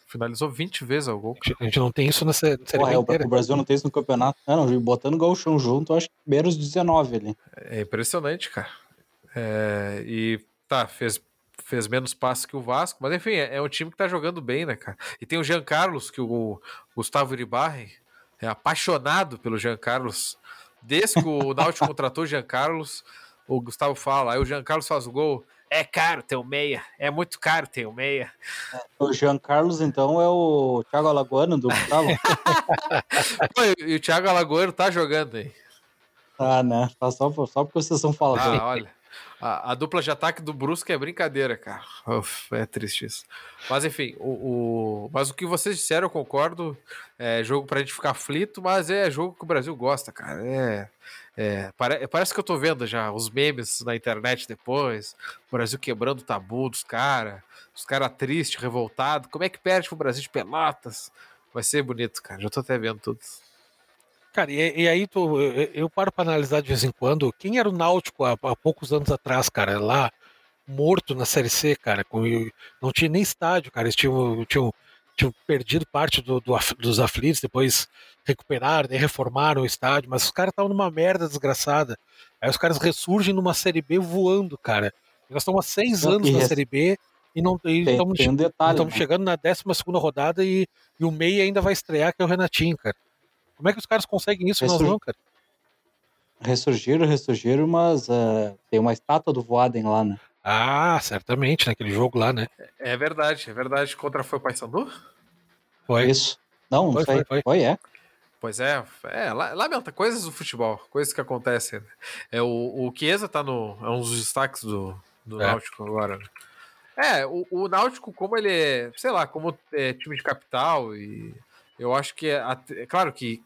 Finalizou 0.07 0.49
20 0.49 0.86
vezes 0.86 1.09
ao 1.09 1.20
gol. 1.20 1.38
A 1.59 1.63
gente 1.66 1.78
não 1.78 1.91
tem 1.91 2.07
isso 2.07 2.24
na 2.24 2.32
série 2.32 2.57
Porra, 2.57 2.93
é, 2.93 2.97
O 2.97 3.28
Brasil 3.28 3.55
não 3.55 3.66
tem 3.66 3.76
isso 3.76 3.86
no 3.86 3.91
campeonato. 3.91 4.39
Não, 4.47 4.66
não 4.66 4.80
botando 4.80 5.16
o 5.16 5.18
gauchão 5.18 5.59
junto, 5.59 5.93
acho 5.93 6.07
que 6.07 6.16
primeiros 6.24 6.55
19 6.55 7.16
ali. 7.18 7.38
É 7.57 7.82
impressionante, 7.82 8.49
cara. 8.49 8.70
É, 9.36 10.01
e 10.05 10.39
tá, 10.70 10.88
fez, 10.88 11.22
fez 11.63 11.88
menos 11.88 12.13
passes 12.13 12.45
que 12.45 12.55
o 12.55 12.61
Vasco, 12.61 12.99
mas 13.01 13.13
enfim, 13.13 13.32
é, 13.32 13.55
é, 13.55 13.61
um 13.61 13.68
time 13.68 13.91
que 13.91 13.97
tá 13.97 14.07
jogando 14.07 14.39
bem, 14.39 14.66
né, 14.66 14.78
cara? 14.78 14.97
E 15.20 15.26
tem 15.26 15.38
o 15.38 15.43
Jean 15.43 15.61
Carlos, 15.61 16.09
que 16.09 16.22
o 16.22 16.61
Gustavo 16.95 17.34
Iribarren 17.34 17.89
é 18.39 18.47
apaixonado 18.47 19.38
pelo 19.38 19.57
Jean 19.57 19.76
Carlos 19.76 20.38
Desde 20.86 21.21
que 21.21 21.27
o 21.27 21.53
Náutico 21.53 21.86
contratou 21.88 22.23
o 22.23 22.27
Jean 22.27 22.43
Carlos, 22.43 23.03
o 23.47 23.59
Gustavo 23.59 23.95
fala, 23.95 24.33
aí 24.33 24.39
o 24.39 24.45
Jean 24.45 24.63
Carlos 24.63 24.88
faz 24.88 25.07
o 25.07 25.11
gol. 25.11 25.43
É 25.69 25.83
caro 25.83 26.21
ter 26.21 26.36
o 26.36 26.43
meia, 26.43 26.83
é 26.99 27.09
muito 27.09 27.39
caro 27.39 27.67
ter 27.67 27.88
o 27.88 27.91
meia. 27.91 28.31
O 28.99 29.11
Jean 29.11 29.38
Carlos, 29.38 29.81
então, 29.81 30.21
é 30.21 30.27
o 30.27 30.83
Thiago 30.91 31.07
Alagoano 31.07 31.57
do 31.57 31.69
Gustavo? 31.69 32.07
E 33.79 33.95
o 33.95 33.99
Thiago 33.99 34.29
Alagoano 34.29 34.71
tá 34.71 34.91
jogando 34.91 35.38
aí. 35.38 35.51
Ah, 36.38 36.61
né? 36.61 36.89
Tá 36.99 37.09
só, 37.09 37.31
só 37.31 37.63
porque 37.63 37.81
vocês 37.81 37.97
estão 37.97 38.13
falando. 38.13 38.61
Ah, 38.61 38.67
olha. 38.67 38.91
A, 39.47 39.73
a, 39.73 39.75
dupla 39.75 40.01
de 40.01 40.09
ataque 40.09 40.41
do 40.41 40.51
Brusque 40.51 40.91
é 40.91 40.97
brincadeira, 40.97 41.55
cara. 41.55 41.83
Uf, 42.07 42.47
é 42.51 42.65
triste 42.65 43.05
isso. 43.05 43.25
Mas 43.69 43.85
enfim, 43.85 44.15
o, 44.17 44.31
o, 45.05 45.09
mas 45.13 45.29
o 45.29 45.35
que 45.35 45.45
vocês 45.45 45.77
disseram, 45.77 46.07
eu 46.07 46.09
concordo. 46.09 46.75
É 47.19 47.43
jogo 47.43 47.67
pra 47.67 47.79
gente 47.79 47.93
ficar 47.93 48.09
aflito, 48.09 48.59
mas 48.59 48.89
é 48.89 49.09
jogo 49.11 49.35
que 49.35 49.43
o 49.43 49.45
Brasil 49.45 49.75
gosta, 49.75 50.11
cara. 50.11 50.43
É, 50.43 50.89
é, 51.37 51.71
pare, 51.77 52.07
parece 52.07 52.33
que 52.33 52.39
eu 52.39 52.43
tô 52.43 52.57
vendo 52.57 52.87
já 52.87 53.11
os 53.11 53.29
memes 53.29 53.81
na 53.81 53.95
internet 53.95 54.47
depois. 54.47 55.15
O 55.47 55.55
Brasil 55.55 55.77
quebrando 55.77 56.21
o 56.21 56.25
tabu 56.25 56.67
dos 56.67 56.83
caras. 56.83 57.39
Os 57.75 57.85
caras 57.85 58.11
tristes, 58.17 58.59
revoltados. 58.59 59.29
Como 59.31 59.43
é 59.43 59.49
que 59.49 59.59
perde 59.59 59.87
pro 59.87 59.95
Brasil 59.95 60.23
de 60.23 60.29
Pelotas? 60.29 61.11
Vai 61.53 61.61
ser 61.61 61.83
bonito, 61.83 62.19
cara. 62.23 62.41
Já 62.41 62.49
tô 62.49 62.61
até 62.61 62.79
vendo 62.79 62.99
tudo. 62.99 63.19
Cara, 64.36 64.51
e, 64.51 64.81
e 64.81 64.89
aí 64.89 65.07
tu, 65.07 65.39
eu, 65.39 65.69
eu 65.73 65.89
paro 65.89 66.11
para 66.11 66.29
analisar 66.29 66.61
de 66.61 66.67
vez 66.67 66.83
em 66.83 66.91
quando 66.91 67.31
quem 67.39 67.57
era 67.57 67.69
o 67.69 67.71
Náutico 67.71 68.25
há, 68.25 68.33
há, 68.33 68.53
poucos 68.53 68.91
anos 68.91 69.09
atrás, 69.09 69.47
cara, 69.47 69.79
lá 69.79 70.11
morto 70.67 71.15
na 71.15 71.23
Série 71.23 71.49
C, 71.49 71.73
cara, 71.73 72.03
com, 72.03 72.21
não 72.81 72.91
tinha 72.91 73.09
nem 73.09 73.21
estádio, 73.21 73.71
cara, 73.71 73.88
eles 73.88 73.95
tinham, 73.95 74.43
tinham, 74.43 74.73
tinham 75.15 75.33
perdido 75.47 75.86
parte 75.89 76.21
do, 76.21 76.41
do, 76.41 76.53
dos 76.77 76.99
aflitos, 76.99 77.39
depois 77.39 77.88
recuperaram, 78.25 78.89
né, 78.89 78.97
reformaram 78.97 79.61
o 79.61 79.65
estádio, 79.65 80.09
mas 80.09 80.25
os 80.25 80.31
caras 80.31 80.51
estavam 80.51 80.67
numa 80.67 80.91
merda 80.91 81.29
desgraçada. 81.29 81.97
Aí 82.41 82.49
os 82.49 82.57
caras 82.57 82.77
ressurgem 82.77 83.33
numa 83.33 83.53
Série 83.53 83.81
B 83.81 83.99
voando, 83.99 84.57
cara. 84.57 84.93
Nós 85.29 85.43
estamos 85.43 85.65
há 85.65 85.69
seis 85.69 86.05
anos 86.05 86.29
na 86.29 86.41
Série 86.41 86.65
B 86.65 86.97
e 87.33 87.41
não 87.41 87.57
estamos 87.63 88.19
um 88.81 88.89
né? 88.89 88.91
chegando 88.91 89.23
na 89.23 89.38
12 89.38 89.63
segunda 89.73 89.97
rodada 89.97 90.43
e, 90.43 90.67
e 90.99 91.05
o 91.05 91.11
meio 91.11 91.41
ainda 91.41 91.61
vai 91.61 91.71
estrear, 91.71 92.13
que 92.13 92.21
é 92.21 92.25
o 92.25 92.27
Renatinho, 92.27 92.75
cara. 92.75 92.95
Como 93.55 93.69
é 93.69 93.73
que 93.73 93.79
os 93.79 93.85
caras 93.85 94.05
conseguem 94.05 94.49
isso 94.49 94.63
Ressur... 94.63 94.81
nós 94.81 94.89
não, 94.89 94.99
cara? 94.99 95.17
Ressurgiram, 96.41 97.05
ressurgiram, 97.05 97.65
mas 97.65 98.07
uh, 98.09 98.57
tem 98.69 98.79
uma 98.79 98.93
estátua 98.93 99.33
do 99.33 99.41
Voaden 99.41 99.83
lá, 99.83 100.03
né? 100.03 100.19
Ah, 100.43 100.99
certamente, 101.01 101.65
naquele 101.65 101.91
jogo 101.91 102.19
lá, 102.19 102.31
né? 102.31 102.47
É 102.77 102.95
verdade, 102.95 103.49
é 103.49 103.53
verdade. 103.53 103.95
Contra 103.95 104.23
foi 104.23 104.37
o 104.37 104.41
Paysandu? 104.41 104.91
Foi. 105.87 106.09
Isso. 106.09 106.37
Não, 106.69 106.85
não 106.85 106.93
foi, 106.93 107.05
sei. 107.05 107.15
Foi, 107.15 107.25
foi. 107.25 107.41
foi, 107.41 107.63
é. 107.63 107.79
Pois 108.39 108.59
é, 108.59 108.83
é, 109.05 109.33
lamenta, 109.33 109.91
coisas 109.91 110.23
do 110.23 110.31
futebol, 110.31 110.77
coisas 110.91 111.11
que 111.11 111.19
acontecem. 111.19 111.81
É, 112.31 112.43
o, 112.43 112.45
o 112.47 112.93
Chiesa 112.95 113.27
tá 113.27 113.41
no. 113.41 113.75
É 113.81 113.89
um 113.89 113.99
dos 113.99 114.19
destaques 114.19 114.63
do, 114.63 114.95
do 115.25 115.41
é. 115.41 115.47
Náutico 115.47 115.83
agora. 115.83 116.17
Né? 116.17 116.25
É, 116.95 117.25
o, 117.25 117.47
o 117.49 117.67
Náutico, 117.67 118.13
como 118.13 118.37
ele 118.37 118.51
é, 118.51 118.91
sei 118.95 119.09
lá, 119.09 119.25
como 119.25 119.57
é 119.73 119.93
time 119.93 120.15
de 120.15 120.21
capital 120.21 120.95
e 120.95 121.33
eu 121.80 121.93
acho 121.93 122.15
que 122.15 122.28
é, 122.28 122.43
é 122.71 122.86
claro 122.86 123.11
que, 123.11 123.41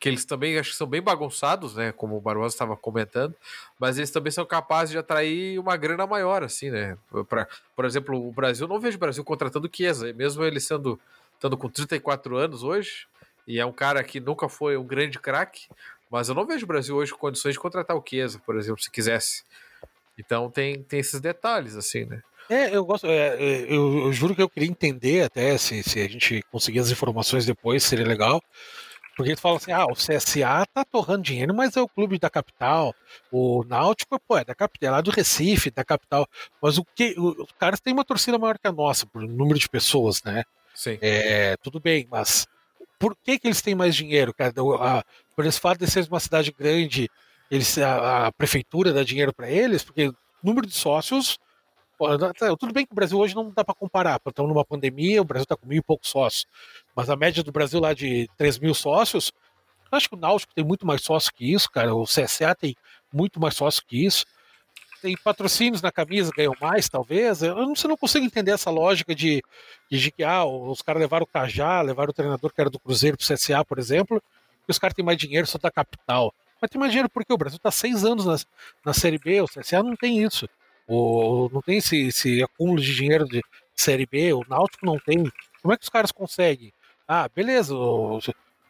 que 0.00 0.08
eles 0.08 0.24
também 0.24 0.58
acho 0.58 0.70
que 0.70 0.76
são 0.76 0.86
bem 0.86 1.02
bagunçados, 1.02 1.74
né? 1.74 1.92
Como 1.92 2.16
o 2.16 2.20
Barbosa 2.20 2.54
estava 2.54 2.76
comentando, 2.76 3.34
mas 3.78 3.98
eles 3.98 4.10
também 4.10 4.32
são 4.32 4.44
capazes 4.44 4.90
de 4.90 4.98
atrair 4.98 5.58
uma 5.58 5.76
grana 5.76 6.06
maior, 6.06 6.42
assim, 6.42 6.70
né? 6.70 6.96
Pra, 7.28 7.46
por 7.74 7.84
exemplo, 7.84 8.28
o 8.28 8.32
Brasil, 8.32 8.66
não 8.66 8.80
vejo 8.80 8.96
o 8.96 9.00
Brasil 9.00 9.24
contratando 9.24 9.70
Chiesa, 9.72 10.12
mesmo 10.12 10.44
ele 10.44 10.60
sendo 10.60 10.98
estando 11.34 11.56
com 11.56 11.68
34 11.68 12.36
anos 12.36 12.62
hoje, 12.62 13.06
e 13.46 13.60
é 13.60 13.66
um 13.66 13.72
cara 13.72 14.02
que 14.02 14.20
nunca 14.20 14.48
foi 14.48 14.76
um 14.76 14.84
grande 14.84 15.18
craque, 15.18 15.66
mas 16.10 16.28
eu 16.28 16.34
não 16.34 16.46
vejo 16.46 16.64
o 16.64 16.68
Brasil 16.68 16.96
hoje 16.96 17.12
com 17.12 17.18
condições 17.18 17.54
de 17.54 17.60
contratar 17.60 17.96
o 17.96 18.04
Chiesa, 18.06 18.40
por 18.46 18.56
exemplo, 18.56 18.82
se 18.82 18.90
quisesse. 18.90 19.44
Então 20.18 20.50
tem, 20.50 20.82
tem 20.82 21.00
esses 21.00 21.20
detalhes, 21.20 21.76
assim, 21.76 22.04
né? 22.04 22.22
É, 22.48 22.74
eu 22.74 22.84
gosto. 22.84 23.06
É, 23.06 23.36
é, 23.36 23.62
eu, 23.62 24.06
eu, 24.06 24.12
juro 24.12 24.34
que 24.34 24.42
eu 24.42 24.48
queria 24.48 24.68
entender 24.68 25.24
até 25.24 25.56
se, 25.56 25.82
se 25.82 26.00
a 26.00 26.08
gente 26.08 26.42
conseguir 26.50 26.80
as 26.80 26.90
informações 26.90 27.46
depois, 27.46 27.82
seria 27.82 28.06
legal. 28.06 28.42
Porque 29.16 29.30
ele 29.30 29.40
fala 29.40 29.56
assim: 29.56 29.72
ah, 29.72 29.86
o 29.86 29.94
CSA 29.94 30.66
tá 30.72 30.84
torrando 30.84 31.22
dinheiro, 31.22 31.54
mas 31.54 31.76
é 31.76 31.80
o 31.80 31.88
clube 31.88 32.18
da 32.18 32.28
capital. 32.28 32.94
O 33.30 33.64
Náutico, 33.64 34.20
pô, 34.26 34.36
é 34.36 34.44
da 34.44 34.54
capital, 34.54 34.88
é 34.88 34.90
lá 34.92 35.00
do 35.00 35.10
Recife, 35.10 35.70
da 35.70 35.84
capital. 35.84 36.26
Mas 36.60 36.78
o 36.78 36.84
que. 36.84 37.14
Os 37.18 37.52
caras 37.58 37.80
têm 37.80 37.92
uma 37.92 38.04
torcida 38.04 38.38
maior 38.38 38.58
que 38.58 38.66
a 38.66 38.72
nossa, 38.72 39.06
por 39.06 39.22
número 39.22 39.58
de 39.58 39.68
pessoas, 39.68 40.22
né? 40.22 40.44
Sim. 40.74 40.98
É, 41.00 41.56
tudo 41.62 41.78
bem, 41.78 42.06
mas 42.10 42.46
por 42.98 43.16
que, 43.16 43.38
que 43.38 43.46
eles 43.46 43.62
têm 43.62 43.74
mais 43.74 43.94
dinheiro, 43.94 44.34
cara? 44.34 44.52
A, 44.80 45.04
por 45.36 45.46
esse 45.46 45.60
fato 45.60 45.78
de 45.78 45.90
ser 45.90 46.06
uma 46.08 46.20
cidade 46.20 46.52
grande, 46.52 47.08
eles, 47.50 47.78
a, 47.78 48.26
a 48.26 48.32
prefeitura 48.32 48.92
dá 48.92 49.04
dinheiro 49.04 49.32
para 49.32 49.48
eles, 49.48 49.84
porque 49.84 50.08
o 50.08 50.16
número 50.42 50.66
de 50.66 50.74
sócios 50.74 51.38
Tá, 51.96 52.56
tudo 52.56 52.72
bem 52.72 52.84
que 52.84 52.92
o 52.92 52.94
Brasil 52.94 53.18
hoje 53.18 53.34
não 53.34 53.50
dá 53.50 53.64
para 53.64 53.74
comparar, 53.74 54.20
estamos 54.26 54.48
numa 54.48 54.64
pandemia, 54.64 55.22
o 55.22 55.24
Brasil 55.24 55.44
está 55.44 55.56
com 55.56 55.66
mil 55.66 55.78
e 55.78 55.82
poucos 55.82 56.10
sócios, 56.10 56.46
mas 56.94 57.08
a 57.08 57.14
média 57.14 57.42
do 57.42 57.52
Brasil 57.52 57.78
lá 57.80 57.94
de 57.94 58.28
3 58.36 58.58
mil 58.58 58.74
sócios, 58.74 59.32
acho 59.92 60.08
que 60.08 60.16
o 60.16 60.18
Náutico 60.18 60.52
tem 60.52 60.64
muito 60.64 60.84
mais 60.84 61.02
sócio 61.02 61.32
que 61.32 61.52
isso, 61.52 61.70
cara, 61.70 61.94
o 61.94 62.04
CSA 62.04 62.52
tem 62.54 62.74
muito 63.12 63.38
mais 63.38 63.54
sócio 63.54 63.82
que 63.86 64.04
isso, 64.04 64.26
tem 65.00 65.16
patrocínios 65.16 65.82
na 65.82 65.92
camisa, 65.92 66.32
ganham 66.36 66.54
mais, 66.60 66.88
talvez, 66.88 67.42
eu 67.42 67.54
não, 67.54 67.74
eu 67.80 67.88
não 67.88 67.96
consigo 67.96 68.24
entender 68.24 68.50
essa 68.50 68.70
lógica 68.70 69.14
de, 69.14 69.42
de 69.88 70.10
que 70.10 70.24
ah, 70.24 70.44
os 70.44 70.82
caras 70.82 71.00
levaram 71.00 71.24
o 71.24 71.26
Cajá, 71.26 71.80
levaram 71.80 72.10
o 72.10 72.14
treinador 72.14 72.52
que 72.52 72.60
era 72.60 72.70
do 72.70 72.80
Cruzeiro 72.80 73.16
para 73.16 73.24
o 73.24 73.36
CSA, 73.36 73.64
por 73.64 73.78
exemplo, 73.78 74.20
e 74.66 74.70
os 74.70 74.78
caras 74.78 74.94
têm 74.94 75.04
mais 75.04 75.18
dinheiro 75.18 75.46
só 75.46 75.58
da 75.58 75.70
capital. 75.70 76.34
Mas 76.60 76.70
tem 76.70 76.80
mais 76.80 76.90
dinheiro 76.90 77.10
porque 77.10 77.32
o 77.32 77.36
Brasil 77.36 77.58
está 77.58 77.70
seis 77.70 78.04
anos 78.04 78.24
na, 78.24 78.36
na 78.84 78.94
Série 78.94 79.18
B, 79.18 79.42
o 79.42 79.46
CSA 79.46 79.82
não 79.82 79.94
tem 79.94 80.22
isso. 80.22 80.48
O, 80.86 81.48
não 81.52 81.62
tem 81.62 81.78
esse, 81.78 82.08
esse 82.08 82.42
acúmulo 82.42 82.80
de 82.80 82.94
dinheiro 82.94 83.24
de 83.26 83.42
Série 83.74 84.06
B, 84.06 84.32
o 84.32 84.44
Náutico 84.48 84.84
não 84.84 84.98
tem. 84.98 85.24
Como 85.62 85.72
é 85.72 85.76
que 85.76 85.82
os 85.82 85.88
caras 85.88 86.12
conseguem? 86.12 86.72
Ah, 87.06 87.28
beleza, 87.34 87.74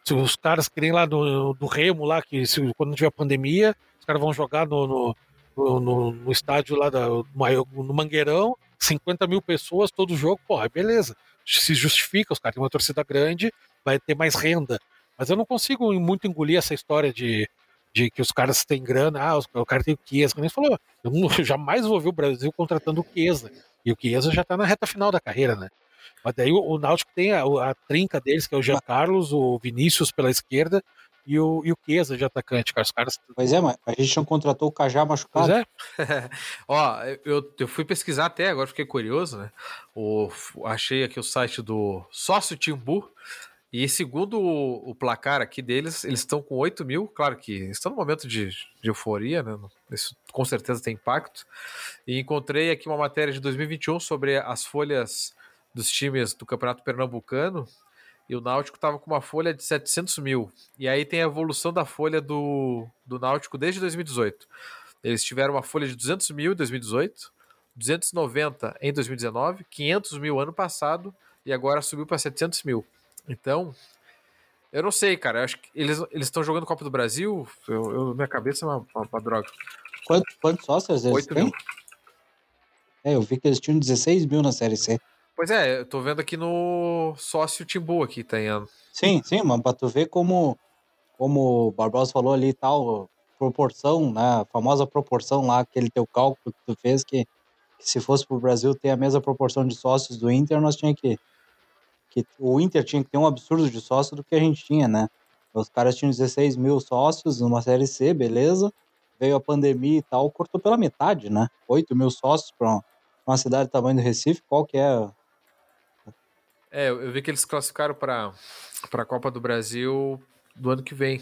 se, 0.05 0.15
os 0.15 0.37
caras 0.37 0.69
querem 0.69 0.93
lá 0.93 1.07
do, 1.07 1.55
do 1.55 1.67
Remo, 1.67 2.05
lá, 2.05 2.23
que 2.23 2.47
se, 2.47 2.73
quando 2.75 2.95
tiver 2.95 3.11
pandemia, 3.11 3.75
os 3.99 4.05
caras 4.05 4.21
vão 4.21 4.33
jogar 4.33 4.67
no, 4.67 4.87
no, 4.87 5.81
no, 5.81 6.11
no 6.13 6.33
estádio 6.33 6.77
lá 6.77 6.91
da, 6.91 7.09
no 7.09 7.95
Mangueirão, 7.95 8.57
50 8.79 9.27
mil 9.27 9.41
pessoas 9.41 9.91
todo 9.91 10.17
jogo, 10.17 10.41
porra, 10.47 10.69
beleza. 10.69 11.17
Se 11.45 11.75
justifica, 11.75 12.33
os 12.33 12.39
caras 12.39 12.55
têm 12.55 12.63
uma 12.63 12.71
torcida 12.71 13.03
grande, 13.03 13.53
vai 13.85 13.99
ter 13.99 14.15
mais 14.15 14.35
renda. 14.35 14.81
Mas 15.17 15.31
eu 15.31 15.37
não 15.37 15.47
consigo 15.47 15.93
muito 16.01 16.27
engolir 16.27 16.59
essa 16.59 16.75
história 16.75 17.13
de 17.13 17.49
de 17.95 18.11
que 18.11 18.21
os 18.21 18.33
caras 18.33 18.65
têm 18.65 18.83
grana, 18.83 19.23
ah, 19.23 19.39
o 19.39 19.65
cara 19.65 19.85
tem 19.85 19.95
o 19.95 19.99
Chiesa, 20.05 20.35
como 20.35 20.45
ele 20.45 20.53
falou, 20.53 20.79
eu, 21.03 21.11
não, 21.11 21.29
eu 21.39 21.45
jamais 21.45 21.87
vou 21.87 22.01
ver 22.01 22.09
o 22.09 22.13
Brasil 22.13 22.53
contratando 22.53 23.01
o 23.01 23.07
Chiesa, 23.15 23.53
e 23.87 23.93
o 23.93 23.97
Chiesa 23.99 24.33
já 24.33 24.43
tá 24.43 24.57
na 24.57 24.65
reta 24.65 24.87
final 24.87 25.13
da 25.13 25.21
carreira, 25.21 25.55
né? 25.55 25.69
Mas 26.25 26.35
daí 26.35 26.51
o, 26.51 26.59
o 26.59 26.79
Náutico 26.79 27.13
tem 27.15 27.33
a, 27.33 27.43
a, 27.43 27.75
trinca 27.87 28.21
deles, 28.21 28.47
que 28.47 28.55
é 28.55 28.59
o 28.59 28.63
Jean 28.63 28.81
Carlos, 28.81 29.33
o 29.33 29.59
Vinícius 29.59 30.11
pela 30.11 30.31
esquerda 30.31 30.83
e 31.27 31.39
o, 31.39 31.63
e 31.65 31.73
o 31.73 31.79
Chiesa 31.85 32.17
de 32.17 32.25
atacante, 32.25 32.75
cara. 32.75 32.85
Os 32.85 32.91
caras... 32.91 33.21
Pois 33.35 33.53
é, 33.53 33.61
mas 33.61 33.77
a 33.87 33.93
gente 33.93 34.17
não 34.17 34.25
contratou 34.25 34.69
o 34.69 34.73
Cajá 34.73 35.05
machucado. 35.05 35.65
Pois 35.97 36.09
é. 36.09 36.31
Ó, 36.67 37.03
eu, 37.25 37.55
eu 37.59 37.69
fui 37.69 37.85
pesquisar 37.85 38.27
até, 38.27 38.49
agora 38.49 38.67
fiquei 38.67 38.87
curioso, 38.87 39.39
né? 39.39 39.51
O, 39.95 40.31
achei 40.65 41.05
aqui 41.05 41.21
o 41.21 41.23
site 41.23 41.63
do 41.63 42.05
Sócio 42.11 42.57
Timbu, 42.57 43.09
e 43.77 43.89
segundo 43.89 44.41
o, 44.41 44.91
o, 44.91 44.95
placar 44.95 45.41
aqui 45.43 45.61
deles, 45.61 46.05
eles 46.05 46.21
estão 46.21 46.41
com 46.41 46.55
8 46.55 46.85
mil. 46.85 47.09
Claro 47.09 47.37
que 47.37 47.53
estão 47.71 47.91
no 47.91 47.97
momento 47.97 48.29
de, 48.29 48.51
de, 48.51 48.89
euforia, 48.89 49.43
né? 49.43 49.59
Isso 49.91 50.17
com 50.31 50.45
certeza 50.45 50.81
tem 50.81 50.95
impacto. 50.95 51.45
E 52.07 52.21
encontrei 52.21 52.71
aqui 52.71 52.87
uma 52.87 52.97
matéria 52.97 53.35
de 53.35 53.41
2021 53.41 53.99
sobre 53.99 54.37
as 54.39 54.65
folhas 54.65 55.35
dos 55.75 55.91
times 55.91 56.35
do 56.35 56.47
Campeonato 56.47 56.85
Pernambucano. 56.85 57.67
E 58.29 58.37
o 58.37 58.41
Náutico 58.41 58.77
estava 58.77 58.97
com 58.97 59.11
uma 59.11 59.21
folha 59.21 59.53
de 59.53 59.65
700 59.65 60.19
mil. 60.19 60.53
E 60.79 60.89
aí 60.89 61.05
tem 61.05 61.21
a 61.21 61.27
evolução 61.27 61.73
da 61.73 61.85
folha 61.85 62.21
do, 62.21 62.87
do 63.05 63.19
Náutico 63.19 63.59
desde 63.59 63.81
2018. 63.81 64.47
Eles 65.03 65.25
tiveram 65.25 65.55
uma 65.55 65.65
folha 65.65 65.89
de 65.89 65.97
200 65.97 66.31
mil 66.31 66.53
em 66.53 66.55
2018, 66.55 67.33
290 67.75 68.77
em 68.81 68.93
2019, 68.93 69.67
500 69.69 70.19
mil 70.19 70.39
ano 70.39 70.53
passado 70.53 71.13
e 71.45 71.53
agora 71.53 71.83
subiu 71.83 72.07
para 72.07 72.19
700 72.19 72.63
mil. 72.63 72.87
Então, 73.29 73.75
eu 74.73 74.83
não 74.83 74.91
sei, 74.91 75.17
cara. 75.17 75.41
Eu 75.41 75.45
acho 75.45 75.59
que 75.59 75.69
eles 75.75 76.01
estão 76.15 76.43
jogando 76.43 76.67
Copa 76.67 76.85
do 76.85 76.91
Brasil. 76.91 77.47
Eu, 77.69 77.93
eu, 77.93 78.15
minha 78.15 78.29
cabeça 78.29 78.65
é 78.65 78.69
uma, 78.69 78.87
uma, 78.95 79.09
uma 79.13 79.21
droga. 79.21 79.49
Quantos, 80.07 80.37
quantos 80.41 80.65
sócios 80.65 81.05
eles 81.05 81.17
8 81.17 81.35
têm? 81.35 81.45
mil. 81.45 81.53
É, 83.05 83.15
eu 83.15 83.23
vi 83.23 83.39
que 83.39 83.47
eles 83.47 83.61
tinham 83.61 83.79
16 83.79 84.27
mil 84.27 84.43
na 84.43 84.51
Série 84.51 84.77
C. 84.77 84.99
Pois 85.37 85.51
é, 85.51 85.81
eu 85.81 85.87
tô 85.87 86.01
vendo 86.01 86.21
aqui 86.21 86.37
no 86.37 87.15
sócio 87.17 87.65
Timbu 87.65 88.03
aqui, 88.03 88.25
tem. 88.25 88.47
Sim, 88.93 89.21
sim, 89.23 89.43
mas 89.43 89.61
pra 89.61 89.73
tu 89.73 89.89
ver 89.89 90.07
como, 90.07 90.59
como 91.19 91.69
o 91.69 91.71
Barbosa 91.73 92.13
falou 92.13 92.33
ali 92.33 92.49
e 92.49 92.55
tal, 92.55 93.11
proporção, 93.39 94.13
né? 94.13 94.41
A 94.41 94.47
famosa 94.47 94.87
proporção 94.87 95.47
lá, 95.47 95.61
aquele 95.61 95.91
teu 95.91 96.07
cálculo 96.07 96.53
que 96.53 96.61
tu 96.67 96.79
fez, 96.81 97.05
que, 97.05 97.25
que 97.79 97.91
se 97.91 98.01
fosse 98.01 98.27
pro 98.27 98.41
Brasil 98.41 98.75
ter 98.75 98.91
a 98.91 98.97
mesma 98.97 99.21
proporção 99.21 99.67
de 99.67 99.75
sócios 99.75 100.19
do 100.19 100.31
Inter, 100.31 100.61
nós 100.61 100.77
tinha 100.77 100.95
que 100.95 101.19
que 102.23 102.27
o 102.39 102.61
Inter 102.61 102.85
tinha 102.85 103.03
que 103.03 103.11
ter 103.11 103.19
um 103.19 103.27
absurdo 103.27 103.69
de 103.69 103.81
sócio 103.81 104.15
do 104.15 104.23
que 104.23 104.37
a 104.37 104.39
gente 104.39 104.65
tinha, 104.65 104.87
né? 104.87 105.09
Os 105.53 105.69
caras 105.69 105.97
tinham 105.97 106.11
16 106.11 106.57
mil 106.57 106.79
sócios 106.81 107.41
numa 107.41 107.61
Série 107.61 107.87
C, 107.87 108.15
beleza. 108.15 108.73
Veio 109.19 109.37
a 109.37 109.41
pandemia 109.41 109.99
e 109.99 110.03
tal, 110.03 110.31
cortou 110.31 110.61
pela 110.61 110.77
metade, 110.77 111.31
né? 111.31 111.49
8 111.67 111.95
mil 111.95 112.11
sócios 112.11 112.53
para 112.53 112.81
uma 113.27 113.37
cidade 113.37 113.69
do 113.69 113.73
tamanho 113.73 113.97
do 113.97 114.03
Recife, 114.03 114.43
qual 114.49 114.65
que 114.65 114.77
é? 114.77 115.09
É, 116.71 116.89
eu 116.91 117.11
vi 117.13 117.23
que 117.23 117.31
eles 117.31 117.45
classificaram 117.45 117.95
para 117.95 118.33
a 118.93 119.05
Copa 119.05 119.31
do 119.31 119.41
Brasil 119.41 120.21
do 120.55 120.71
ano 120.71 120.83
que 120.83 120.95
vem. 120.95 121.19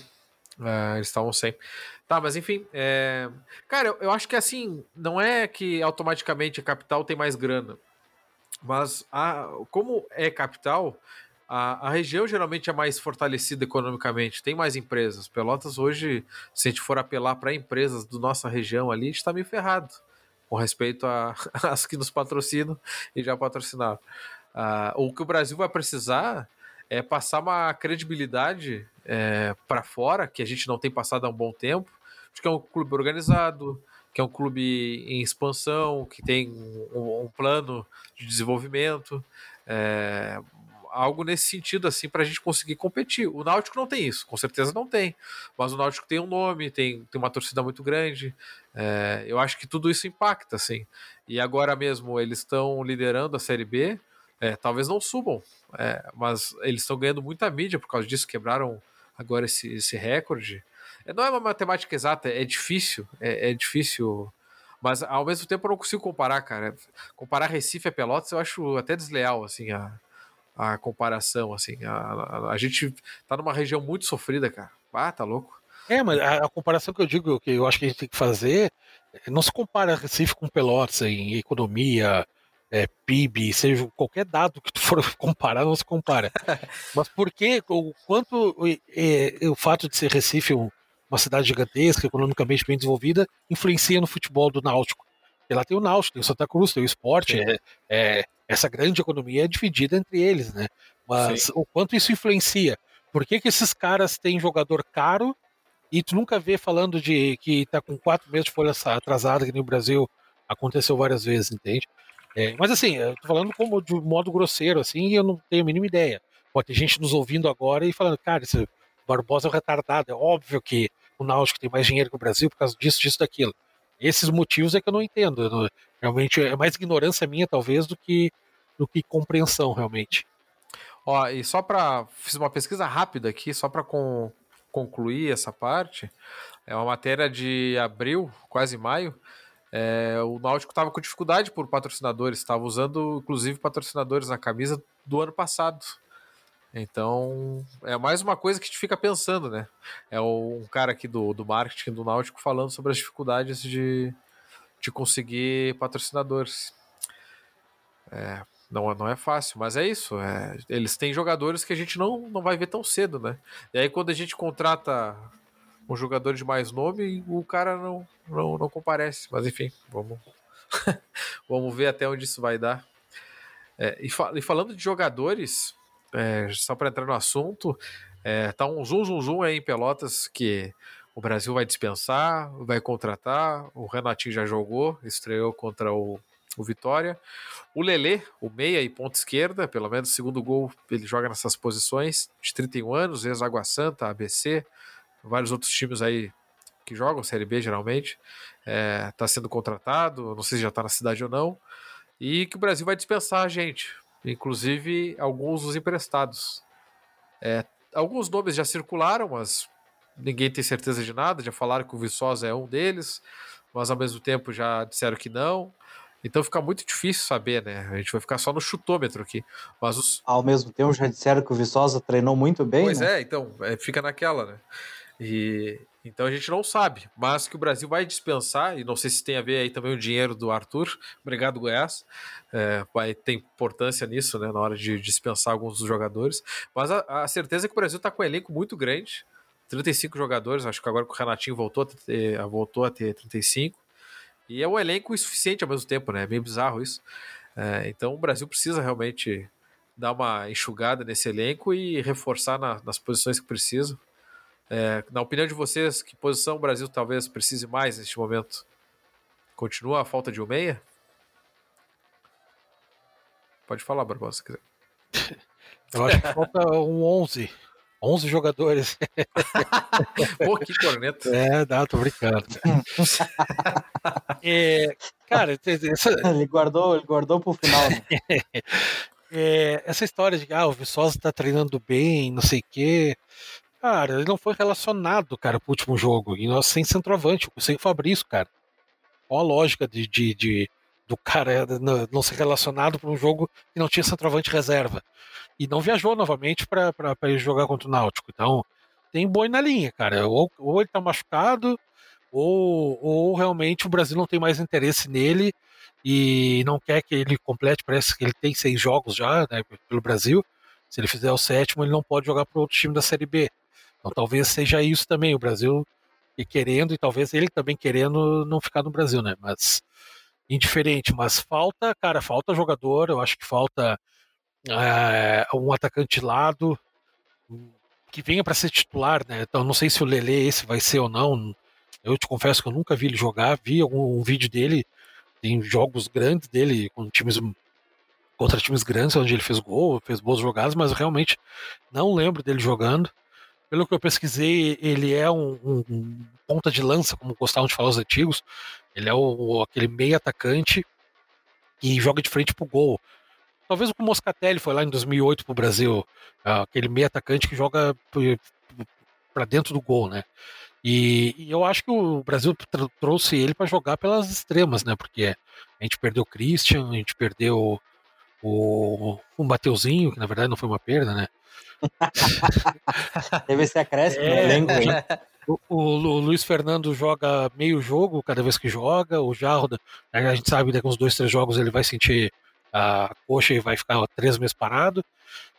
Uh, 0.59 0.97
eles 0.97 1.09
estavam 1.09 1.33
sem. 1.33 1.55
Tá, 2.07 2.21
mas 2.21 2.37
enfim. 2.37 2.67
É... 2.73 3.31
Cara, 3.69 3.89
eu, 3.89 3.97
eu, 4.01 4.11
acho 4.11 4.29
que 4.29 4.37
assim, 4.37 4.85
não 4.95 5.21
é 5.21 5.47
que 5.47 5.83
automaticamente 5.83 6.61
a 6.61 6.63
capital 6.63 7.05
tem 7.05 7.17
mais 7.17 7.35
grana. 7.35 7.79
Mas 8.63 9.05
a, 9.11 9.49
como 9.71 10.07
é 10.11 10.31
capital, 10.31 10.97
a, 11.49 11.89
a 11.89 11.91
região 11.91 12.27
geralmente 12.27 12.71
é 12.71 12.73
mais 12.73 12.99
fortalecida 12.99 13.65
economicamente, 13.65 14.43
tem 14.43 14.55
mais 14.55 14.77
empresas. 14.77 15.29
Pelotas 15.29 15.79
hoje, 15.79 16.25
se 16.55 16.69
a 16.69 16.71
gente 16.71 16.81
for 16.81 16.99
apelar 16.99 17.37
para 17.37 17.53
empresas 17.53 18.05
da 18.05 18.19
nossa 18.19 18.49
região 18.49 18.91
ali, 18.91 19.03
a 19.03 19.07
gente 19.07 19.17
está 19.17 19.33
meio 19.33 19.47
ferrado 19.47 19.93
com 20.49 20.57
respeito 20.57 21.07
às 21.63 21.87
que 21.89 21.97
nos 21.97 22.11
patrocinam 22.11 22.79
e 23.17 23.23
já 23.23 23.37
patrocinaram. 23.37 23.99
O 24.97 25.13
que 25.13 25.23
o 25.23 25.25
Brasil 25.25 25.57
vai 25.57 25.69
precisar 25.69 26.49
é 26.91 27.01
passar 27.01 27.41
uma 27.41 27.73
credibilidade 27.73 28.87
é, 29.05 29.57
para 29.67 29.83
fora, 29.83 30.29
que 30.29 30.43
a 30.43 30.47
gente 30.47 30.69
não 30.69 30.79
tem 30.79 30.91
passado 30.91 31.25
há 31.25 31.31
um 31.31 31.33
bom 31.33 31.53
tempo. 31.53 31.91
Acho 32.31 32.43
que 32.43 32.47
é 32.47 32.51
um 32.51 32.59
clube 32.59 32.95
organizado, 32.95 33.83
que 34.13 34.21
é 34.21 34.25
um 34.25 34.29
clube 34.29 35.05
em 35.07 35.23
expansão, 35.23 36.05
que 36.05 36.23
tem 36.23 36.51
um, 36.51 37.25
um 37.25 37.29
plano 37.35 37.87
de 38.17 38.27
desenvolvimento. 38.27 39.25
É, 39.67 40.39
algo 40.93 41.25
nesse 41.25 41.47
sentido, 41.47 41.89
assim, 41.89 42.09
para 42.09 42.23
a 42.23 42.25
gente 42.25 42.41
conseguir 42.41 42.77
competir. 42.77 43.27
O 43.27 43.43
Náutico 43.43 43.77
não 43.77 43.87
tem 43.87 44.07
isso, 44.07 44.27
com 44.27 44.37
certeza 44.37 44.73
não 44.75 44.87
tem. 44.87 45.17
Mas 45.57 45.73
o 45.73 45.77
Náutico 45.77 46.07
tem 46.07 46.21
um 46.21 46.27
nome, 46.27 46.71
tem, 46.71 47.05
tem 47.11 47.19
uma 47.19 47.31
torcida 47.31 47.63
muito 47.63 47.83
grande. 47.83 48.35
É, 48.75 49.25
eu 49.27 49.39
acho 49.39 49.59
que 49.59 49.67
tudo 49.67 49.91
isso 49.91 50.07
impacta, 50.07 50.57
assim. 50.57 50.87
E 51.27 51.41
agora 51.41 51.75
mesmo 51.75 52.21
eles 52.21 52.39
estão 52.39 52.83
liderando 52.85 53.37
a 53.37 53.41
Série 53.41 53.65
B. 53.65 53.99
É, 54.39 54.57
talvez 54.57 54.89
não 54.89 55.01
subam, 55.01 55.41
é, 55.79 56.05
mas 56.15 56.53
eles 56.63 56.81
estão 56.81 56.99
ganhando 56.99 57.23
muita 57.23 57.49
mídia 57.49 57.79
por 57.79 57.87
causa 57.87 58.07
disso, 58.07 58.27
quebraram 58.27 58.83
agora 59.17 59.47
esse, 59.47 59.73
esse 59.73 59.97
recorde. 59.97 60.65
É, 61.05 61.13
não 61.13 61.25
é 61.25 61.31
uma 61.31 61.41
matemática 61.41 61.95
exata, 61.95 62.29
é 62.29 62.45
difícil, 62.45 63.07
é, 63.21 63.51
é, 63.51 63.55
difícil, 63.55 64.33
mas 64.81 65.03
ao 65.03 65.25
mesmo 65.25 65.47
tempo 65.47 65.67
eu 65.67 65.71
não 65.71 65.77
consigo 65.77 66.03
comparar, 66.03 66.43
cara. 66.43 66.75
Comparar 67.17 67.47
Recife 67.47 67.89
a 67.89 67.93
Pelotas 67.93 68.33
eu 68.33 68.39
acho 68.39 68.77
até 68.77 68.97
desleal, 68.97 69.45
assim, 69.45 69.71
a, 69.71 69.93
a 70.57 70.79
comparação, 70.79 71.53
assim. 71.53 71.85
A, 71.85 71.93
a, 71.93 72.51
a 72.51 72.57
gente 72.57 72.95
tá 73.27 73.37
numa 73.37 73.53
região 73.53 73.81
muito 73.81 74.05
sofrida, 74.05 74.51
cara. 74.51 74.71
Ah, 74.93 75.13
tá 75.13 75.25
louco. 75.25 75.61
É, 75.89 76.03
mas 76.03 76.21
a, 76.21 76.45
a, 76.45 76.49
comparação 76.49 76.95
que 76.95 77.03
eu 77.03 77.07
digo, 77.07 77.41
que 77.41 77.53
eu 77.53 77.67
acho 77.67 77.79
que 77.79 77.85
a 77.87 77.89
gente 77.89 77.99
tem 77.99 78.09
que 78.09 78.17
fazer, 78.17 78.71
não 79.27 79.43
se 79.43 79.53
compara 79.53 79.97
Recife 79.97 80.35
com 80.35 80.49
Pelotas 80.49 81.03
em 81.03 81.35
economia, 81.35 82.27
é, 82.73 82.87
PIB, 83.05 83.53
seja 83.53 83.87
qualquer 83.95 84.25
dado 84.25 84.61
que 84.61 84.73
tu 84.73 84.81
for 84.81 84.99
comparar, 85.19 85.65
não 85.65 85.77
se 85.77 85.85
compara. 85.85 86.33
Mas 86.97 87.07
por 87.09 87.31
que, 87.31 87.63
o 87.69 87.93
quanto 88.07 88.57
é, 88.97 89.45
é, 89.45 89.49
o 89.49 89.55
fato 89.55 89.89
de 89.89 89.97
ser 89.97 90.11
Recife 90.11 90.55
um, 90.55 90.71
uma 91.13 91.19
cidade 91.19 91.47
gigantesca, 91.47 92.07
economicamente 92.07 92.65
bem 92.67 92.77
desenvolvida, 92.77 93.27
influencia 93.51 94.01
no 94.01 94.07
futebol 94.07 94.51
do 94.51 94.63
Náutico? 94.63 95.05
Porque 95.41 95.55
lá 95.55 95.63
tem 95.63 95.77
o 95.77 95.81
Náutico, 95.81 96.15
tem 96.15 96.21
o 96.21 96.25
Santa 96.25 96.49
Cruz, 96.49 96.73
tem 96.73 96.83
o 96.83 96.87
esporte, 96.87 97.39
é, 97.39 97.59
é, 97.89 98.25
essa 98.49 98.69
grande 98.69 99.03
economia 99.03 99.45
é 99.45 99.49
dividida 99.49 99.97
entre 99.97 100.21
eles, 100.21 100.55
né? 100.55 100.67
Mas 101.07 101.45
Sim. 101.45 101.53
o 101.55 101.67
quanto 101.67 101.95
isso 101.95 102.13
influencia? 102.13 102.79
Por 103.13 103.27
que, 103.27 103.39
que 103.39 103.49
esses 103.49 103.75
caras 103.75 104.17
têm 104.17 104.41
jogador 104.41 104.83
caro 104.91 105.37
e 105.91 106.03
tu 106.03 106.15
nunca 106.15 106.41
vê 106.41 106.57
falando 106.57 106.99
de 106.99 107.37
que 107.43 107.67
tá 107.67 107.83
com 107.83 107.99
quatro 107.99 108.31
meses 108.33 108.47
de 108.47 108.51
folha 108.51 108.73
atrasada 108.87 109.45
que 109.45 109.53
no 109.53 109.63
Brasil 109.63 110.09
aconteceu 110.49 110.97
várias 110.97 111.25
vezes, 111.25 111.53
entende? 111.53 111.87
É, 112.35 112.55
mas 112.59 112.71
assim, 112.71 112.97
eu 112.97 113.15
tô 113.17 113.29
falando 113.29 113.53
como 113.55 113.83
de 113.83 113.95
modo 113.95 114.33
grosseiro, 114.33 114.81
assim, 114.81 115.09
e 115.09 115.15
eu 115.15 115.23
não 115.23 115.39
tenho 115.51 115.63
a 115.63 115.67
mínima 115.67 115.87
ideia. 115.87 116.23
Pode 116.55 116.69
ter 116.69 116.75
gente 116.75 116.99
nos 116.99 117.13
ouvindo 117.13 117.49
agora 117.49 117.85
e 117.85 117.93
falando, 117.93 118.17
cara, 118.17 118.45
esse 118.45 118.67
Barbosa 119.07 119.49
é 119.49 119.51
um 119.51 119.53
retardado. 119.53 120.11
É 120.11 120.15
óbvio 120.15 120.61
que 120.61 120.89
o 121.23 121.27
Náutico 121.27 121.61
tem 121.61 121.71
mais 121.71 121.87
dinheiro 121.87 122.11
que 122.11 122.17
o 122.17 122.19
Brasil 122.19 122.51
por 122.51 122.57
causa 122.57 122.77
disso, 122.79 123.01
disso, 123.01 123.19
daquilo. 123.19 123.55
Esses 123.99 124.29
motivos 124.29 124.75
é 124.75 124.81
que 124.81 124.89
eu 124.89 124.93
não 124.93 125.03
entendo. 125.03 125.43
Eu 125.43 125.69
realmente 126.01 126.43
é 126.43 126.57
mais 126.57 126.75
ignorância 126.75 127.27
minha, 127.27 127.47
talvez, 127.47 127.87
do 127.87 127.97
que, 127.97 128.31
do 128.79 128.87
que 128.87 129.03
compreensão, 129.03 129.73
realmente. 129.73 130.27
Ó, 131.07 131.29
e 131.29 131.43
só 131.43 131.63
para 131.63 132.07
fiz 132.17 132.35
uma 132.35 132.51
pesquisa 132.51 132.87
rápida 132.87 133.29
aqui, 133.29 133.55
só 133.55 133.69
para 133.69 133.83
con, 133.83 134.31
concluir 134.71 135.33
essa 135.33 135.53
parte. 135.53 136.11
É 136.67 136.75
uma 136.75 136.85
matéria 136.85 137.29
de 137.29 137.77
abril, 137.79 138.31
quase 138.49 138.77
maio, 138.77 139.15
é, 139.73 140.21
o 140.23 140.39
Náutico 140.39 140.71
estava 140.71 140.91
com 140.91 141.01
dificuldade 141.01 141.51
por 141.51 141.67
patrocinadores, 141.67 142.39
estava 142.39 142.63
usando 142.63 143.21
inclusive 143.23 143.59
patrocinadores 143.59 144.29
na 144.29 144.37
camisa 144.37 144.83
do 145.07 145.23
ano 145.23 145.33
passado. 145.33 145.83
Então, 146.75 147.65
é 147.83 147.99
mais 147.99 148.23
uma 148.23 148.35
coisa 148.35 148.59
que 148.59 148.65
a 148.65 148.69
gente 148.69 148.79
fica 148.79 148.97
pensando, 148.97 149.51
né? 149.51 149.69
É 150.11 150.21
um 150.21 150.67
cara 150.71 150.93
aqui 150.93 151.07
do, 151.07 151.35
do 151.35 151.45
marketing 151.45 151.93
do 151.93 152.05
Náutico 152.05 152.41
falando 152.41 152.71
sobre 152.71 152.93
as 152.93 152.99
dificuldades 152.99 153.61
de, 153.61 154.13
de 154.81 154.91
conseguir 154.91 155.75
patrocinadores. 155.79 156.73
É, 158.11 158.43
não, 158.71 158.95
não 158.95 159.07
é 159.07 159.17
fácil, 159.17 159.59
mas 159.59 159.77
é 159.77 159.87
isso. 159.87 160.19
É, 160.19 160.57
eles 160.67 160.97
têm 160.97 161.13
jogadores 161.13 161.63
que 161.63 161.75
a 161.75 161.77
gente 161.77 161.99
não, 161.99 162.27
não 162.31 162.41
vai 162.41 162.57
ver 162.57 162.69
tão 162.69 162.83
cedo, 162.83 163.19
né? 163.19 163.39
E 163.75 163.79
aí, 163.79 163.91
quando 163.91 164.09
a 164.09 164.15
gente 164.15 164.35
contrata 164.35 165.15
um 165.87 165.95
jogador 165.95 166.33
de 166.33 166.45
mais 166.45 166.73
nome, 166.73 167.23
o 167.29 167.45
cara 167.45 167.77
não, 167.77 168.09
não, 168.27 168.57
não 168.57 168.71
comparece. 168.71 169.29
Mas 169.31 169.47
enfim, 169.47 169.71
vamos, 169.91 170.19
vamos 171.47 171.75
ver 171.75 171.89
até 171.89 172.09
onde 172.09 172.25
isso 172.25 172.41
vai 172.41 172.57
dar. 172.57 172.87
É, 173.79 173.99
e, 174.01 174.09
fa 174.09 174.33
e, 174.35 174.41
falando 174.41 174.75
de 174.75 174.83
jogadores, 174.83 175.75
é, 176.13 176.49
só 176.53 176.75
para 176.75 176.89
entrar 176.89 177.07
no 177.07 177.13
assunto, 177.13 177.79
é, 178.25 178.53
tá 178.53 178.67
um 178.67 178.85
zoom, 178.85 179.05
zoom, 179.05 179.21
zoom 179.21 179.43
aí 179.43 179.57
em 179.57 179.63
Pelotas 179.63 180.29
que 180.29 180.73
o 181.15 181.21
Brasil 181.21 181.53
vai 181.53 181.65
dispensar, 181.65 182.51
vai 182.65 182.81
contratar. 182.81 183.67
O 183.75 183.87
Renatinho 183.87 184.33
já 184.33 184.47
jogou, 184.47 184.99
estreou 185.03 185.53
contra 185.53 185.93
o, 185.93 186.19
o 186.57 186.65
Vitória. 186.65 187.19
O 187.75 187.83
Lelê, 187.83 188.23
o 188.41 188.49
meia 188.49 188.81
e 188.81 188.89
ponta 188.89 189.19
esquerda, 189.19 189.69
pelo 189.69 189.89
menos 189.89 190.15
segundo 190.15 190.43
gol, 190.43 190.73
ele 190.91 191.07
joga 191.07 191.29
nessas 191.29 191.57
posições, 191.57 192.31
de 192.41 192.55
31 192.55 192.95
anos, 192.95 193.25
ex-Água 193.25 193.65
Santa, 193.65 194.09
ABC, 194.09 194.65
vários 195.23 195.53
outros 195.53 195.71
times 195.71 196.03
aí 196.03 196.33
que 196.85 196.95
jogam 196.95 197.23
Série 197.23 197.45
B 197.45 197.61
geralmente, 197.61 198.19
está 198.61 198.71
é, 198.71 199.13
tá 199.13 199.29
sendo 199.29 199.49
contratado, 199.49 200.35
não 200.35 200.43
sei 200.43 200.59
se 200.59 200.63
já 200.63 200.69
está 200.69 200.83
na 200.83 200.89
cidade 200.89 201.23
ou 201.23 201.31
não, 201.31 201.57
e 202.21 202.47
que 202.47 202.57
o 202.57 202.59
Brasil 202.59 202.85
vai 202.85 202.97
dispensar 202.97 203.45
a 203.45 203.49
gente, 203.49 203.95
inclusive 204.25 205.17
alguns 205.19 205.63
dos 205.63 205.77
emprestados. 205.77 206.63
É, 207.41 207.65
alguns 207.95 208.29
nomes 208.29 208.55
já 208.55 208.65
circularam, 208.65 209.29
mas 209.29 209.69
ninguém 210.17 210.51
tem 210.51 210.63
certeza 210.63 211.03
de 211.03 211.13
nada, 211.13 211.43
já 211.43 211.53
falaram 211.53 211.85
que 211.85 211.95
o 211.95 211.99
Viçosa 211.99 212.47
é 212.47 212.55
um 212.55 212.67
deles, 212.67 213.23
mas 213.73 213.91
ao 213.91 213.97
mesmo 213.97 214.21
tempo 214.21 214.53
já 214.53 214.85
disseram 214.85 215.17
que 215.17 215.29
não. 215.29 215.73
Então 216.25 216.43
fica 216.45 216.61
muito 216.61 216.87
difícil 216.87 217.25
saber, 217.25 217.65
né? 217.65 217.89
A 217.91 217.97
gente 217.97 218.13
vai 218.13 218.21
ficar 218.21 218.39
só 218.39 218.53
no 218.53 218.61
chutômetro 218.61 219.23
aqui. 219.23 219.45
Mas 219.81 219.99
os... 219.99 220.23
Ao 220.25 220.43
mesmo 220.43 220.73
tempo 220.73 220.93
já 220.93 221.09
disseram 221.09 221.43
que 221.43 221.53
o 221.53 221.57
Viçosa 221.57 222.01
treinou 222.01 222.37
muito 222.37 222.65
bem. 222.65 222.85
Pois 222.85 223.01
né? 223.01 223.19
é, 223.19 223.21
então, 223.21 223.51
é, 223.61 223.77
fica 223.77 224.01
naquela, 224.01 224.47
né? 224.47 224.61
E 225.19 225.81
então 226.05 226.27
a 226.27 226.31
gente 226.31 226.51
não 226.51 226.63
sabe, 226.65 227.09
mas 227.17 227.47
que 227.47 227.55
o 227.55 227.59
Brasil 227.59 227.89
vai 227.89 228.05
dispensar, 228.05 228.79
e 228.79 228.85
não 228.85 228.97
sei 228.97 229.09
se 229.09 229.23
tem 229.23 229.37
a 229.37 229.43
ver 229.43 229.59
aí 229.59 229.71
também 229.71 229.93
o 229.93 229.99
dinheiro 229.99 230.35
do 230.35 230.51
Arthur, 230.51 230.99
obrigado 231.23 231.61
Goiás, 231.61 232.05
é, 232.53 232.85
vai 232.93 233.15
ter 233.15 233.35
importância 233.35 234.07
nisso, 234.07 234.39
né, 234.39 234.51
na 234.51 234.59
hora 234.59 234.77
de 234.77 235.01
dispensar 235.01 235.53
alguns 235.53 235.79
dos 235.79 235.87
jogadores, 235.87 236.43
mas 236.75 236.91
a, 236.91 237.23
a 237.23 237.29
certeza 237.29 237.67
é 237.67 237.69
que 237.69 237.75
o 237.75 237.77
Brasil 237.77 237.99
está 237.99 238.11
com 238.11 238.23
um 238.23 238.27
elenco 238.27 238.53
muito 238.53 238.77
grande, 238.77 239.25
35 239.69 240.19
jogadores, 240.19 240.67
acho 240.67 240.83
que 240.83 240.89
agora 240.89 241.07
que 241.07 241.13
o 241.13 241.15
Renatinho 241.15 241.57
voltou 241.57 241.85
a 241.85 241.87
ter, 241.87 242.43
voltou 242.47 242.85
a 242.85 242.91
ter 242.91 243.15
35, 243.15 243.79
e 244.49 244.63
é 244.63 244.67
um 244.67 244.79
elenco 244.79 245.15
insuficiente 245.15 245.63
ao 245.63 245.71
mesmo 245.71 245.87
tempo, 245.87 246.11
né, 246.11 246.25
é 246.25 246.27
meio 246.27 246.43
bizarro 246.43 246.83
isso, 246.83 247.01
é, 247.57 247.89
então 247.89 248.13
o 248.13 248.19
Brasil 248.19 248.49
precisa 248.49 248.83
realmente 248.83 249.49
dar 249.97 250.13
uma 250.13 250.51
enxugada 250.51 251.05
nesse 251.05 251.29
elenco 251.29 251.73
e 251.73 252.01
reforçar 252.03 252.59
na, 252.59 252.81
nas 252.83 252.99
posições 252.99 253.39
que 253.39 253.47
precisa, 253.47 253.99
é, 254.71 255.05
na 255.11 255.21
opinião 255.21 255.47
de 255.47 255.55
vocês, 255.55 256.03
que 256.03 256.17
posição 256.17 256.57
o 256.57 256.61
Brasil 256.61 256.89
talvez 256.89 257.29
precise 257.29 257.67
mais 257.67 257.99
neste 257.99 258.19
momento? 258.19 258.67
Continua 259.55 260.03
a 260.03 260.05
falta 260.05 260.33
de 260.33 260.41
um 260.41 260.47
meia? 260.47 260.83
Pode 263.67 263.83
falar, 263.85 264.05
Barbosa, 264.05 264.39
se 264.39 264.45
quiser. 264.45 264.61
Eu 265.95 266.07
acho 266.07 266.21
que 266.21 266.33
falta 266.33 266.73
um 266.73 267.05
11. 267.05 267.51
11 268.03 268.29
jogadores. 268.29 268.99
Pô, 270.45 270.57
que 270.57 270.75
corneta. 270.75 271.29
É, 271.29 271.65
dá, 271.65 271.87
tô 271.87 271.99
brincando. 271.99 272.45
é, 274.43 274.97
cara, 275.29 275.57
essa... 275.65 276.11
ele, 276.29 276.47
guardou, 276.47 276.97
ele 276.97 277.05
guardou 277.05 277.39
pro 277.39 277.53
final. 277.53 277.89
Né? 277.91 278.03
É, 279.31 279.83
essa 279.87 280.05
história 280.05 280.37
de 280.37 280.53
ah, 280.53 280.67
o 280.67 280.73
Viçosa 280.73 281.19
tá 281.21 281.31
treinando 281.31 281.79
bem, 281.79 282.33
não 282.33 282.43
sei 282.43 282.59
o 282.59 282.65
quê. 282.71 283.17
Cara, 283.83 284.15
ele 284.15 284.25
não 284.25 284.37
foi 284.37 284.55
relacionado, 284.57 285.37
cara, 285.37 285.59
pro 285.59 285.73
último 285.73 285.97
jogo. 285.97 286.37
E 286.37 286.47
nós 286.47 286.67
sem 286.67 286.85
centroavante, 286.85 287.51
sem 287.59 287.77
Fabrício, 287.77 288.25
cara. 288.25 288.49
Qual 289.27 289.41
a 289.41 289.43
lógica 289.43 289.89
de, 289.89 290.07
de, 290.07 290.33
de 290.35 290.71
do 291.09 291.17
cara 291.17 291.67
não 292.13 292.23
ser 292.23 292.37
relacionado 292.37 292.97
para 292.97 293.11
um 293.11 293.17
jogo 293.17 293.51
que 293.75 293.81
não 293.81 293.89
tinha 293.89 294.05
centroavante 294.05 294.51
reserva? 294.51 295.03
E 295.59 295.67
não 295.67 295.81
viajou 295.81 296.15
novamente 296.15 296.65
para 296.65 296.95
ir 297.25 297.39
jogar 297.39 297.67
contra 297.67 297.89
o 297.89 297.91
Náutico. 297.91 298.31
Então, 298.33 298.65
tem 299.13 299.27
boi 299.27 299.49
na 299.49 299.61
linha, 299.61 299.91
cara. 299.91 300.29
Ou, 300.29 300.49
ou 300.59 300.81
ele 300.81 300.89
tá 300.89 301.01
machucado, 301.01 301.77
ou, 302.31 302.99
ou 303.03 303.35
realmente 303.35 303.87
o 303.87 303.91
Brasil 303.91 304.17
não 304.17 304.29
tem 304.29 304.39
mais 304.39 304.61
interesse 304.61 305.09
nele 305.09 305.53
e 306.05 306.63
não 306.65 306.79
quer 306.79 307.03
que 307.03 307.17
ele 307.17 307.37
complete. 307.37 307.83
Parece 307.85 308.17
que 308.17 308.23
ele 308.23 308.35
tem 308.41 308.55
seis 308.55 308.81
jogos 308.81 309.17
já 309.17 309.41
né, 309.51 309.65
pelo 309.89 310.01
Brasil. 310.01 310.45
Se 310.89 311.01
ele 311.01 311.09
fizer 311.09 311.33
o 311.33 311.39
sétimo, 311.39 311.83
ele 311.83 311.91
não 311.91 312.03
pode 312.03 312.27
jogar 312.27 312.47
para 312.47 312.61
outro 312.61 312.77
time 312.77 312.95
da 312.95 313.03
Série 313.03 313.27
B. 313.27 313.51
Então 314.03 314.13
talvez 314.13 314.49
seja 314.49 314.83
isso 314.83 315.07
também. 315.07 315.35
O 315.35 315.39
Brasil 315.39 315.87
querendo, 316.49 316.93
e 316.93 316.99
talvez 316.99 317.33
ele 317.35 317.49
também 317.49 317.77
querendo 317.77 318.45
não 318.45 318.61
ficar 318.61 318.83
no 318.83 318.91
Brasil, 318.91 319.23
né? 319.23 319.37
Mas 319.41 319.81
indiferente. 320.51 321.15
Mas 321.15 321.39
falta, 321.39 321.95
cara, 321.95 322.21
falta 322.21 322.55
jogador. 322.55 323.11
Eu 323.11 323.21
acho 323.21 323.39
que 323.39 323.47
falta 323.47 323.99
é, 324.69 325.47
um 325.55 325.73
atacante 325.73 326.21
lado 326.21 326.79
que 328.11 328.23
venha 328.23 328.45
para 328.45 328.55
ser 328.55 328.71
titular, 328.71 329.23
né? 329.29 329.43
Então 329.43 329.65
não 329.65 329.75
sei 329.75 329.89
se 329.89 330.03
o 330.03 330.07
Lele 330.07 330.47
esse 330.47 330.67
vai 330.67 330.81
ser 330.81 330.99
ou 330.99 331.09
não. 331.09 331.55
Eu 332.03 332.19
te 332.19 332.27
confesso 332.27 332.63
que 332.63 332.69
eu 332.69 332.73
nunca 332.73 332.97
vi 332.97 333.07
ele 333.07 333.17
jogar, 333.17 333.59
vi 333.63 333.81
algum 333.81 334.19
um 334.19 334.23
vídeo 334.23 334.51
dele 334.51 334.85
em 335.43 335.63
jogos 335.63 336.09
grandes 336.09 336.49
dele 336.49 336.91
com 336.91 337.09
times 337.09 337.41
contra 338.37 338.61
times 338.61 338.83
grandes 338.83 339.15
onde 339.15 339.33
ele 339.33 339.43
fez 339.43 339.61
gol, 339.61 340.01
fez 340.05 340.21
boas 340.21 340.41
jogadas, 340.41 340.75
mas 340.75 340.93
realmente 340.93 341.39
não 341.93 342.13
lembro 342.13 342.43
dele 342.43 342.59
jogando. 342.59 343.09
Pelo 343.73 343.87
que 343.87 343.95
eu 343.95 343.99
pesquisei, 343.99 344.77
ele 344.83 345.15
é 345.15 345.31
um, 345.31 345.59
um, 345.65 345.85
um 345.89 346.27
ponta 346.47 346.71
de 346.71 346.83
lança, 346.83 347.17
como 347.17 347.35
gostavam 347.35 347.67
de 347.67 347.75
falar 347.75 347.89
os 347.89 347.97
antigos. 347.97 348.43
Ele 348.95 349.09
é 349.09 349.15
o, 349.15 349.63
aquele 349.63 349.89
meio 349.89 350.15
atacante 350.15 350.85
que 351.81 351.99
joga 351.99 352.21
de 352.21 352.29
frente 352.29 352.55
pro 352.55 352.67
gol. 352.67 353.01
Talvez 353.67 353.89
o 353.89 353.95
Moscatelli 353.99 354.59
foi 354.59 354.75
lá 354.75 354.85
em 354.85 354.91
2008 354.91 355.47
pro 355.47 355.55
Brasil, 355.55 356.07
aquele 356.45 356.87
meio 356.87 357.07
atacante 357.07 357.49
que 357.49 357.57
joga 357.57 357.97
para 359.33 359.47
dentro 359.47 359.73
do 359.73 359.81
gol, 359.81 360.07
né? 360.07 360.23
E, 360.85 361.35
e, 361.39 361.51
eu 361.51 361.65
acho 361.65 361.83
que 361.83 361.91
o 361.91 362.23
Brasil 362.23 362.55
trouxe 363.01 363.39
ele 363.39 363.55
para 363.55 363.65
jogar 363.65 363.97
pelas 363.97 364.31
extremas, 364.31 364.85
né? 364.85 364.95
Porque 364.95 365.35
a 365.81 365.83
gente 365.83 365.99
perdeu 365.99 366.25
o 366.25 366.27
Christian, 366.27 366.91
a 366.91 366.97
gente 366.97 367.15
perdeu 367.15 367.81
o, 368.43 369.19
o 369.37 369.45
Mateuzinho, 369.45 370.13
que 370.13 370.19
na 370.19 370.27
verdade 370.27 370.49
não 370.49 370.57
foi 370.57 370.69
uma 370.69 370.79
perda, 370.79 371.15
né? 371.15 371.29
Teve 373.47 373.63
esse 373.65 373.79
acréscimo 373.79 374.25
é, 374.25 374.29
no 374.29 374.37
elenco, 374.37 374.73
hein? 374.73 374.89
O, 375.47 375.59
o, 375.69 375.77
o, 375.77 376.21
Luiz 376.21 376.45
Fernando 376.45 376.95
joga 376.95 377.51
meio 377.57 377.83
jogo 377.83 378.23
cada 378.23 378.43
vez 378.43 378.57
que 378.57 378.69
joga. 378.69 379.21
O 379.21 379.35
Jarro, 379.35 379.69
a 380.13 380.35
gente 380.35 380.49
sabe 380.49 380.71
que 380.71 380.81
com 380.81 380.89
uns 380.89 380.97
dois, 380.97 381.17
três 381.17 381.31
jogos 381.31 381.59
ele 381.59 381.71
vai 381.71 381.83
sentir 381.83 382.33
a 382.73 383.15
coxa 383.27 383.53
e 383.55 383.61
vai 383.61 383.77
ficar 383.77 384.01
três 384.17 384.39
meses 384.39 384.55
parado. 384.55 385.05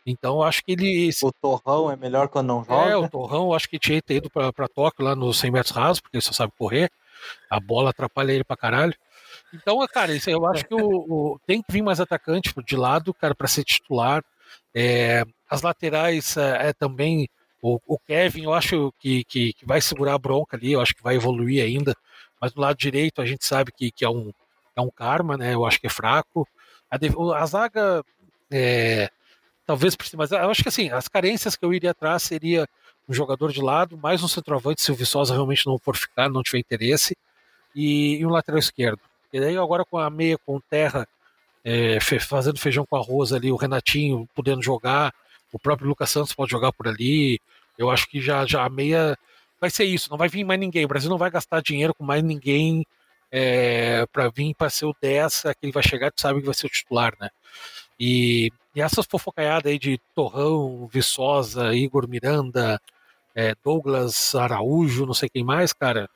Então 0.06 0.42
acho 0.42 0.64
que 0.64 0.72
ele. 0.72 1.10
O 1.22 1.32
Torrão 1.32 1.90
é 1.90 1.96
melhor 1.96 2.28
quando 2.28 2.48
não 2.48 2.64
joga. 2.64 2.90
É, 2.90 2.96
o 2.96 3.08
Torrão 3.08 3.52
acho 3.52 3.68
que 3.68 3.78
tinha 3.78 4.02
ido 4.08 4.30
para 4.30 4.68
Tóquio 4.68 5.04
lá 5.04 5.14
nos 5.14 5.38
100 5.38 5.50
metros 5.50 5.74
rasos, 5.74 6.00
porque 6.00 6.16
ele 6.16 6.24
só 6.24 6.32
sabe 6.32 6.52
correr. 6.58 6.90
A 7.48 7.60
bola 7.60 7.90
atrapalha 7.90 8.32
ele 8.32 8.44
pra 8.44 8.56
caralho. 8.56 8.94
Então, 9.54 9.86
cara, 9.86 10.12
isso, 10.12 10.28
eu 10.28 10.44
acho 10.46 10.64
que 10.64 10.74
o, 10.74 10.80
o, 10.80 11.40
tem 11.46 11.62
que 11.62 11.72
vir 11.72 11.82
mais 11.82 12.00
atacante 12.00 12.52
de 12.66 12.76
lado, 12.76 13.14
cara, 13.14 13.34
para 13.34 13.46
ser 13.46 13.62
titular. 13.62 14.24
É, 14.74 15.24
as 15.48 15.62
laterais 15.62 16.36
é, 16.36 16.68
é 16.68 16.72
também. 16.72 17.28
O, 17.62 17.80
o, 17.86 17.98
Kevin, 17.98 18.42
eu 18.42 18.52
acho 18.52 18.92
que, 19.00 19.24
que, 19.24 19.52
que, 19.54 19.64
vai 19.64 19.80
segurar 19.80 20.14
a 20.14 20.18
bronca 20.18 20.56
ali, 20.56 20.72
eu 20.72 20.82
acho 20.82 20.94
que 20.94 21.02
vai 21.02 21.14
evoluir 21.14 21.64
ainda. 21.64 21.96
Mas 22.40 22.52
do 22.52 22.60
lado 22.60 22.76
direito 22.76 23.22
a 23.22 23.26
gente 23.26 23.46
sabe 23.46 23.72
que, 23.72 23.90
que 23.90 24.04
é, 24.04 24.08
um, 24.10 24.32
é 24.76 24.80
um 24.80 24.90
karma, 24.90 25.36
né? 25.36 25.54
Eu 25.54 25.64
acho 25.64 25.80
que 25.80 25.86
é 25.86 25.90
fraco. 25.90 26.46
A, 26.90 26.98
a 27.36 27.46
zaga, 27.46 28.04
é, 28.50 29.08
talvez, 29.64 29.96
mas 30.14 30.32
eu 30.32 30.50
acho 30.50 30.62
que 30.62 30.68
assim, 30.68 30.90
as 30.90 31.08
carências 31.08 31.56
que 31.56 31.64
eu 31.64 31.72
iria 31.72 31.92
atrás 31.92 32.22
seria 32.24 32.68
um 33.08 33.14
jogador 33.14 33.52
de 33.52 33.62
lado, 33.62 33.96
mais 33.96 34.22
um 34.22 34.28
centroavante 34.28 34.82
se 34.82 34.90
o 34.90 34.94
Viçosa 34.94 35.32
realmente 35.32 35.66
não 35.66 35.78
for 35.78 35.96
ficar, 35.96 36.28
não 36.28 36.42
tiver 36.42 36.58
interesse, 36.58 37.16
e, 37.74 38.16
e 38.16 38.26
um 38.26 38.30
lateral 38.30 38.58
esquerdo. 38.58 39.00
E 39.34 39.40
daí 39.40 39.56
agora 39.56 39.84
com 39.84 39.98
a 39.98 40.08
meia, 40.08 40.38
com 40.46 40.60
terra, 40.60 41.08
é, 41.64 41.98
fazendo 42.20 42.56
feijão 42.56 42.86
com 42.86 42.94
arroz 42.94 43.32
ali, 43.32 43.50
o 43.50 43.56
Renatinho 43.56 44.28
podendo 44.32 44.62
jogar, 44.62 45.12
o 45.52 45.58
próprio 45.58 45.88
Lucas 45.88 46.08
Santos 46.08 46.32
pode 46.32 46.52
jogar 46.52 46.72
por 46.72 46.86
ali, 46.86 47.40
eu 47.76 47.90
acho 47.90 48.06
que 48.08 48.20
já, 48.20 48.46
já 48.46 48.64
a 48.64 48.68
meia 48.68 49.18
vai 49.60 49.70
ser 49.70 49.86
isso, 49.86 50.08
não 50.08 50.16
vai 50.16 50.28
vir 50.28 50.44
mais 50.44 50.60
ninguém, 50.60 50.84
o 50.84 50.88
Brasil 50.88 51.10
não 51.10 51.18
vai 51.18 51.32
gastar 51.32 51.60
dinheiro 51.60 51.92
com 51.92 52.04
mais 52.04 52.22
ninguém 52.22 52.86
é, 53.28 54.06
para 54.12 54.28
vir 54.28 54.54
para 54.54 54.70
ser 54.70 54.86
o 54.86 54.94
10, 55.02 55.42
que 55.42 55.66
ele 55.66 55.72
vai 55.72 55.82
chegar 55.82 56.12
e 56.16 56.20
sabe 56.20 56.38
que 56.38 56.46
vai 56.46 56.54
ser 56.54 56.68
o 56.68 56.70
titular, 56.70 57.12
né? 57.20 57.28
E, 57.98 58.52
e 58.72 58.80
essas 58.80 59.04
fofocaiadas 59.04 59.72
aí 59.72 59.80
de 59.80 59.98
Torrão, 60.14 60.86
Viçosa, 60.86 61.74
Igor 61.74 62.08
Miranda, 62.08 62.80
é, 63.34 63.56
Douglas 63.64 64.32
Araújo, 64.36 65.04
não 65.04 65.14
sei 65.14 65.28
quem 65.28 65.42
mais, 65.42 65.72
cara, 65.72 66.08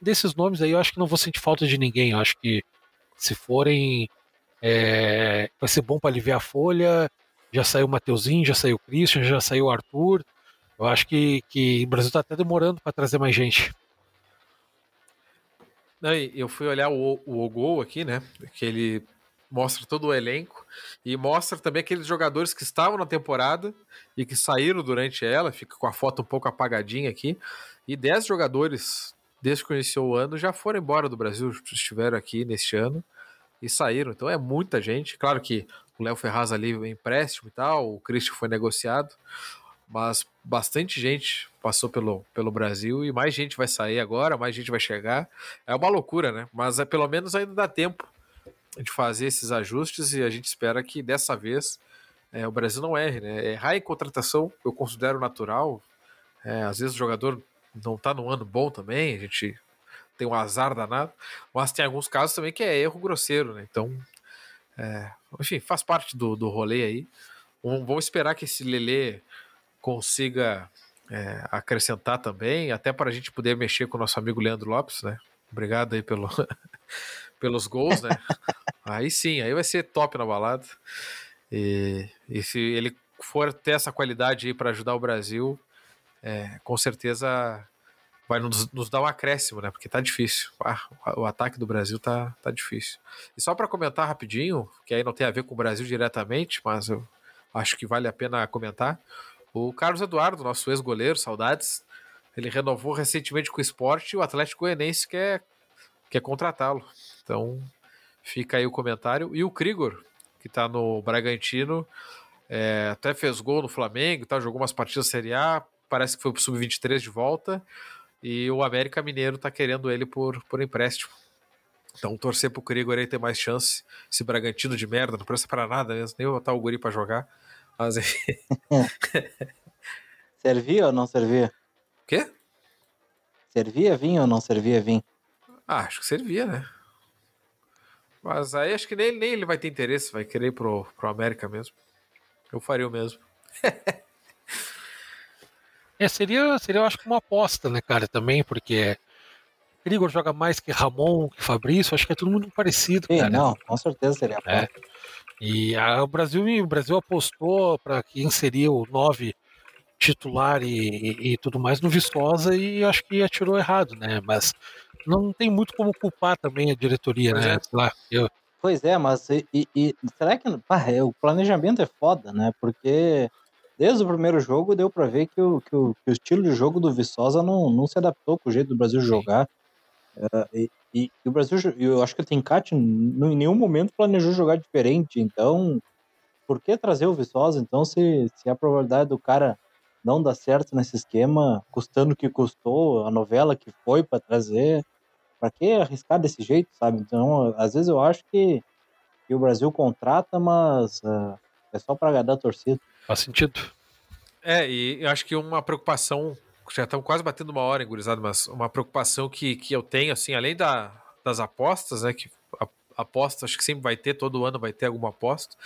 desses 0.00 0.34
nomes 0.34 0.62
aí 0.62 0.70
eu 0.70 0.78
acho 0.78 0.92
que 0.92 0.98
não 0.98 1.06
vou 1.06 1.18
sentir 1.18 1.40
falta 1.40 1.66
de 1.66 1.78
ninguém. 1.78 2.10
Eu 2.10 2.18
acho 2.18 2.36
que 2.38 2.62
se 3.16 3.34
forem, 3.34 4.08
é, 4.62 5.50
vai 5.60 5.68
ser 5.68 5.82
bom 5.82 5.98
para 5.98 6.10
aliviar 6.10 6.38
a 6.38 6.40
folha. 6.40 7.10
Já 7.52 7.64
saiu 7.64 7.86
o 7.86 7.88
Mateuzinho, 7.88 8.44
já 8.44 8.54
saiu 8.54 8.76
o 8.76 8.78
Christian, 8.78 9.22
já 9.22 9.40
saiu 9.40 9.66
o 9.66 9.70
Arthur. 9.70 10.24
Eu 10.78 10.86
acho 10.86 11.06
que, 11.06 11.42
que 11.48 11.84
o 11.84 11.88
Brasil 11.88 12.08
está 12.08 12.20
até 12.20 12.36
demorando 12.36 12.80
para 12.82 12.92
trazer 12.92 13.18
mais 13.18 13.34
gente. 13.34 13.74
Eu 16.34 16.48
fui 16.48 16.66
olhar 16.66 16.90
o, 16.90 17.20
o 17.24 17.48
gol 17.48 17.80
aqui, 17.80 18.04
né? 18.04 18.22
Que 18.54 18.66
ele 18.66 19.02
mostra 19.50 19.86
todo 19.86 20.08
o 20.08 20.14
elenco 20.14 20.66
e 21.04 21.16
mostra 21.16 21.58
também 21.58 21.80
aqueles 21.80 22.06
jogadores 22.06 22.52
que 22.52 22.62
estavam 22.62 22.98
na 22.98 23.06
temporada 23.06 23.72
e 24.16 24.26
que 24.26 24.36
saíram 24.36 24.82
durante 24.82 25.24
ela. 25.24 25.50
Fica 25.50 25.76
com 25.76 25.86
a 25.86 25.92
foto 25.92 26.22
um 26.22 26.24
pouco 26.24 26.48
apagadinha 26.48 27.08
aqui. 27.08 27.38
E 27.88 27.96
10 27.96 28.26
jogadores, 28.26 29.14
desde 29.46 29.64
que 29.64 29.72
iniciou 29.72 30.08
o 30.08 30.16
ano, 30.16 30.36
já 30.36 30.52
foram 30.52 30.80
embora 30.80 31.08
do 31.08 31.16
Brasil, 31.16 31.50
estiveram 31.50 32.18
aqui 32.18 32.44
neste 32.44 32.76
ano 32.76 33.04
e 33.62 33.68
saíram. 33.68 34.10
Então 34.10 34.28
é 34.28 34.36
muita 34.36 34.82
gente. 34.82 35.16
Claro 35.16 35.40
que 35.40 35.64
o 35.96 36.02
Léo 36.02 36.16
Ferraz 36.16 36.50
ali 36.50 36.72
é 36.72 36.88
empréstimo 36.88 37.48
e 37.48 37.52
tal, 37.52 37.94
o 37.94 38.00
Christian 38.00 38.34
foi 38.34 38.48
negociado 38.48 39.14
mas 39.88 40.26
bastante 40.42 41.00
gente 41.00 41.48
passou 41.62 41.88
pelo, 41.88 42.24
pelo 42.34 42.50
Brasil 42.50 43.04
e 43.04 43.12
mais 43.12 43.32
gente 43.32 43.56
vai 43.56 43.68
sair 43.68 44.00
agora, 44.00 44.36
mais 44.36 44.52
gente 44.52 44.68
vai 44.68 44.80
chegar. 44.80 45.28
É 45.64 45.72
uma 45.76 45.88
loucura, 45.88 46.32
né? 46.32 46.48
Mas 46.52 46.80
é, 46.80 46.84
pelo 46.84 47.06
menos 47.06 47.36
ainda 47.36 47.54
dá 47.54 47.68
tempo 47.68 48.04
de 48.76 48.90
fazer 48.90 49.26
esses 49.26 49.52
ajustes 49.52 50.12
e 50.12 50.24
a 50.24 50.28
gente 50.28 50.46
espera 50.46 50.82
que 50.82 51.02
dessa 51.02 51.36
vez 51.36 51.78
é, 52.32 52.48
o 52.48 52.50
Brasil 52.50 52.82
não 52.82 52.98
erre, 52.98 53.20
né? 53.20 53.52
Errar 53.52 53.76
em 53.76 53.80
contratação 53.80 54.52
eu 54.64 54.72
considero 54.72 55.20
natural. 55.20 55.80
É, 56.44 56.64
às 56.64 56.80
vezes 56.80 56.94
o 56.94 56.98
jogador 56.98 57.40
não 57.84 57.96
tá 57.96 58.14
num 58.14 58.30
ano 58.30 58.44
bom 58.44 58.70
também, 58.70 59.14
a 59.14 59.18
gente 59.18 59.58
tem 60.16 60.26
um 60.26 60.34
azar 60.34 60.74
danado, 60.74 61.12
mas 61.52 61.72
tem 61.72 61.84
alguns 61.84 62.08
casos 62.08 62.34
também 62.34 62.52
que 62.52 62.62
é 62.62 62.76
erro 62.78 62.98
grosseiro, 62.98 63.54
né? 63.54 63.66
Então, 63.70 63.96
é, 64.78 65.10
enfim, 65.40 65.60
faz 65.60 65.82
parte 65.82 66.16
do, 66.16 66.36
do 66.36 66.48
rolê 66.48 66.84
aí. 66.84 67.06
vamos 67.62 68.04
esperar 68.04 68.34
que 68.34 68.44
esse 68.44 68.64
Lelê 68.64 69.20
consiga 69.80 70.70
é, 71.10 71.44
acrescentar 71.50 72.18
também, 72.18 72.72
até 72.72 72.92
para 72.92 73.10
a 73.10 73.12
gente 73.12 73.30
poder 73.30 73.56
mexer 73.56 73.86
com 73.86 73.96
o 73.96 74.00
nosso 74.00 74.18
amigo 74.18 74.40
Leandro 74.40 74.70
Lopes, 74.70 75.02
né? 75.02 75.18
Obrigado 75.50 75.94
aí 75.94 76.02
pelo, 76.02 76.28
pelos 77.38 77.66
gols, 77.66 78.02
né? 78.02 78.10
aí 78.84 79.10
sim, 79.10 79.40
aí 79.40 79.54
vai 79.54 79.64
ser 79.64 79.84
top 79.84 80.18
na 80.18 80.26
balada. 80.26 80.66
E, 81.50 82.08
e 82.28 82.42
se 82.42 82.58
ele 82.58 82.96
for 83.20 83.52
ter 83.52 83.72
essa 83.72 83.92
qualidade 83.92 84.48
aí 84.48 84.54
para 84.54 84.70
ajudar 84.70 84.94
o 84.94 85.00
Brasil, 85.00 85.58
é, 86.22 86.58
com 86.64 86.76
certeza 86.76 87.66
vai 88.28 88.40
nos, 88.40 88.70
nos, 88.72 88.90
dar 88.90 89.00
um 89.00 89.06
acréscimo, 89.06 89.60
né? 89.60 89.70
Porque 89.70 89.88
tá 89.88 90.00
difícil. 90.00 90.50
Ah, 90.60 90.80
o 91.16 91.24
ataque 91.24 91.58
do 91.58 91.66
Brasil 91.66 91.98
tá, 91.98 92.34
tá 92.42 92.50
difícil. 92.50 92.98
E 93.36 93.40
só 93.40 93.54
para 93.54 93.68
comentar 93.68 94.06
rapidinho, 94.06 94.68
que 94.84 94.94
aí 94.94 95.04
não 95.04 95.12
tem 95.12 95.26
a 95.26 95.30
ver 95.30 95.44
com 95.44 95.54
o 95.54 95.56
Brasil 95.56 95.86
diretamente, 95.86 96.60
mas 96.64 96.88
eu 96.88 97.06
acho 97.54 97.76
que 97.76 97.86
vale 97.86 98.08
a 98.08 98.12
pena 98.12 98.46
comentar. 98.46 99.00
O 99.52 99.72
Carlos 99.72 100.00
Eduardo, 100.00 100.42
nosso 100.42 100.70
ex-goleiro, 100.70 101.16
saudades, 101.16 101.84
ele 102.36 102.50
renovou 102.50 102.92
recentemente 102.92 103.50
com 103.50 103.58
o 103.58 103.62
esporte 103.62 104.12
e 104.12 104.16
o 104.16 104.22
Atlético 104.22 104.60
Goianiense 104.60 105.08
quer, 105.08 105.42
quer 106.10 106.20
contratá-lo. 106.20 106.84
Então, 107.22 107.62
fica 108.22 108.58
aí 108.58 108.66
o 108.66 108.70
comentário. 108.70 109.34
E 109.34 109.42
o 109.42 109.50
Krigor, 109.50 110.04
que 110.40 110.48
está 110.48 110.68
no 110.68 111.00
Bragantino, 111.00 111.86
é, 112.48 112.90
até 112.92 113.14
fez 113.14 113.40
gol 113.40 113.62
no 113.62 113.68
Flamengo, 113.68 114.26
tá, 114.26 114.38
jogou 114.38 114.60
umas 114.60 114.72
partidas 114.72 115.08
Série 115.08 115.32
A, 115.32 115.64
parece 115.88 116.16
que 116.16 116.22
foi 116.22 116.32
pro 116.32 116.40
Sub-23 116.40 116.98
de 116.98 117.10
volta. 117.10 117.62
E 118.22 118.50
o 118.50 118.62
América 118.62 119.02
Mineiro 119.02 119.36
está 119.36 119.50
querendo 119.50 119.90
ele 119.90 120.06
por, 120.06 120.42
por 120.44 120.62
empréstimo. 120.62 121.12
Então, 121.96 122.16
torcer 122.16 122.50
pro 122.50 122.62
Krigor 122.62 122.98
aí 122.98 123.06
ter 123.06 123.18
mais 123.18 123.38
chance. 123.38 123.84
Esse 124.10 124.22
Bragantino 124.24 124.76
de 124.76 124.86
merda, 124.86 125.16
não 125.16 125.24
presta 125.24 125.48
para 125.48 125.66
nada 125.66 125.94
mesmo, 125.94 126.16
nem 126.18 126.28
botar 126.28 126.52
o 126.52 126.60
Guri 126.60 126.78
para 126.78 126.90
jogar. 126.90 127.28
Mas 127.78 127.96
enfim. 127.96 128.36
servia 130.38 130.86
ou 130.86 130.92
não 130.92 131.06
servia? 131.06 131.52
O 132.02 132.06
quê? 132.06 132.30
Servia 133.50 133.96
vinho 133.96 134.22
ou 134.22 134.26
não 134.26 134.40
servia 134.40 134.80
vinho? 134.80 135.04
Ah, 135.66 135.80
acho 135.80 136.00
que 136.00 136.06
servia, 136.06 136.46
né? 136.46 136.68
Mas 138.22 138.54
aí 138.54 138.74
acho 138.74 138.88
que 138.88 138.96
nem, 138.96 139.16
nem 139.16 139.32
ele 139.32 139.46
vai 139.46 139.56
ter 139.56 139.68
interesse, 139.68 140.12
vai 140.12 140.24
querer 140.24 140.48
ir 140.48 140.52
pro, 140.52 140.84
pro 140.96 141.08
América 141.08 141.48
mesmo. 141.48 141.74
Eu 142.52 142.60
faria 142.60 142.86
o 142.86 142.90
mesmo. 142.90 143.20
É, 145.98 146.08
seria, 146.08 146.58
seria, 146.58 146.80
eu 146.80 146.84
acho 146.84 146.98
que 146.98 147.06
uma 147.06 147.18
aposta, 147.18 147.70
né, 147.70 147.80
cara, 147.80 148.06
também, 148.06 148.44
porque 148.44 148.96
Grigor 149.84 150.08
joga 150.10 150.32
mais 150.32 150.60
que 150.60 150.70
Ramon, 150.72 151.28
que 151.28 151.42
Fabrício, 151.42 151.94
acho 151.94 152.06
que 152.06 152.12
é 152.12 152.16
todo 152.16 152.30
mundo 152.30 152.50
parecido, 152.54 153.06
Sim, 153.10 153.18
cara. 153.18 153.30
não, 153.30 153.54
com 153.66 153.76
certeza 153.76 154.18
seria 154.18 154.38
É. 154.44 154.58
aposta. 154.58 154.80
E 155.40 155.74
a- 155.76 156.02
o 156.02 156.06
Brasil, 156.06 156.44
o 156.62 156.66
Brasil 156.66 156.96
apostou 156.96 157.78
para 157.78 158.02
quem 158.02 158.30
seria 158.30 158.70
o 158.70 158.86
9 158.90 159.34
titular 159.98 160.62
e, 160.62 160.68
e- 160.88 161.32
e 161.32 161.38
tudo 161.38 161.58
mais 161.58 161.80
no 161.80 161.88
Vistosa 161.88 162.54
e 162.54 162.84
acho 162.84 163.02
que 163.04 163.22
atirou 163.22 163.56
errado, 163.58 163.94
né? 163.96 164.20
Mas 164.24 164.52
não 165.06 165.32
tem 165.32 165.50
muito 165.50 165.74
como 165.74 165.92
culpar 165.94 166.36
também 166.36 166.70
a 166.70 166.74
diretoria, 166.74 167.32
Pois 167.32 167.46
né? 167.46 167.54
é. 167.54 167.58
Sei 167.60 167.70
lá, 167.78 167.92
eu, 168.10 168.28
Pois 168.60 168.82
é, 168.82 168.98
mas 168.98 169.28
e, 169.30 169.46
e- 169.54 169.68
e 169.74 169.94
será 170.18 170.36
que 170.36 170.58
pá, 170.66 170.80
é, 170.90 171.02
o 171.02 171.12
planejamento 171.12 171.80
é 171.80 171.86
foda, 171.86 172.32
né? 172.32 172.50
Porque 172.60 173.30
desde 173.78 174.04
o 174.04 174.08
primeiro 174.08 174.40
jogo 174.40 174.74
deu 174.76 174.90
pra 174.90 175.06
ver 175.06 175.26
que 175.28 175.40
o, 175.40 175.60
que 175.62 175.74
o, 175.76 175.94
que 176.04 176.10
o 176.10 176.12
estilo 176.12 176.42
de 176.42 176.52
jogo 176.52 176.80
do 176.80 176.92
Viçosa 176.92 177.42
não, 177.42 177.70
não 177.70 177.86
se 177.86 177.98
adaptou 177.98 178.38
com 178.38 178.48
o 178.50 178.52
jeito 178.52 178.68
do 178.70 178.76
Brasil 178.76 179.00
jogar. 179.00 179.48
É, 180.34 180.48
e, 180.54 180.70
e- 180.94 181.10
e 181.24 181.28
o 181.28 181.32
Brasil, 181.32 181.58
eu 181.78 182.02
acho 182.02 182.14
que 182.16 182.22
o 182.22 182.24
Tencate 182.24 182.74
em 182.74 183.36
nenhum 183.36 183.54
momento 183.54 183.92
planejou 183.96 184.32
jogar 184.32 184.56
diferente. 184.56 185.20
Então, 185.20 185.80
por 186.48 186.60
que 186.62 186.76
trazer 186.78 187.06
o 187.06 187.14
Viçosa? 187.14 187.60
Então, 187.60 187.84
se, 187.84 188.28
se 188.34 188.48
a 188.48 188.56
probabilidade 188.56 189.10
do 189.10 189.18
cara 189.20 189.58
não 190.04 190.22
dar 190.22 190.34
certo 190.34 190.74
nesse 190.76 190.96
esquema, 190.96 191.64
custando 191.70 192.14
o 192.14 192.16
que 192.16 192.30
custou, 192.30 193.06
a 193.06 193.10
novela 193.10 193.56
que 193.56 193.72
foi 193.84 194.04
pra 194.04 194.20
trazer, 194.20 194.84
pra 195.40 195.50
que 195.52 195.72
arriscar 195.72 196.20
desse 196.20 196.42
jeito, 196.42 196.70
sabe? 196.74 197.00
Então, 197.00 197.54
às 197.58 197.74
vezes 197.74 197.88
eu 197.88 198.00
acho 198.00 198.22
que, 198.32 198.62
que 199.28 199.34
o 199.34 199.38
Brasil 199.40 199.70
contrata, 199.72 200.38
mas 200.40 201.00
ah, 201.04 201.38
é 201.74 201.78
só 201.78 201.94
pra 201.96 202.08
agradar 202.10 202.36
a 202.36 202.40
torcida. 202.40 202.78
Faz 203.06 203.20
sentido. 203.20 203.60
É, 204.42 204.68
e 204.68 205.02
eu 205.02 205.08
acho 205.08 205.24
que 205.26 205.34
uma 205.34 205.60
preocupação, 205.60 206.36
já 206.72 206.84
estamos 206.84 207.04
quase 207.04 207.22
batendo 207.22 207.50
uma 207.50 207.62
hora, 207.62 207.82
hein, 207.82 207.88
gurizada, 207.88 208.20
mas 208.20 208.46
uma 208.46 208.68
preocupação 208.68 209.28
que, 209.28 209.56
que 209.56 209.74
eu 209.74 209.82
tenho, 209.82 210.12
assim, 210.12 210.34
além 210.34 210.54
da, 210.54 210.92
das 211.24 211.40
apostas, 211.40 212.02
né, 212.02 212.12
que 212.12 212.30
a- 212.60 212.68
aposta 212.96 213.44
acho 213.44 213.58
que 213.58 213.64
sempre 213.64 213.82
vai 213.82 213.96
ter, 213.96 214.14
todo 214.14 214.44
ano 214.44 214.58
vai 214.58 214.72
ter 214.72 214.86
alguma 214.86 215.08
aposta, 215.08 215.56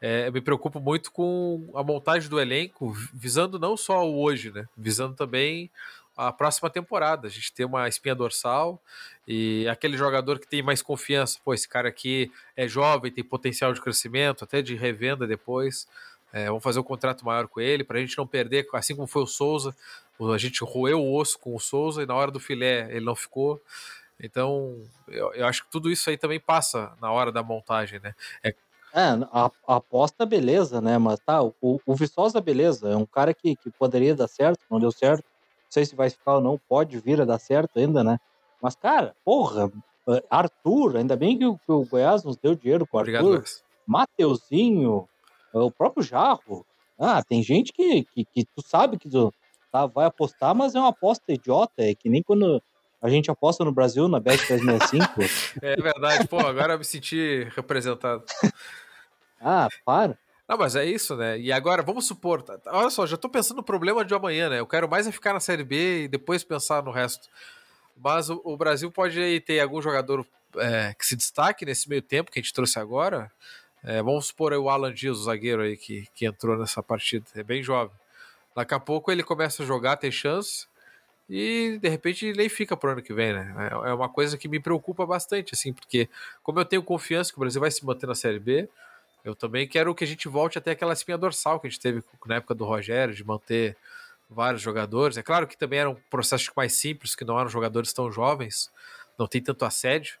é, 0.00 0.28
eu 0.28 0.32
me 0.32 0.40
preocupo 0.40 0.78
muito 0.78 1.10
com 1.10 1.68
a 1.74 1.82
montagem 1.82 2.30
do 2.30 2.40
elenco, 2.40 2.92
visando 3.12 3.58
não 3.58 3.76
só 3.76 4.06
o 4.08 4.20
hoje, 4.22 4.50
né, 4.52 4.68
visando 4.76 5.14
também 5.16 5.68
a 6.16 6.30
próxima 6.32 6.68
temporada, 6.68 7.26
a 7.26 7.30
gente 7.30 7.52
ter 7.52 7.64
uma 7.64 7.88
espinha 7.88 8.14
dorsal 8.14 8.80
e 9.26 9.66
aquele 9.68 9.96
jogador 9.96 10.38
que 10.38 10.46
tem 10.46 10.62
mais 10.62 10.82
confiança, 10.82 11.38
pô, 11.44 11.54
esse 11.54 11.66
cara 11.68 11.88
aqui 11.88 12.30
é 12.56 12.68
jovem, 12.68 13.10
tem 13.10 13.24
potencial 13.24 13.72
de 13.72 13.80
crescimento, 13.80 14.44
até 14.44 14.60
de 14.60 14.74
revenda 14.74 15.26
depois, 15.26 15.88
é, 16.32 16.46
vamos 16.46 16.62
fazer 16.62 16.80
um 16.80 16.84
contrato 16.84 17.24
maior 17.24 17.48
com 17.48 17.60
ele, 17.60 17.84
para 17.84 17.98
a 17.98 18.00
gente 18.00 18.16
não 18.16 18.26
perder, 18.26 18.66
assim 18.72 18.94
como 18.94 19.06
foi 19.06 19.22
o 19.22 19.26
Souza. 19.26 19.74
A 20.20 20.38
gente 20.38 20.62
roeu 20.62 21.00
o 21.00 21.16
osso 21.16 21.38
com 21.38 21.54
o 21.54 21.60
Souza 21.60 22.02
e 22.02 22.06
na 22.06 22.14
hora 22.14 22.30
do 22.30 22.38
filé 22.38 22.88
ele 22.90 23.04
não 23.04 23.16
ficou. 23.16 23.60
Então, 24.22 24.78
eu, 25.08 25.32
eu 25.32 25.46
acho 25.46 25.64
que 25.64 25.70
tudo 25.70 25.90
isso 25.90 26.10
aí 26.10 26.16
também 26.16 26.38
passa 26.38 26.92
na 27.00 27.10
hora 27.10 27.32
da 27.32 27.42
montagem, 27.42 27.98
né? 28.00 28.14
É, 28.44 28.54
a, 29.32 29.50
a 29.66 29.76
aposta, 29.76 30.26
beleza, 30.26 30.80
né? 30.80 30.98
Mas 30.98 31.20
tá, 31.20 31.42
o, 31.42 31.54
o 31.62 31.94
Viçosa, 31.94 32.40
beleza. 32.40 32.90
É 32.90 32.96
um 32.96 33.06
cara 33.06 33.32
que, 33.32 33.56
que 33.56 33.70
poderia 33.70 34.14
dar 34.14 34.28
certo, 34.28 34.60
não 34.70 34.78
deu 34.78 34.92
certo. 34.92 35.24
Não 35.24 35.70
sei 35.70 35.86
se 35.86 35.94
vai 35.94 36.10
ficar 36.10 36.34
ou 36.34 36.40
não, 36.40 36.60
pode 36.68 36.98
vir 36.98 37.20
a 37.20 37.24
dar 37.24 37.38
certo 37.38 37.78
ainda, 37.78 38.04
né? 38.04 38.18
Mas, 38.60 38.74
cara, 38.74 39.14
porra, 39.24 39.70
eh, 40.08 40.24
Arthur, 40.28 40.96
ainda 40.96 41.16
bem 41.16 41.38
que 41.38 41.46
o, 41.46 41.56
que 41.56 41.72
o 41.72 41.84
Goiás 41.84 42.24
nos 42.24 42.36
deu 42.36 42.54
dinheiro 42.54 42.86
com 42.86 42.96
o 42.98 43.00
Obrigado, 43.00 43.26
Arthur. 43.26 43.40
Wes. 43.40 43.64
Mateuzinho, 43.86 45.08
o 45.52 45.70
próprio 45.70 46.02
Jarro. 46.02 46.66
Ah, 46.98 47.22
tem 47.22 47.42
gente 47.42 47.72
que, 47.72 48.04
que, 48.04 48.24
que 48.24 48.44
tu 48.44 48.62
sabe 48.66 48.98
que 48.98 49.08
tu 49.08 49.32
tá, 49.72 49.86
vai 49.86 50.06
apostar, 50.06 50.54
mas 50.54 50.74
é 50.74 50.78
uma 50.78 50.90
aposta 50.90 51.32
idiota. 51.32 51.72
É 51.78 51.94
que 51.94 52.08
nem 52.08 52.22
quando 52.22 52.62
a 53.02 53.08
gente 53.08 53.30
aposta 53.30 53.64
no 53.64 53.72
Brasil 53.72 54.06
na 54.08 54.20
Bet 54.20 54.46
365. 54.46 55.10
É 55.62 55.76
verdade, 55.76 56.28
pô, 56.28 56.38
agora 56.38 56.74
eu 56.74 56.78
me 56.78 56.84
senti 56.84 57.46
representado. 57.56 58.24
ah, 59.40 59.68
para. 59.84 60.18
Não, 60.48 60.58
mas 60.58 60.74
é 60.74 60.84
isso, 60.84 61.16
né? 61.16 61.38
E 61.38 61.52
agora, 61.52 61.82
vamos 61.82 62.06
supor, 62.06 62.42
tá- 62.42 62.58
tá- 62.58 62.72
olha 62.76 62.90
só, 62.90 63.06
já 63.06 63.16
tô 63.16 63.28
pensando 63.28 63.58
no 63.58 63.62
problema 63.62 64.04
de 64.04 64.12
amanhã, 64.12 64.48
né? 64.48 64.58
Eu 64.58 64.66
quero 64.66 64.88
mais 64.88 65.06
é 65.06 65.12
ficar 65.12 65.32
na 65.32 65.40
Série 65.40 65.62
B 65.62 66.04
e 66.04 66.08
depois 66.08 66.42
pensar 66.42 66.82
no 66.82 66.90
resto. 66.90 67.28
Mas 67.96 68.28
o, 68.28 68.40
o 68.44 68.56
Brasil 68.56 68.90
pode 68.90 69.20
aí 69.20 69.40
ter 69.40 69.60
algum 69.60 69.80
jogador 69.80 70.26
é, 70.56 70.92
que 70.98 71.06
se 71.06 71.14
destaque 71.14 71.64
nesse 71.64 71.88
meio 71.88 72.02
tempo 72.02 72.30
que 72.30 72.38
a 72.38 72.42
gente 72.42 72.52
trouxe 72.52 72.78
agora. 72.78 73.30
É, 73.82 74.02
vamos 74.02 74.26
supor 74.26 74.52
o 74.52 74.68
Alan 74.68 74.92
Dias, 74.92 75.18
o 75.18 75.24
zagueiro 75.24 75.62
aí 75.62 75.76
que, 75.76 76.06
que 76.14 76.26
entrou 76.26 76.56
nessa 76.58 76.82
partida, 76.82 77.24
é 77.34 77.42
bem 77.42 77.62
jovem. 77.62 77.94
Daqui 78.54 78.74
a 78.74 78.80
pouco 78.80 79.10
ele 79.10 79.22
começa 79.22 79.62
a 79.62 79.66
jogar, 79.66 79.96
ter 79.96 80.10
chance 80.10 80.66
e 81.28 81.78
de 81.80 81.88
repente 81.88 82.26
ele 82.26 82.38
nem 82.38 82.48
fica 82.48 82.76
pro 82.76 82.90
ano 82.90 83.02
que 83.02 83.14
vem, 83.14 83.32
né? 83.32 83.54
É 83.70 83.90
é 83.90 83.94
uma 83.94 84.08
coisa 84.08 84.36
que 84.36 84.48
me 84.48 84.60
preocupa 84.60 85.06
bastante, 85.06 85.54
assim, 85.54 85.72
porque 85.72 86.08
como 86.42 86.58
eu 86.58 86.64
tenho 86.64 86.82
confiança 86.82 87.32
que 87.32 87.38
o 87.38 87.40
Brasil 87.40 87.60
vai 87.60 87.70
se 87.70 87.84
manter 87.86 88.06
na 88.06 88.14
Série 88.14 88.38
B, 88.40 88.68
eu 89.24 89.34
também 89.34 89.68
quero 89.68 89.94
que 89.94 90.04
a 90.04 90.06
gente 90.06 90.28
volte 90.28 90.58
até 90.58 90.72
aquela 90.72 90.92
espinha 90.92 91.16
dorsal 91.18 91.60
que 91.60 91.66
a 91.66 91.70
gente 91.70 91.80
teve 91.80 92.02
na 92.26 92.36
época 92.36 92.54
do 92.54 92.64
Rogério, 92.64 93.14
de 93.14 93.24
manter 93.24 93.76
vários 94.28 94.62
jogadores. 94.62 95.16
É 95.16 95.22
claro 95.22 95.46
que 95.46 95.56
também 95.56 95.80
era 95.80 95.90
um 95.90 95.96
processo 96.10 96.50
mais 96.56 96.72
simples, 96.74 97.14
que 97.14 97.24
não 97.24 97.38
eram 97.38 97.48
jogadores 97.48 97.92
tão 97.92 98.10
jovens, 98.10 98.70
não 99.18 99.26
tem 99.26 99.42
tanto 99.42 99.64
assédio. 99.64 100.18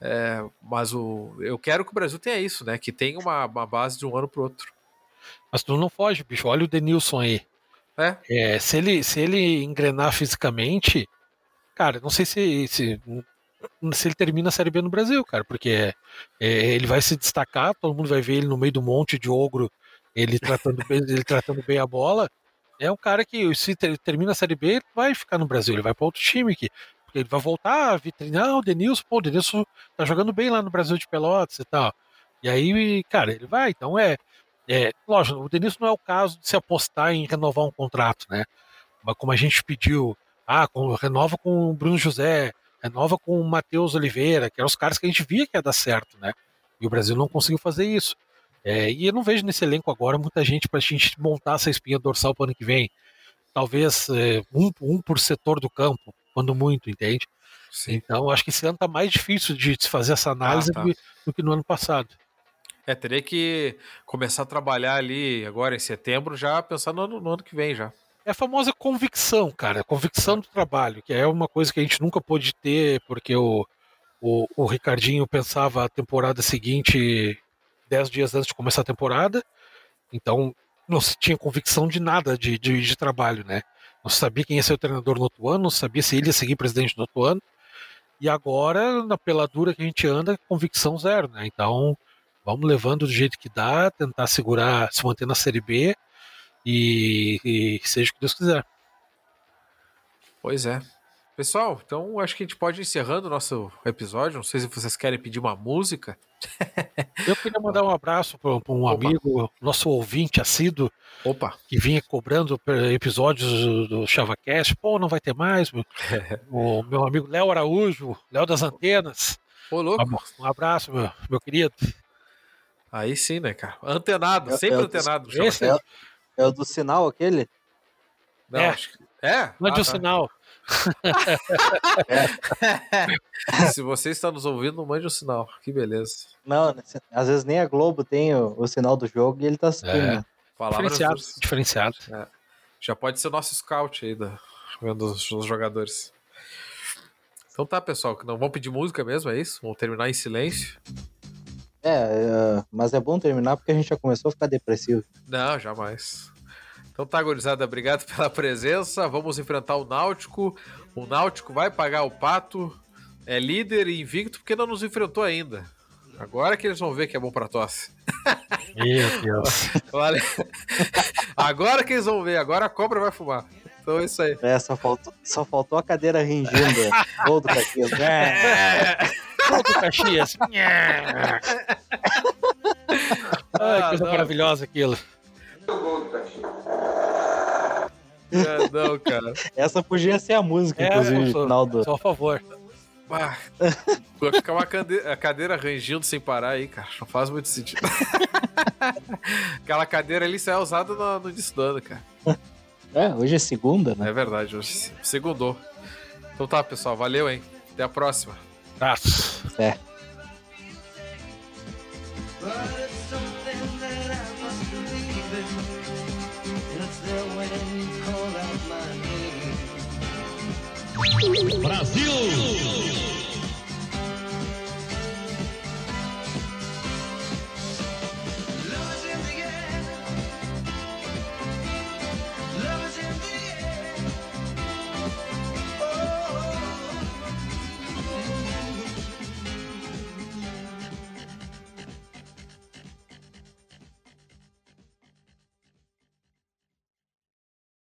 É, 0.00 0.44
mas 0.62 0.94
o, 0.94 1.34
eu 1.40 1.58
quero 1.58 1.84
que 1.84 1.90
o 1.90 1.94
Brasil 1.94 2.18
tenha 2.18 2.38
isso, 2.38 2.64
né? 2.64 2.78
Que 2.78 2.92
tenha 2.92 3.18
uma, 3.18 3.46
uma 3.46 3.66
base 3.66 3.98
de 3.98 4.06
um 4.06 4.16
ano 4.16 4.28
para 4.28 4.42
outro. 4.42 4.66
Mas 5.52 5.62
tu 5.62 5.76
não 5.76 5.88
foge, 5.88 6.24
bicho. 6.24 6.48
Olha 6.48 6.64
o 6.64 6.68
Denilson 6.68 7.20
aí. 7.20 7.42
É, 7.96 8.16
É, 8.30 8.58
se, 8.58 8.76
ele, 8.78 9.02
se 9.02 9.20
ele 9.20 9.62
engrenar 9.64 10.12
fisicamente, 10.12 11.08
cara, 11.74 12.00
não 12.00 12.10
sei 12.10 12.24
se, 12.24 12.68
se, 12.68 13.00
se 13.92 14.08
ele 14.08 14.14
termina 14.14 14.48
a 14.48 14.52
Série 14.52 14.70
B 14.70 14.80
no 14.82 14.90
Brasil, 14.90 15.24
cara, 15.24 15.44
porque 15.44 15.92
é, 16.40 16.46
ele 16.74 16.86
vai 16.86 17.02
se 17.02 17.16
destacar, 17.16 17.74
todo 17.80 17.94
mundo 17.94 18.08
vai 18.08 18.20
ver 18.20 18.34
ele 18.36 18.46
no 18.46 18.56
meio 18.56 18.72
do 18.72 18.82
monte 18.82 19.18
de 19.18 19.28
ogro, 19.28 19.70
ele 20.14 20.38
tratando 20.38 20.84
bem, 20.88 20.98
ele 20.98 21.24
tratando 21.24 21.62
bem 21.66 21.78
a 21.78 21.86
bola. 21.86 22.28
É 22.80 22.90
um 22.90 22.96
cara 22.96 23.24
que, 23.24 23.52
se 23.56 23.74
ter- 23.74 23.98
termina 23.98 24.30
a 24.32 24.34
Série 24.34 24.54
B, 24.54 24.74
ele 24.74 24.82
vai 24.94 25.14
ficar 25.14 25.38
no 25.38 25.46
Brasil, 25.46 25.74
ele 25.74 25.82
vai 25.82 25.94
para 25.94 26.04
outro 26.04 26.20
time 26.20 26.52
aqui. 26.52 26.68
Porque 27.08 27.20
ele 27.20 27.28
vai 27.28 27.40
voltar 27.40 27.92
a 27.94 27.96
vitrinar, 27.96 28.48
ah, 28.50 28.58
o 28.58 28.60
Denilson, 28.60 29.02
pô, 29.08 29.16
o 29.16 29.22
Denilson 29.22 29.64
tá 29.96 30.04
jogando 30.04 30.30
bem 30.30 30.50
lá 30.50 30.60
no 30.60 30.68
Brasil 30.70 30.98
de 30.98 31.08
Pelotas 31.08 31.58
e 31.58 31.64
tal. 31.64 31.90
E 32.42 32.50
aí, 32.50 33.02
cara, 33.04 33.32
ele 33.32 33.46
vai, 33.46 33.70
então 33.70 33.98
é, 33.98 34.18
é, 34.68 34.92
lógico, 35.06 35.40
o 35.40 35.48
Denilson 35.48 35.78
não 35.80 35.88
é 35.88 35.92
o 35.92 35.98
caso 35.98 36.38
de 36.38 36.46
se 36.46 36.54
apostar 36.54 37.12
em 37.14 37.26
renovar 37.26 37.64
um 37.64 37.72
contrato, 37.72 38.26
né? 38.28 38.44
Mas 39.02 39.14
como 39.16 39.32
a 39.32 39.36
gente 39.36 39.64
pediu, 39.64 40.16
ah, 40.46 40.68
com- 40.68 40.94
renova 40.94 41.38
com 41.38 41.70
o 41.70 41.74
Bruno 41.74 41.96
José, 41.96 42.52
renova 42.82 43.16
com 43.18 43.40
o 43.40 43.44
Matheus 43.44 43.94
Oliveira, 43.94 44.50
que 44.50 44.60
eram 44.60 44.66
os 44.66 44.76
caras 44.76 44.98
que 44.98 45.06
a 45.06 45.08
gente 45.08 45.24
via 45.24 45.46
que 45.46 45.56
ia 45.56 45.62
dar 45.62 45.72
certo, 45.72 46.18
né? 46.18 46.32
E 46.80 46.86
o 46.86 46.90
Brasil 46.90 47.16
não 47.16 47.28
conseguiu 47.28 47.58
fazer 47.58 47.86
isso. 47.86 48.14
É, 48.64 48.90
e 48.92 49.06
eu 49.06 49.12
não 49.14 49.22
vejo 49.22 49.46
nesse 49.46 49.64
elenco 49.64 49.90
agora 49.90 50.18
muita 50.18 50.44
gente 50.44 50.68
pra 50.68 50.80
gente 50.80 51.18
montar 51.20 51.54
essa 51.54 51.70
espinha 51.70 51.98
dorsal 51.98 52.34
para 52.34 52.46
ano 52.46 52.54
que 52.54 52.64
vem. 52.64 52.90
Talvez 53.54 54.08
é, 54.10 54.42
um, 54.52 54.70
um 54.80 55.00
por 55.02 55.18
setor 55.18 55.60
do 55.60 55.70
campo, 55.70 56.14
quando 56.38 56.54
muito, 56.54 56.88
entende? 56.88 57.26
sim. 57.68 57.94
Então 57.94 58.30
acho 58.30 58.44
que 58.44 58.50
esse 58.50 58.64
ano 58.64 58.78
tá 58.78 58.86
mais 58.86 59.10
difícil 59.10 59.56
de 59.56 59.76
se 59.78 59.88
fazer 59.88 60.12
essa 60.12 60.30
análise 60.30 60.70
tá. 60.70 60.82
do, 60.82 60.94
do 61.26 61.32
que 61.32 61.42
no 61.42 61.52
ano 61.52 61.64
passado. 61.64 62.08
É, 62.86 62.94
teria 62.94 63.20
que 63.20 63.76
começar 64.06 64.44
a 64.44 64.46
trabalhar 64.46 64.94
ali 64.94 65.44
agora 65.44 65.74
em 65.74 65.80
setembro, 65.80 66.36
já 66.36 66.62
pensar 66.62 66.92
no 66.92 67.02
ano, 67.02 67.20
no 67.20 67.32
ano 67.32 67.42
que 67.42 67.56
vem 67.56 67.74
já. 67.74 67.92
É 68.24 68.30
a 68.30 68.34
famosa 68.34 68.72
convicção, 68.72 69.50
cara, 69.50 69.82
convicção 69.82 70.38
do 70.38 70.46
trabalho, 70.46 71.02
que 71.02 71.12
é 71.12 71.26
uma 71.26 71.48
coisa 71.48 71.72
que 71.72 71.80
a 71.80 71.82
gente 71.82 72.00
nunca 72.00 72.20
pôde 72.20 72.54
ter, 72.54 73.00
porque 73.06 73.34
o, 73.34 73.66
o, 74.20 74.46
o 74.56 74.64
Ricardinho 74.64 75.26
pensava 75.26 75.84
a 75.84 75.88
temporada 75.88 76.40
seguinte 76.40 77.36
dez 77.88 78.08
dias 78.08 78.32
antes 78.32 78.46
de 78.46 78.54
começar 78.54 78.82
a 78.82 78.84
temporada, 78.84 79.42
então 80.12 80.54
não 80.88 81.00
se 81.00 81.16
tinha 81.18 81.36
convicção 81.36 81.88
de 81.88 81.98
nada 82.00 82.38
de, 82.38 82.58
de, 82.58 82.80
de 82.80 82.96
trabalho, 82.96 83.44
né? 83.44 83.62
Não 84.02 84.10
sabia 84.10 84.44
quem 84.44 84.56
ia 84.56 84.62
ser 84.62 84.72
o 84.72 84.78
treinador 84.78 85.16
no 85.16 85.22
outro 85.22 85.48
ano, 85.48 85.64
não 85.64 85.70
sabia 85.70 86.02
se 86.02 86.16
ele 86.16 86.28
ia 86.28 86.32
seguir 86.32 86.56
presidente 86.56 86.96
no 86.96 87.02
outro 87.02 87.24
ano, 87.24 87.42
e 88.20 88.28
agora, 88.28 89.04
na 89.04 89.16
peladura 89.16 89.74
que 89.74 89.82
a 89.82 89.84
gente 89.84 90.06
anda, 90.06 90.38
convicção 90.48 90.98
zero, 90.98 91.28
né? 91.28 91.46
Então, 91.46 91.96
vamos 92.44 92.66
levando 92.66 93.06
do 93.06 93.12
jeito 93.12 93.38
que 93.38 93.48
dá, 93.48 93.90
tentar 93.90 94.26
segurar, 94.26 94.92
se 94.92 95.04
manter 95.04 95.26
na 95.26 95.34
Série 95.34 95.60
B, 95.60 95.94
e, 96.64 97.40
e 97.44 97.80
seja 97.84 98.10
o 98.10 98.14
que 98.14 98.20
Deus 98.20 98.34
quiser. 98.34 98.64
Pois 100.42 100.66
é. 100.66 100.80
Pessoal, 101.38 101.80
então 101.86 102.18
acho 102.18 102.34
que 102.34 102.42
a 102.42 102.46
gente 102.46 102.56
pode 102.56 102.80
ir 102.80 102.82
encerrando 102.82 103.28
o 103.28 103.30
nosso 103.30 103.70
episódio. 103.84 104.38
Não 104.38 104.42
sei 104.42 104.58
se 104.58 104.66
vocês 104.66 104.96
querem 104.96 105.20
pedir 105.20 105.38
uma 105.38 105.54
música. 105.54 106.18
Eu 107.24 107.36
queria 107.36 107.60
mandar 107.60 107.84
um 107.84 107.90
abraço 107.90 108.36
para 108.36 108.50
um 108.50 108.82
Opa. 108.84 109.06
amigo, 109.06 109.48
nosso 109.62 109.88
ouvinte 109.88 110.40
assíduo, 110.40 110.90
Opa! 111.24 111.56
que 111.68 111.78
vinha 111.78 112.02
cobrando 112.02 112.60
episódios 112.92 113.52
do, 113.52 113.86
do 113.86 114.06
ChavaCast. 114.08 114.74
Pô, 114.78 114.98
não 114.98 115.06
vai 115.06 115.20
ter 115.20 115.32
mais. 115.32 115.70
Meu. 115.70 115.84
o 116.50 116.82
meu 116.82 117.06
amigo 117.06 117.28
Léo 117.28 117.52
Araújo, 117.52 118.16
Léo 118.32 118.44
das 118.44 118.64
Antenas. 118.64 119.38
Ô, 119.70 119.80
louco! 119.80 120.20
Um 120.40 120.44
abraço, 120.44 120.92
meu, 120.92 121.08
meu 121.30 121.40
querido. 121.40 121.72
Aí 122.90 123.16
sim, 123.16 123.38
né, 123.38 123.54
cara? 123.54 123.76
Antenado, 123.80 124.50
Eu- 124.50 124.58
sempre 124.58 124.78
eu- 124.78 124.84
antenado. 124.86 125.30
Esse 125.44 125.66
É, 125.66 125.78
é 126.36 126.46
o 126.46 126.50
do 126.50 126.64
sinal 126.64 127.06
aquele? 127.06 127.48
Não, 128.50 128.58
é. 128.58 128.70
acho 128.70 128.90
que. 128.90 129.06
É? 129.22 129.52
Mande 129.60 129.78
ah, 129.78 129.82
o 129.82 129.84
tá. 129.84 129.92
sinal. 129.92 130.30
Se 133.72 133.80
você 133.82 134.10
está 134.10 134.30
nos 134.30 134.44
ouvindo, 134.44 134.84
mande 134.84 135.04
o 135.04 135.06
um 135.06 135.10
sinal. 135.10 135.48
Que 135.62 135.72
beleza. 135.72 136.26
Não, 136.44 136.74
às 137.10 137.28
vezes 137.28 137.44
nem 137.44 137.60
a 137.60 137.66
Globo 137.66 138.04
tem 138.04 138.34
o, 138.34 138.54
o 138.56 138.66
sinal 138.66 138.96
do 138.96 139.06
jogo 139.06 139.42
e 139.42 139.46
ele 139.46 139.56
tá 139.56 139.68
assistindo. 139.68 139.96
É. 139.96 140.24
Diferenciado. 140.70 141.14
Dos... 141.14 141.36
diferenciado. 141.40 141.96
É. 142.12 142.26
Já 142.80 142.94
pode 142.94 143.20
ser 143.20 143.28
o 143.28 143.30
nosso 143.30 143.54
scout 143.54 144.04
aí, 144.04 144.14
da... 144.14 144.38
vendo 144.80 145.06
os, 145.06 145.30
os 145.30 145.46
jogadores. 145.46 146.12
Então 147.52 147.66
tá, 147.66 147.80
pessoal, 147.80 148.16
não 148.24 148.38
vamos 148.38 148.52
pedir 148.52 148.70
música 148.70 149.02
mesmo, 149.02 149.30
é 149.30 149.40
isso? 149.40 149.58
Vamos 149.62 149.78
terminar 149.78 150.08
em 150.08 150.14
silêncio. 150.14 150.78
É, 151.82 151.90
é, 151.90 152.64
mas 152.70 152.92
é 152.92 153.00
bom 153.00 153.18
terminar 153.18 153.56
porque 153.56 153.72
a 153.72 153.74
gente 153.74 153.88
já 153.88 153.96
começou 153.96 154.28
a 154.28 154.32
ficar 154.32 154.46
depressivo. 154.46 155.02
Não, 155.26 155.58
jamais. 155.58 156.30
Então 156.98 157.06
tá, 157.06 157.22
gurizada, 157.22 157.64
obrigado 157.64 158.04
pela 158.12 158.28
presença. 158.28 159.06
Vamos 159.06 159.38
enfrentar 159.38 159.76
o 159.76 159.84
Náutico. 159.84 160.56
O 160.96 161.06
Náutico 161.06 161.52
vai 161.52 161.70
pagar 161.70 162.02
o 162.02 162.10
pato. 162.10 162.76
É 163.24 163.38
líder 163.38 163.86
e 163.86 164.00
invicto 164.00 164.40
porque 164.40 164.56
não 164.56 164.66
nos 164.66 164.82
enfrentou 164.82 165.22
ainda. 165.22 165.64
Agora 166.18 166.56
que 166.56 166.66
eles 166.66 166.80
vão 166.80 166.92
ver 166.92 167.06
que 167.06 167.16
é 167.16 167.20
bom 167.20 167.30
pra 167.30 167.46
tosse. 167.46 167.92
Meu 168.74 169.20
Deus. 169.22 169.70
Agora 171.36 171.84
que 171.84 171.92
eles 171.92 172.06
vão 172.06 172.24
ver, 172.24 172.36
agora 172.36 172.64
a 172.64 172.68
cobra 172.68 172.98
vai 172.98 173.12
fumar. 173.12 173.44
Então 173.80 174.00
é 174.00 174.04
isso 174.04 174.20
aí. 174.20 174.36
É, 174.42 174.58
só 174.58 174.76
faltou, 174.76 175.14
só 175.22 175.44
faltou 175.44 175.78
a 175.78 175.82
cadeira 175.84 176.20
ringindo. 176.20 176.90
Gol 177.24 177.40
do 177.40 177.46
Caxias. 177.46 177.92
É. 177.92 178.98
Gol 179.48 179.62
do 179.62 179.74
Caxias. 179.74 180.36
Ai, 183.60 183.88
coisa 183.88 184.04
ah, 184.04 184.10
maravilhosa 184.10 184.64
aquilo. 184.64 184.98
Gol 185.76 186.04
do 186.04 186.10
Caxias. 186.10 186.44
É, 188.30 188.68
não, 188.70 188.98
cara. 188.98 189.32
Essa 189.56 189.82
podia 189.82 190.18
ser 190.18 190.34
a 190.34 190.42
música, 190.42 190.82
é, 190.82 190.88
inclusive, 190.88 191.18
no 191.18 191.42
final 191.42 191.66
do. 191.66 191.84
Só 191.84 191.94
a 191.94 191.98
favor. 191.98 192.42
Bah, 193.08 193.38
vai 194.20 194.32
ficar 194.32 194.52
uma 194.52 194.66
cadeira, 194.66 195.16
cadeira 195.16 195.56
rangindo 195.56 196.04
sem 196.04 196.20
parar 196.20 196.50
aí, 196.50 196.68
cara. 196.68 196.88
Não 197.00 197.06
faz 197.06 197.30
muito 197.30 197.48
sentido. 197.48 197.80
Aquela 199.64 199.86
cadeira 199.86 200.26
ali 200.26 200.38
só 200.38 200.50
é 200.52 200.58
usada 200.58 200.92
no, 200.92 201.20
no 201.20 201.30
início 201.30 201.54
do 201.54 201.62
ano, 201.62 201.80
cara. 201.80 202.02
É, 202.94 203.08
hoje 203.14 203.34
é 203.34 203.38
segunda, 203.38 203.94
né? 203.94 204.10
É 204.10 204.12
verdade, 204.12 204.54
hoje 204.54 204.92
é 204.98 205.04
segundou. 205.04 205.56
Então 206.34 206.46
tá, 206.46 206.62
pessoal, 206.62 206.96
valeu, 206.96 207.30
hein? 207.30 207.42
Até 207.72 207.82
a 207.82 207.88
próxima. 207.88 208.36
Abraço. 208.76 209.42
É. 209.58 209.78
Brasil! 221.60 222.67